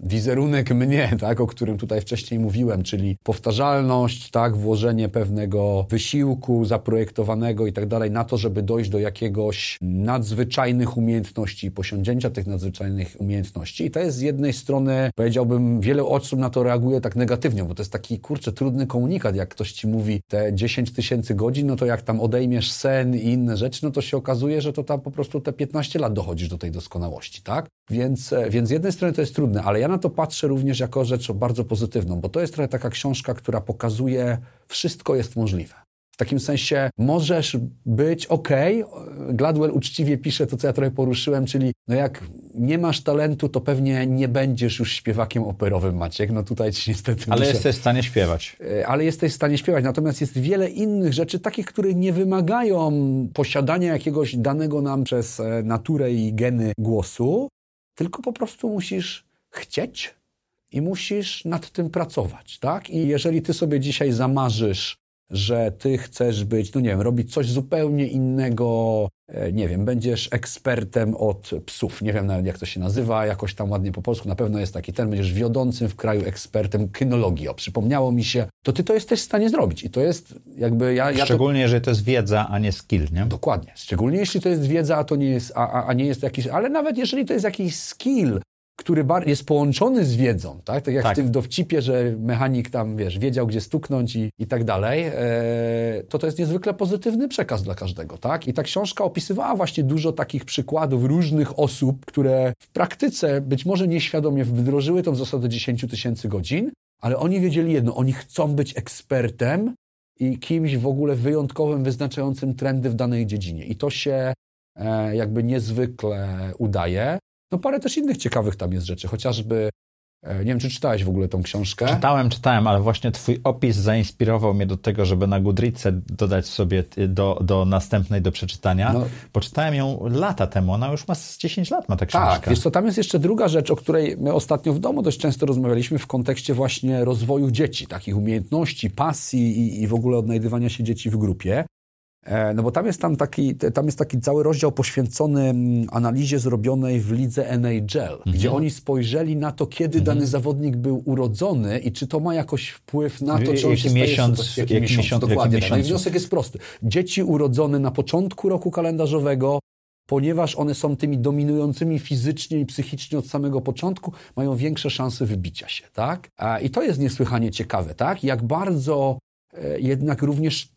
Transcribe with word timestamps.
wizerunek 0.03 0.73
mnie, 0.73 1.11
tak, 1.19 1.41
o 1.41 1.47
którym 1.47 1.77
tutaj 1.77 2.01
wcześniej 2.01 2.39
mówiłem, 2.39 2.83
czyli 2.83 3.17
powtarzalność, 3.23 4.31
tak, 4.31 4.57
włożenie 4.57 5.09
pewnego 5.09 5.85
wysiłku 5.89 6.65
zaprojektowanego 6.65 7.67
i 7.67 7.73
tak 7.73 7.85
dalej 7.85 8.11
na 8.11 8.23
to, 8.23 8.37
żeby 8.37 8.61
dojść 8.61 8.89
do 8.89 8.99
jakiegoś 8.99 9.77
nadzwyczajnych 9.81 10.97
umiejętności 10.97 11.71
posiądzięcia 11.71 12.29
tych 12.29 12.47
nadzwyczajnych 12.47 13.15
umiejętności. 13.19 13.85
I 13.85 13.91
to 13.91 13.99
jest 13.99 14.17
z 14.17 14.21
jednej 14.21 14.53
strony, 14.53 15.09
powiedziałbym, 15.15 15.81
wiele 15.81 16.03
osób 16.03 16.39
na 16.39 16.49
to 16.49 16.63
reaguje 16.63 17.01
tak 17.01 17.15
negatywnie, 17.15 17.63
bo 17.63 17.75
to 17.75 17.81
jest 17.81 17.91
taki, 17.91 18.19
kurczę, 18.19 18.51
trudny 18.51 18.87
komunikat, 18.87 19.35
jak 19.35 19.49
ktoś 19.49 19.71
ci 19.71 19.87
mówi 19.87 20.21
te 20.27 20.53
10 20.53 20.93
tysięcy 20.93 21.35
godzin, 21.35 21.67
no 21.67 21.75
to 21.75 21.85
jak 21.85 22.01
tam 22.01 22.19
odejmiesz 22.19 22.71
sen 22.71 23.15
i 23.15 23.23
inne 23.23 23.57
rzeczy, 23.57 23.85
no 23.85 23.91
to 23.91 24.01
się 24.01 24.17
okazuje, 24.17 24.61
że 24.61 24.73
to 24.73 24.83
tam 24.83 25.01
po 25.01 25.11
prostu 25.11 25.41
te 25.41 25.53
15 25.53 25.99
lat 25.99 26.13
dochodzisz 26.13 26.49
do 26.49 26.57
tej 26.57 26.71
doskonałości, 26.71 27.41
tak? 27.41 27.67
Więc, 27.89 28.33
e, 28.33 28.49
więc 28.49 28.69
z 28.69 28.71
jednej 28.71 28.91
strony 28.91 29.13
to 29.13 29.21
jest 29.21 29.35
trudne, 29.35 29.63
ale 29.63 29.79
ja 29.79 29.87
na 29.89 29.97
to 29.97 30.09
patrzę 30.09 30.47
również 30.47 30.79
jako 30.79 31.05
rzecz 31.05 31.31
bardzo 31.31 31.65
pozytywną, 31.65 32.21
bo 32.21 32.29
to 32.29 32.41
jest 32.41 32.53
trochę 32.53 32.67
taka 32.67 32.89
książka, 32.89 33.33
która 33.33 33.61
pokazuje, 33.61 34.37
wszystko 34.67 35.15
jest 35.15 35.35
możliwe. 35.35 35.73
W 36.11 36.17
takim 36.17 36.39
sensie 36.39 36.89
możesz 36.97 37.57
być 37.85 38.25
ok. 38.25 38.49
Gladwell 39.29 39.71
uczciwie 39.71 40.17
pisze 40.17 40.47
to, 40.47 40.57
co 40.57 40.67
ja 40.67 40.73
trochę 40.73 40.91
poruszyłem, 40.91 41.45
czyli 41.45 41.71
no 41.87 41.95
jak 41.95 42.23
nie 42.55 42.77
masz 42.77 43.01
talentu, 43.01 43.49
to 43.49 43.61
pewnie 43.61 44.07
nie 44.07 44.27
będziesz 44.27 44.79
już 44.79 44.93
śpiewakiem 44.93 45.43
operowym, 45.43 45.97
Maciek. 45.97 46.31
No 46.31 46.43
tutaj 46.43 46.71
ci 46.71 46.91
niestety. 46.91 47.23
Ale 47.29 47.39
muszę... 47.39 47.51
jesteś 47.51 47.75
w 47.75 47.79
stanie 47.79 48.03
śpiewać. 48.03 48.57
E, 48.79 48.87
ale 48.87 49.05
jesteś 49.05 49.31
w 49.31 49.35
stanie 49.35 49.57
śpiewać. 49.57 49.83
Natomiast 49.83 50.21
jest 50.21 50.37
wiele 50.37 50.69
innych 50.69 51.13
rzeczy, 51.13 51.39
takich, 51.39 51.65
które 51.65 51.93
nie 51.93 52.13
wymagają 52.13 52.91
posiadania 53.33 53.93
jakiegoś 53.93 54.35
danego 54.35 54.81
nam 54.81 55.03
przez 55.03 55.39
e, 55.39 55.63
naturę 55.63 56.13
i 56.13 56.33
geny 56.33 56.73
głosu, 56.77 57.49
tylko 57.95 58.21
po 58.21 58.33
prostu 58.33 58.69
musisz 58.69 59.28
chcieć 59.49 60.15
i 60.71 60.81
musisz 60.81 61.45
nad 61.45 61.69
tym 61.69 61.89
pracować, 61.89 62.59
tak? 62.59 62.89
I 62.89 63.07
jeżeli 63.07 63.41
ty 63.41 63.53
sobie 63.53 63.79
dzisiaj 63.79 64.11
zamarzysz, 64.11 64.95
że 65.29 65.71
ty 65.71 65.97
chcesz 65.97 66.43
być, 66.43 66.73
no 66.73 66.81
nie 66.81 66.89
wiem, 66.89 67.01
robić 67.01 67.33
coś 67.33 67.49
zupełnie 67.49 68.07
innego, 68.07 69.07
e, 69.27 69.51
nie 69.51 69.67
wiem, 69.67 69.85
będziesz 69.85 70.29
ekspertem 70.31 71.15
od 71.15 71.51
psów, 71.65 72.01
nie 72.01 72.13
wiem 72.13 72.27
nawet 72.27 72.45
jak 72.45 72.57
to 72.57 72.65
się 72.65 72.79
nazywa, 72.79 73.25
jakoś 73.25 73.55
tam 73.55 73.71
ładnie 73.71 73.91
po 73.91 74.01
polsku, 74.01 74.29
na 74.29 74.35
pewno 74.35 74.59
jest 74.59 74.73
taki 74.73 74.93
ten, 74.93 75.09
będziesz 75.09 75.33
wiodącym 75.33 75.89
w 75.89 75.95
kraju 75.95 76.25
ekspertem 76.25 76.89
kynologii, 76.89 77.47
o, 77.47 77.53
przypomniało 77.53 78.11
mi 78.11 78.23
się, 78.23 78.45
to 78.63 78.73
ty 78.73 78.83
to 78.83 78.93
jesteś 78.93 79.19
w 79.19 79.23
stanie 79.23 79.49
zrobić 79.49 79.83
i 79.83 79.89
to 79.89 80.01
jest 80.01 80.39
jakby... 80.57 80.93
Ja, 80.93 81.11
ja 81.11 81.25
Szczególnie, 81.25 81.59
to... 81.59 81.61
jeżeli 81.61 81.81
to 81.81 81.89
jest 81.89 82.03
wiedza, 82.03 82.47
a 82.49 82.59
nie 82.59 82.71
skill, 82.71 83.07
nie? 83.11 83.25
Dokładnie, 83.25 83.73
szczególnie 83.75 84.17
jeśli 84.17 84.41
to 84.41 84.49
jest 84.49 84.67
wiedza, 84.67 84.97
a 84.97 85.03
to 85.03 85.15
nie 85.15 85.29
jest, 85.29 85.51
a, 85.55 85.71
a, 85.71 85.87
a 85.87 85.93
nie 85.93 86.05
jest 86.05 86.23
jakiś, 86.23 86.47
ale 86.47 86.69
nawet 86.69 86.97
jeżeli 86.97 87.25
to 87.25 87.33
jest 87.33 87.45
jakiś 87.45 87.75
skill, 87.75 88.39
który 88.79 89.05
jest 89.25 89.45
połączony 89.45 90.05
z 90.05 90.15
wiedzą, 90.15 90.61
tak? 90.65 90.83
Tak 90.83 90.93
jak 90.93 91.03
tak. 91.03 91.13
w 91.13 91.15
tym 91.15 91.31
dowcipie, 91.31 91.81
że 91.81 92.15
mechanik 92.19 92.69
tam, 92.69 92.97
wiesz, 92.97 93.19
wiedział, 93.19 93.47
gdzie 93.47 93.61
stuknąć 93.61 94.15
i, 94.15 94.29
i 94.39 94.47
tak 94.47 94.63
dalej, 94.63 95.03
e, 95.05 95.13
to 96.09 96.19
to 96.19 96.25
jest 96.25 96.39
niezwykle 96.39 96.73
pozytywny 96.73 97.27
przekaz 97.27 97.63
dla 97.63 97.75
każdego, 97.75 98.17
tak? 98.17 98.47
I 98.47 98.53
ta 98.53 98.63
książka 98.63 99.03
opisywała 99.03 99.55
właśnie 99.55 99.83
dużo 99.83 100.11
takich 100.11 100.45
przykładów 100.45 101.03
różnych 101.03 101.59
osób, 101.59 102.05
które 102.05 102.53
w 102.59 102.67
praktyce 102.67 103.41
być 103.41 103.65
może 103.65 103.87
nieświadomie 103.87 104.45
wdrożyły 104.45 105.03
tą 105.03 105.15
zasadę 105.15 105.49
10 105.49 105.85
tysięcy 105.89 106.27
godzin, 106.27 106.71
ale 107.01 107.17
oni 107.17 107.39
wiedzieli 107.39 107.73
jedno, 107.73 107.95
oni 107.95 108.13
chcą 108.13 108.55
być 108.55 108.77
ekspertem 108.77 109.73
i 110.19 110.39
kimś 110.39 110.77
w 110.77 110.87
ogóle 110.87 111.15
wyjątkowym, 111.15 111.83
wyznaczającym 111.83 112.55
trendy 112.55 112.89
w 112.89 112.93
danej 112.93 113.25
dziedzinie. 113.25 113.65
I 113.65 113.75
to 113.75 113.89
się 113.89 114.33
e, 114.75 115.15
jakby 115.15 115.43
niezwykle 115.43 116.51
udaje. 116.57 117.19
No 117.51 117.57
parę 117.59 117.79
też 117.79 117.97
innych 117.97 118.17
ciekawych 118.17 118.55
tam 118.55 118.73
jest 118.73 118.85
rzeczy, 118.85 119.07
chociażby 119.07 119.69
e, 120.23 120.39
nie 120.39 120.45
wiem, 120.45 120.59
czy 120.59 120.69
czytałeś 120.69 121.03
w 121.03 121.09
ogóle 121.09 121.27
tą 121.27 121.43
książkę? 121.43 121.87
Czytałem, 121.87 122.29
czytałem, 122.29 122.67
ale 122.67 122.81
właśnie 122.81 123.11
twój 123.11 123.41
opis 123.43 123.75
zainspirował 123.75 124.53
mnie 124.53 124.65
do 124.65 124.77
tego, 124.77 125.05
żeby 125.05 125.27
na 125.27 125.39
Goodreadsie 125.39 125.89
dodać 125.91 126.47
sobie 126.47 126.83
do, 127.07 127.39
do 127.41 127.65
następnej 127.65 128.21
do 128.21 128.31
przeczytania. 128.31 128.93
No. 128.93 129.05
Poczytałem 129.31 129.75
ją 129.75 130.07
lata 130.09 130.47
temu, 130.47 130.73
ona 130.73 130.91
już 130.91 131.07
ma 131.07 131.15
z 131.15 131.37
10 131.37 131.71
lat 131.71 131.89
ma 131.89 131.95
ta 131.95 132.05
książka. 132.05 132.39
Tak, 132.39 132.49
wiesz 132.49 132.59
co, 132.59 132.71
tam 132.71 132.85
jest 132.85 132.97
jeszcze 132.97 133.19
druga 133.19 133.47
rzecz, 133.47 133.71
o 133.71 133.75
której 133.75 134.17
my 134.17 134.33
ostatnio 134.33 134.73
w 134.73 134.79
domu 134.79 135.01
dość 135.01 135.19
często 135.19 135.45
rozmawialiśmy 135.45 135.99
w 135.99 136.07
kontekście 136.07 136.53
właśnie 136.53 137.05
rozwoju 137.05 137.51
dzieci, 137.51 137.87
takich 137.87 138.17
umiejętności, 138.17 138.89
pasji 138.89 139.59
i, 139.59 139.81
i 139.81 139.87
w 139.87 139.93
ogóle 139.93 140.17
odnajdywania 140.17 140.69
się 140.69 140.83
dzieci 140.83 141.09
w 141.09 141.17
grupie. 141.17 141.65
E, 142.29 142.53
no 142.53 142.63
bo 142.63 142.71
tam 142.71 142.85
jest, 142.85 143.01
tam, 143.01 143.15
taki, 143.15 143.55
tam 143.55 143.85
jest 143.85 143.97
taki 143.97 144.19
cały 144.19 144.43
rozdział 144.43 144.71
poświęcony 144.71 145.49
mm, 145.49 145.87
analizie 145.91 146.39
zrobionej 146.39 146.99
w 146.99 147.11
lidze 147.11 147.49
NHL, 147.49 148.13
mhm. 148.13 148.35
gdzie 148.35 148.51
oni 148.51 148.69
spojrzeli 148.69 149.35
na 149.35 149.51
to, 149.51 149.67
kiedy 149.67 149.99
mhm. 149.99 150.03
dany 150.03 150.27
zawodnik 150.27 150.77
był 150.77 151.01
urodzony 151.05 151.79
i 151.79 151.91
czy 151.91 152.07
to 152.07 152.19
ma 152.19 152.35
jakoś 152.35 152.69
wpływ 152.69 153.21
na 153.21 153.39
to, 153.39 153.53
czy 153.53 153.67
on 153.67 153.77
się 153.77 153.89
miesiąc, 153.89 154.43
staje... 154.43 154.49
Jaki, 154.57 154.73
jaki 154.73 154.81
miesiąc, 154.81 154.97
miesiąc 154.97 155.27
dokładnie. 155.27 155.61
Tak. 155.61 155.69
No 155.69 155.77
i 155.77 155.83
wniosek 155.83 156.13
jest 156.13 156.29
prosty. 156.29 156.59
Dzieci 156.83 157.23
urodzone 157.23 157.79
na 157.79 157.91
początku 157.91 158.49
roku 158.49 158.71
kalendarzowego 158.71 159.59
ponieważ 160.05 160.55
one 160.55 160.75
są 160.75 160.97
tymi 160.97 161.17
dominującymi 161.17 161.99
fizycznie 161.99 162.59
i 162.59 162.65
psychicznie 162.65 163.19
od 163.19 163.27
samego 163.27 163.61
początku, 163.61 164.13
mają 164.35 164.55
większe 164.55 164.89
szanse 164.89 165.25
wybicia 165.25 165.67
się, 165.67 165.83
tak? 165.93 166.29
I 166.61 166.69
to 166.69 166.83
jest 166.83 166.99
niesłychanie 166.99 167.51
ciekawe, 167.51 167.95
tak? 167.95 168.23
Jak 168.23 168.43
bardzo 168.43 169.19
e, 169.53 169.79
jednak 169.79 170.21
również 170.21 170.69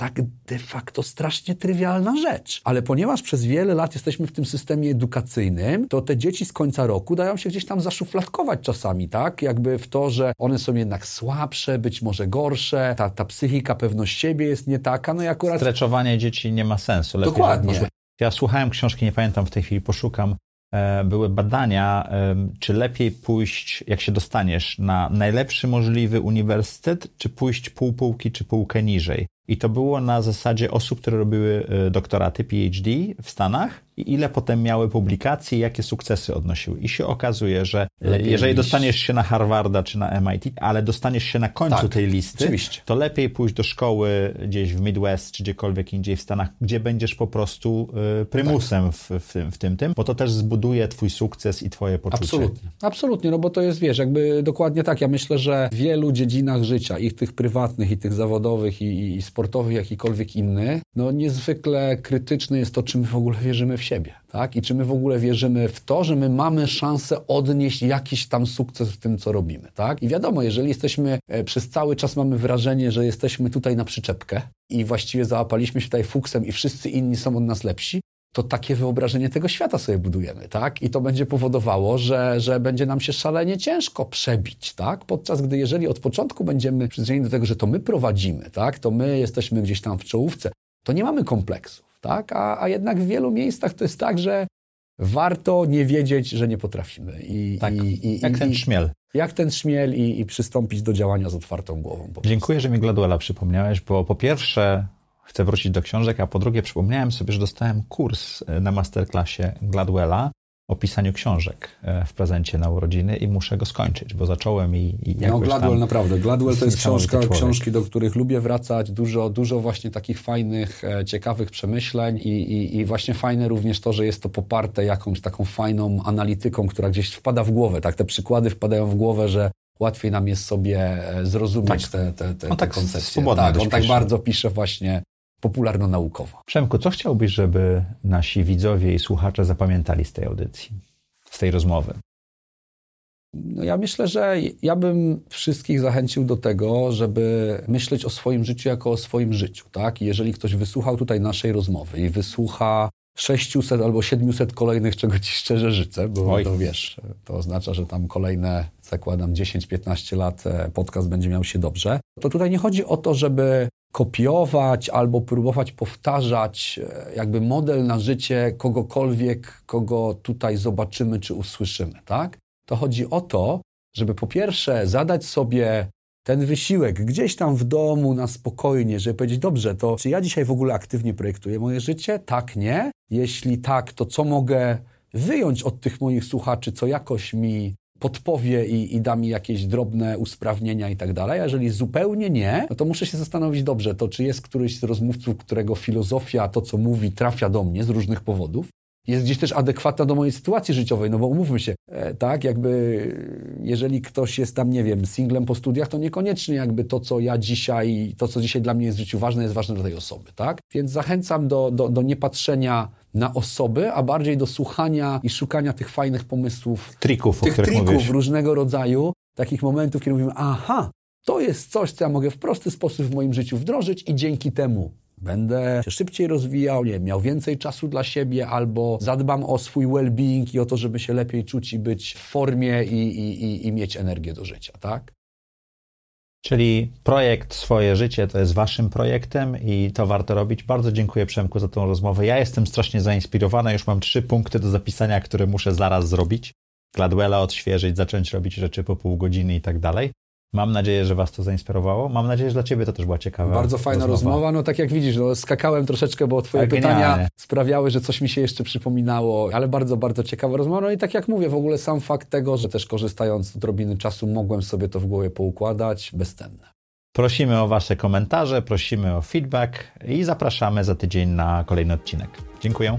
tak 0.00 0.20
de 0.46 0.58
facto 0.58 1.02
strasznie 1.02 1.54
trywialna 1.54 2.16
rzecz. 2.16 2.60
Ale 2.64 2.82
ponieważ 2.82 3.22
przez 3.22 3.44
wiele 3.44 3.74
lat 3.74 3.94
jesteśmy 3.94 4.26
w 4.26 4.32
tym 4.32 4.44
systemie 4.44 4.90
edukacyjnym, 4.90 5.88
to 5.88 6.02
te 6.02 6.16
dzieci 6.16 6.44
z 6.44 6.52
końca 6.52 6.86
roku 6.86 7.16
dają 7.16 7.36
się 7.36 7.48
gdzieś 7.48 7.66
tam 7.66 7.80
zaszufladkować 7.80 8.60
czasami, 8.60 9.08
tak? 9.08 9.42
Jakby 9.42 9.78
w 9.78 9.88
to, 9.88 10.10
że 10.10 10.32
one 10.38 10.58
są 10.58 10.74
jednak 10.74 11.06
słabsze, 11.06 11.78
być 11.78 12.02
może 12.02 12.26
gorsze, 12.26 12.94
ta, 12.98 13.10
ta 13.10 13.24
psychika, 13.24 13.74
pewność 13.74 14.18
siebie 14.18 14.46
jest 14.46 14.66
nie 14.66 14.78
taka, 14.78 15.14
no 15.14 15.22
i 15.22 15.26
akurat... 15.26 15.56
Streczowanie 15.56 16.18
dzieci 16.18 16.52
nie 16.52 16.64
ma 16.64 16.78
sensu. 16.78 17.18
Lepiej 17.18 17.32
Dokładnie. 17.32 17.88
Ja 18.20 18.30
słuchałem 18.30 18.70
książki, 18.70 19.04
nie 19.04 19.12
pamiętam 19.12 19.46
w 19.46 19.50
tej 19.50 19.62
chwili, 19.62 19.80
poszukam, 19.80 20.36
e, 20.72 21.04
były 21.04 21.28
badania, 21.28 22.08
czy 22.60 22.72
lepiej 22.72 23.10
pójść, 23.10 23.84
jak 23.86 24.00
się 24.00 24.12
dostaniesz, 24.12 24.78
na 24.78 25.08
najlepszy 25.10 25.68
możliwy 25.68 26.20
uniwersytet, 26.20 27.16
czy 27.18 27.28
pójść 27.28 27.70
pół 27.70 27.92
półki, 27.92 28.32
czy 28.32 28.44
półkę 28.44 28.82
niżej. 28.82 29.26
I 29.50 29.56
to 29.56 29.68
było 29.68 30.00
na 30.00 30.22
zasadzie 30.22 30.70
osób, 30.70 31.00
które 31.00 31.18
robiły 31.18 31.66
e, 31.86 31.90
doktoraty 31.90 32.44
PhD 32.44 32.90
w 33.22 33.30
Stanach 33.30 33.80
i 34.00 34.12
ile 34.12 34.28
potem 34.28 34.62
miały 34.62 34.88
publikacji, 34.88 35.58
jakie 35.58 35.82
sukcesy 35.82 36.34
odnosiły. 36.34 36.80
I 36.80 36.88
się 36.88 37.06
okazuje, 37.06 37.64
że 37.64 37.88
e, 38.02 38.10
lepiej 38.10 38.30
jeżeli 38.30 38.54
dostaniesz 38.54 38.96
się 38.96 39.12
na 39.12 39.22
Harvarda 39.22 39.82
czy 39.82 39.98
na 39.98 40.20
MIT, 40.20 40.44
ale 40.56 40.82
dostaniesz 40.82 41.24
się 41.24 41.38
na 41.38 41.48
końcu 41.48 41.76
tak, 41.76 41.92
tej 41.92 42.06
listy, 42.06 42.44
oczywiście. 42.44 42.80
to 42.84 42.94
lepiej 42.94 43.30
pójść 43.30 43.54
do 43.54 43.62
szkoły 43.62 44.34
gdzieś 44.48 44.74
w 44.74 44.80
Midwest 44.80 45.32
czy 45.32 45.42
gdziekolwiek 45.42 45.92
indziej 45.92 46.16
w 46.16 46.20
Stanach, 46.20 46.48
gdzie 46.60 46.80
będziesz 46.80 47.14
po 47.14 47.26
prostu 47.26 47.88
e, 48.22 48.24
prymusem 48.24 48.84
tak. 48.84 48.94
w, 48.94 49.10
w, 49.28 49.32
tym, 49.32 49.52
w 49.52 49.58
tym, 49.58 49.76
tym, 49.76 49.92
bo 49.96 50.04
to 50.04 50.14
też 50.14 50.30
zbuduje 50.32 50.88
twój 50.88 51.10
sukces 51.10 51.62
i 51.62 51.70
twoje 51.70 51.98
poczucie. 51.98 52.24
Absolutnie. 52.24 52.70
Absolutnie, 52.82 53.30
no 53.30 53.38
bo 53.38 53.50
to 53.50 53.60
jest, 53.60 53.78
wiesz, 53.78 53.98
jakby 53.98 54.42
dokładnie 54.42 54.84
tak. 54.84 55.00
Ja 55.00 55.08
myślę, 55.08 55.38
że 55.38 55.68
w 55.72 55.74
wielu 55.74 56.12
dziedzinach 56.12 56.62
życia, 56.62 56.98
ich 56.98 57.14
tych 57.14 57.32
prywatnych, 57.32 57.90
i 57.90 57.96
tych 57.96 58.12
zawodowych, 58.12 58.82
i, 58.82 58.84
i, 58.84 59.16
i 59.16 59.22
sportowych, 59.22 59.76
jakikolwiek 59.76 60.36
inny, 60.36 60.80
no 60.96 61.10
niezwykle 61.10 61.96
krytyczne 61.96 62.58
jest 62.58 62.74
to, 62.74 62.82
czy 62.82 62.98
my 62.98 63.06
w 63.06 63.16
ogóle 63.16 63.38
wierzymy 63.38 63.76
w 63.76 63.82
siebie, 63.82 63.89
tak? 64.28 64.56
I 64.56 64.62
czy 64.62 64.74
my 64.74 64.84
w 64.84 64.92
ogóle 64.92 65.18
wierzymy 65.18 65.68
w 65.68 65.80
to, 65.80 66.04
że 66.04 66.16
my 66.16 66.28
mamy 66.28 66.66
szansę 66.66 67.26
odnieść 67.26 67.82
jakiś 67.82 68.26
tam 68.26 68.46
sukces 68.46 68.90
w 68.92 68.96
tym, 68.96 69.18
co 69.18 69.32
robimy, 69.32 69.68
tak? 69.74 70.02
I 70.02 70.08
wiadomo, 70.08 70.42
jeżeli 70.42 70.68
jesteśmy, 70.68 71.18
e, 71.28 71.44
przez 71.44 71.68
cały 71.68 71.96
czas 71.96 72.16
mamy 72.16 72.38
wrażenie, 72.38 72.92
że 72.92 73.04
jesteśmy 73.04 73.50
tutaj 73.50 73.76
na 73.76 73.84
przyczepkę 73.84 74.42
i 74.70 74.84
właściwie 74.84 75.24
załapaliśmy 75.24 75.80
się 75.80 75.86
tutaj 75.86 76.04
fuksem 76.04 76.46
i 76.46 76.52
wszyscy 76.52 76.90
inni 76.90 77.16
są 77.16 77.36
od 77.36 77.44
nas 77.44 77.64
lepsi, 77.64 78.00
to 78.32 78.42
takie 78.42 78.74
wyobrażenie 78.74 79.28
tego 79.28 79.48
świata 79.48 79.78
sobie 79.78 79.98
budujemy, 79.98 80.48
tak? 80.48 80.82
I 80.82 80.90
to 80.90 81.00
będzie 81.00 81.26
powodowało, 81.26 81.98
że, 81.98 82.40
że 82.40 82.60
będzie 82.60 82.86
nam 82.86 83.00
się 83.00 83.12
szalenie 83.12 83.58
ciężko 83.58 84.04
przebić, 84.04 84.74
tak? 84.74 85.04
Podczas 85.04 85.42
gdy 85.42 85.58
jeżeli 85.58 85.88
od 85.88 85.98
początku 85.98 86.44
będziemy 86.44 86.88
przyzwyczajeni 86.88 87.24
do 87.24 87.30
tego, 87.30 87.46
że 87.46 87.56
to 87.56 87.66
my 87.66 87.80
prowadzimy, 87.80 88.50
tak? 88.50 88.78
To 88.78 88.90
my 88.90 89.18
jesteśmy 89.18 89.62
gdzieś 89.62 89.80
tam 89.80 89.98
w 89.98 90.04
czołówce, 90.04 90.52
to 90.84 90.92
nie 90.92 91.04
mamy 91.04 91.24
kompleksów, 91.24 91.89
tak? 92.00 92.32
A, 92.32 92.62
a 92.62 92.68
jednak 92.68 93.00
w 93.00 93.06
wielu 93.06 93.30
miejscach 93.30 93.74
to 93.74 93.84
jest 93.84 94.00
tak, 94.00 94.18
że 94.18 94.46
warto 94.98 95.64
nie 95.64 95.84
wiedzieć, 95.84 96.30
że 96.30 96.48
nie 96.48 96.58
potrafimy. 96.58 97.20
I, 97.22 97.58
tak, 97.60 97.74
i, 97.74 98.06
i, 98.06 98.20
jak 98.20 98.38
ten 98.38 98.54
szmiel. 98.54 98.90
Jak 99.14 99.32
ten 99.32 99.50
szmiel 99.50 99.94
i, 99.94 100.24
przystąpić 100.24 100.82
do 100.82 100.92
działania 100.92 101.30
z 101.30 101.34
otwartą 101.34 101.82
głową. 101.82 102.12
Dziękuję, 102.24 102.60
że 102.60 102.68
mi 102.68 102.78
Gladwella 102.78 103.18
przypomniałeś, 103.18 103.80
bo 103.80 104.04
po 104.04 104.14
pierwsze 104.14 104.86
chcę 105.24 105.44
wrócić 105.44 105.72
do 105.72 105.82
książek, 105.82 106.20
a 106.20 106.26
po 106.26 106.38
drugie 106.38 106.62
przypomniałem 106.62 107.12
sobie, 107.12 107.32
że 107.32 107.38
dostałem 107.38 107.82
kurs 107.88 108.44
e, 108.46 108.60
na 108.60 108.72
masterclassie 108.72 109.42
Gladwella 109.62 110.30
o 110.70 110.76
pisaniu 110.76 111.12
książek 111.12 111.68
e, 111.82 112.04
w 112.04 112.12
prezencie 112.12 112.58
na 112.58 112.70
urodziny 112.70 113.16
i 113.16 113.28
muszę 113.28 113.56
go 113.56 113.66
skończyć, 113.66 114.14
bo 114.14 114.26
zacząłem 114.26 114.76
i, 114.76 114.96
i 115.02 115.16
No 115.16 115.38
Gladwell 115.38 115.78
naprawdę. 115.78 116.18
Gladwell 116.18 116.56
to 116.56 116.64
jest 116.64 116.76
książka, 116.76 117.18
książki, 117.30 117.72
do 117.72 117.82
których 117.82 118.16
lubię 118.16 118.40
wracać. 118.40 118.90
Dużo, 118.90 119.30
dużo 119.30 119.60
właśnie 119.60 119.90
takich 119.90 120.20
fajnych, 120.20 120.84
e, 120.84 121.04
ciekawych 121.04 121.50
przemyśleń 121.50 122.16
i, 122.16 122.28
i, 122.28 122.76
i 122.76 122.84
właśnie 122.84 123.14
fajne 123.14 123.48
również 123.48 123.80
to, 123.80 123.92
że 123.92 124.06
jest 124.06 124.22
to 124.22 124.28
poparte 124.28 124.84
jakąś 124.84 125.20
taką 125.20 125.44
fajną 125.44 126.02
analityką, 126.04 126.66
która 126.68 126.90
gdzieś 126.90 127.10
wpada 127.12 127.44
w 127.44 127.50
głowę. 127.50 127.80
Tak, 127.80 127.94
te 127.94 128.04
przykłady 128.04 128.50
wpadają 128.50 128.86
w 128.86 128.94
głowę, 128.94 129.28
że 129.28 129.50
łatwiej 129.80 130.10
nam 130.10 130.28
jest 130.28 130.44
sobie 130.44 130.78
e, 130.80 131.26
zrozumieć 131.26 131.88
Tak. 131.88 131.90
te, 131.90 132.12
te, 132.12 132.34
te, 132.34 132.48
On 132.48 132.56
te 132.56 132.66
tak 132.66 132.70
koncepcje. 132.70 133.24
Tak, 133.36 133.58
on 133.58 133.68
tak 133.68 133.80
pisze. 133.80 133.92
bardzo 133.92 134.18
pisze 134.18 134.50
właśnie 134.50 135.02
popularno-naukowo. 135.40 136.42
Przemku, 136.46 136.78
co 136.78 136.90
chciałbyś, 136.90 137.32
żeby 137.32 137.84
nasi 138.04 138.44
widzowie 138.44 138.94
i 138.94 138.98
słuchacze 138.98 139.44
zapamiętali 139.44 140.04
z 140.04 140.12
tej 140.12 140.24
audycji, 140.24 140.70
z 141.30 141.38
tej 141.38 141.50
rozmowy? 141.50 141.94
No 143.34 143.64
ja 143.64 143.76
myślę, 143.76 144.08
że 144.08 144.36
ja 144.62 144.76
bym 144.76 145.20
wszystkich 145.28 145.80
zachęcił 145.80 146.24
do 146.24 146.36
tego, 146.36 146.92
żeby 146.92 147.58
myśleć 147.68 148.04
o 148.04 148.10
swoim 148.10 148.44
życiu 148.44 148.68
jako 148.68 148.90
o 148.90 148.96
swoim 148.96 149.32
życiu, 149.32 149.64
tak? 149.72 150.02
I 150.02 150.04
jeżeli 150.04 150.32
ktoś 150.32 150.54
wysłuchał 150.54 150.96
tutaj 150.96 151.20
naszej 151.20 151.52
rozmowy 151.52 152.00
i 152.00 152.08
wysłucha 152.08 152.90
600 153.16 153.82
albo 153.82 154.02
700 154.02 154.52
kolejnych, 154.52 154.96
czego 154.96 155.18
ci 155.18 155.32
szczerze 155.32 155.72
życzę, 155.72 156.08
bo 156.08 156.32
Oj. 156.32 156.44
to 156.44 156.58
wiesz, 156.58 157.00
to 157.24 157.34
oznacza, 157.34 157.74
że 157.74 157.86
tam 157.86 158.08
kolejne, 158.08 158.64
zakładam, 158.82 159.34
10-15 159.34 160.16
lat 160.16 160.46
e, 160.46 160.70
podcast 160.74 161.08
będzie 161.08 161.28
miał 161.28 161.44
się 161.44 161.58
dobrze. 161.58 162.00
To 162.20 162.28
tutaj 162.28 162.50
nie 162.50 162.58
chodzi 162.58 162.84
o 162.84 162.96
to, 162.96 163.14
żeby 163.14 163.68
kopiować 163.92 164.88
albo 164.88 165.20
próbować 165.20 165.72
powtarzać 165.72 166.80
e, 166.82 167.14
jakby 167.16 167.40
model 167.40 167.86
na 167.86 167.98
życie 167.98 168.54
kogokolwiek, 168.58 169.62
kogo 169.66 170.14
tutaj 170.22 170.56
zobaczymy 170.56 171.20
czy 171.20 171.34
usłyszymy, 171.34 172.00
tak? 172.04 172.38
To 172.66 172.76
chodzi 172.76 173.10
o 173.10 173.20
to, 173.20 173.60
żeby 173.96 174.14
po 174.14 174.26
pierwsze 174.26 174.86
zadać 174.86 175.24
sobie 175.24 175.86
ten 176.22 176.46
wysiłek 176.46 177.04
gdzieś 177.04 177.36
tam 177.36 177.56
w 177.56 177.64
domu 177.64 178.14
na 178.14 178.26
spokojnie, 178.26 179.00
żeby 179.00 179.16
powiedzieć, 179.16 179.38
dobrze, 179.38 179.74
to 179.74 179.96
czy 179.96 180.10
ja 180.10 180.20
dzisiaj 180.20 180.44
w 180.44 180.50
ogóle 180.50 180.74
aktywnie 180.74 181.14
projektuję 181.14 181.58
moje 181.58 181.80
życie? 181.80 182.18
Tak, 182.18 182.56
nie? 182.56 182.90
Jeśli 183.10 183.58
tak, 183.58 183.92
to 183.92 184.06
co 184.06 184.24
mogę 184.24 184.78
wyjąć 185.14 185.62
od 185.62 185.80
tych 185.80 186.00
moich 186.00 186.24
słuchaczy, 186.24 186.72
co 186.72 186.86
jakoś 186.86 187.34
mi 187.34 187.74
podpowie 188.00 188.66
i, 188.66 188.96
i 188.96 189.00
da 189.00 189.16
mi 189.16 189.28
jakieś 189.28 189.66
drobne 189.66 190.18
usprawnienia 190.18 190.88
i 190.88 190.96
tak 190.96 191.12
dalej. 191.12 191.40
A 191.40 191.44
jeżeli 191.44 191.70
zupełnie 191.70 192.30
nie, 192.30 192.66
no 192.70 192.76
to 192.76 192.84
muszę 192.84 193.06
się 193.06 193.18
zastanowić 193.18 193.62
dobrze, 193.62 193.94
to 193.94 194.08
czy 194.08 194.24
jest 194.24 194.42
któryś 194.42 194.78
z 194.78 194.82
rozmówców, 194.82 195.36
którego 195.36 195.74
filozofia, 195.74 196.48
to 196.48 196.60
co 196.62 196.78
mówi, 196.78 197.12
trafia 197.12 197.48
do 197.48 197.64
mnie 197.64 197.84
z 197.84 197.88
różnych 197.88 198.20
powodów, 198.20 198.68
jest 199.06 199.24
gdzieś 199.24 199.38
też 199.38 199.52
adekwatna 199.52 200.04
do 200.04 200.14
mojej 200.14 200.32
sytuacji 200.32 200.74
życiowej, 200.74 201.10
no 201.10 201.18
bo 201.18 201.26
umówmy 201.26 201.60
się, 201.60 201.74
e, 201.90 202.14
tak, 202.14 202.44
jakby 202.44 202.70
jeżeli 203.62 204.00
ktoś 204.00 204.38
jest 204.38 204.56
tam, 204.56 204.70
nie 204.70 204.84
wiem, 204.84 205.06
singlem 205.06 205.44
po 205.44 205.54
studiach, 205.54 205.88
to 205.88 205.98
niekoniecznie 205.98 206.54
jakby 206.54 206.84
to, 206.84 207.00
co 207.00 207.20
ja 207.20 207.38
dzisiaj, 207.38 208.14
to, 208.18 208.28
co 208.28 208.40
dzisiaj 208.40 208.62
dla 208.62 208.74
mnie 208.74 208.86
jest 208.86 208.98
w 208.98 209.00
życiu 209.00 209.18
ważne, 209.18 209.42
jest 209.42 209.54
ważne 209.54 209.74
dla 209.74 209.84
tej 209.84 209.94
osoby, 209.94 210.32
tak? 210.34 210.60
Więc 210.74 210.90
zachęcam 210.90 211.48
do, 211.48 211.70
do, 211.70 211.88
do 211.88 212.02
niepatrzenia 212.02 212.88
na 213.14 213.34
osoby, 213.34 213.92
a 213.92 214.02
bardziej 214.02 214.36
do 214.36 214.46
słuchania 214.46 215.20
i 215.22 215.30
szukania 215.30 215.72
tych 215.72 215.90
fajnych 215.90 216.24
pomysłów, 216.24 216.96
Trików, 217.00 217.40
tych 217.40 217.54
trików 217.56 217.86
mówisz. 217.86 218.08
różnego 218.08 218.54
rodzaju, 218.54 219.12
takich 219.34 219.62
momentów, 219.62 220.02
kiedy 220.02 220.12
mówimy, 220.12 220.32
aha, 220.36 220.90
to 221.24 221.40
jest 221.40 221.72
coś, 221.72 221.92
co 221.92 222.04
ja 222.04 222.08
mogę 222.10 222.30
w 222.30 222.38
prosty 222.38 222.70
sposób 222.70 223.06
w 223.06 223.14
moim 223.14 223.34
życiu 223.34 223.56
wdrożyć 223.56 224.04
i 224.08 224.14
dzięki 224.14 224.52
temu 224.52 224.90
będę 225.18 225.80
się 225.84 225.90
szybciej 225.90 226.26
rozwijał, 226.26 226.84
nie 226.84 227.00
miał 227.00 227.20
więcej 227.20 227.58
czasu 227.58 227.88
dla 227.88 228.04
siebie 228.04 228.46
albo 228.46 228.98
zadbam 229.00 229.44
o 229.44 229.58
swój 229.58 229.86
well-being 229.86 230.54
i 230.54 230.58
o 230.58 230.66
to, 230.66 230.76
żeby 230.76 230.98
się 230.98 231.14
lepiej 231.14 231.44
czuć 231.44 231.72
i 231.72 231.78
być 231.78 232.14
w 232.14 232.18
formie 232.18 232.84
i, 232.84 233.18
i, 233.18 233.44
i, 233.44 233.66
i 233.66 233.72
mieć 233.72 233.96
energię 233.96 234.32
do 234.32 234.44
życia, 234.44 234.72
tak? 234.80 235.12
Czyli 236.42 236.92
projekt 237.04 237.54
Swoje 237.54 237.96
Życie 237.96 238.28
to 238.28 238.38
jest 238.38 238.54
waszym 238.54 238.90
projektem 238.90 239.56
i 239.62 239.92
to 239.92 240.06
warto 240.06 240.34
robić. 240.34 240.62
Bardzo 240.62 240.92
dziękuję 240.92 241.26
Przemku 241.26 241.58
za 241.58 241.68
tą 241.68 241.86
rozmowę. 241.86 242.26
Ja 242.26 242.38
jestem 242.38 242.66
strasznie 242.66 243.00
zainspirowany, 243.00 243.72
już 243.72 243.86
mam 243.86 244.00
trzy 244.00 244.22
punkty 244.22 244.58
do 244.58 244.70
zapisania, 244.70 245.20
które 245.20 245.46
muszę 245.46 245.74
zaraz 245.74 246.08
zrobić. 246.08 246.52
Gladwella 246.94 247.40
odświeżyć, 247.40 247.96
zacząć 247.96 248.32
robić 248.32 248.54
rzeczy 248.54 248.84
po 248.84 248.96
pół 248.96 249.16
godziny 249.16 249.54
i 249.54 249.60
tak 249.60 249.78
dalej. 249.78 250.10
Mam 250.52 250.72
nadzieję, 250.72 251.04
że 251.04 251.14
was 251.14 251.32
to 251.32 251.42
zainspirowało. 251.42 252.08
Mam 252.08 252.26
nadzieję, 252.26 252.50
że 252.50 252.54
dla 252.54 252.62
ciebie 252.62 252.86
to 252.86 252.92
też 252.92 253.04
była 253.06 253.18
ciekawa 253.18 253.54
Bardzo 253.54 253.78
fajna 253.78 254.06
rozmowa. 254.06 254.52
No 254.52 254.62
tak 254.62 254.78
jak 254.78 254.92
widzisz, 254.92 255.16
no, 255.16 255.34
skakałem 255.34 255.86
troszeczkę, 255.86 256.26
bo 256.26 256.42
twoje 256.42 256.60
Ale 256.62 256.68
pytania 256.68 256.94
genialnie. 256.94 257.28
sprawiały, 257.36 257.90
że 257.90 258.00
coś 258.00 258.20
mi 258.20 258.28
się 258.28 258.40
jeszcze 258.40 258.64
przypominało, 258.64 259.50
ale 259.52 259.68
bardzo, 259.68 259.96
bardzo 259.96 260.22
ciekawa 260.22 260.56
rozmowa. 260.56 260.80
No 260.80 260.90
i 260.90 260.98
tak 260.98 261.14
jak 261.14 261.28
mówię, 261.28 261.48
w 261.48 261.54
ogóle 261.54 261.78
sam 261.78 262.00
fakt 262.00 262.30
tego, 262.30 262.56
że 262.56 262.68
też 262.68 262.86
korzystając 262.86 263.52
z 263.52 263.56
odrobiny 263.56 263.96
czasu 263.98 264.26
mogłem 264.26 264.62
sobie 264.62 264.88
to 264.88 265.00
w 265.00 265.06
głowie 265.06 265.30
poukładać, 265.30 266.10
bezcenne. 266.14 266.70
Prosimy 267.12 267.60
o 267.60 267.68
wasze 267.68 267.96
komentarze, 267.96 268.62
prosimy 268.62 269.16
o 269.16 269.22
feedback 269.22 269.84
i 270.08 270.24
zapraszamy 270.24 270.84
za 270.84 270.94
tydzień 270.94 271.28
na 271.28 271.64
kolejny 271.66 271.94
odcinek. 271.94 272.30
Dziękuję. 272.60 272.98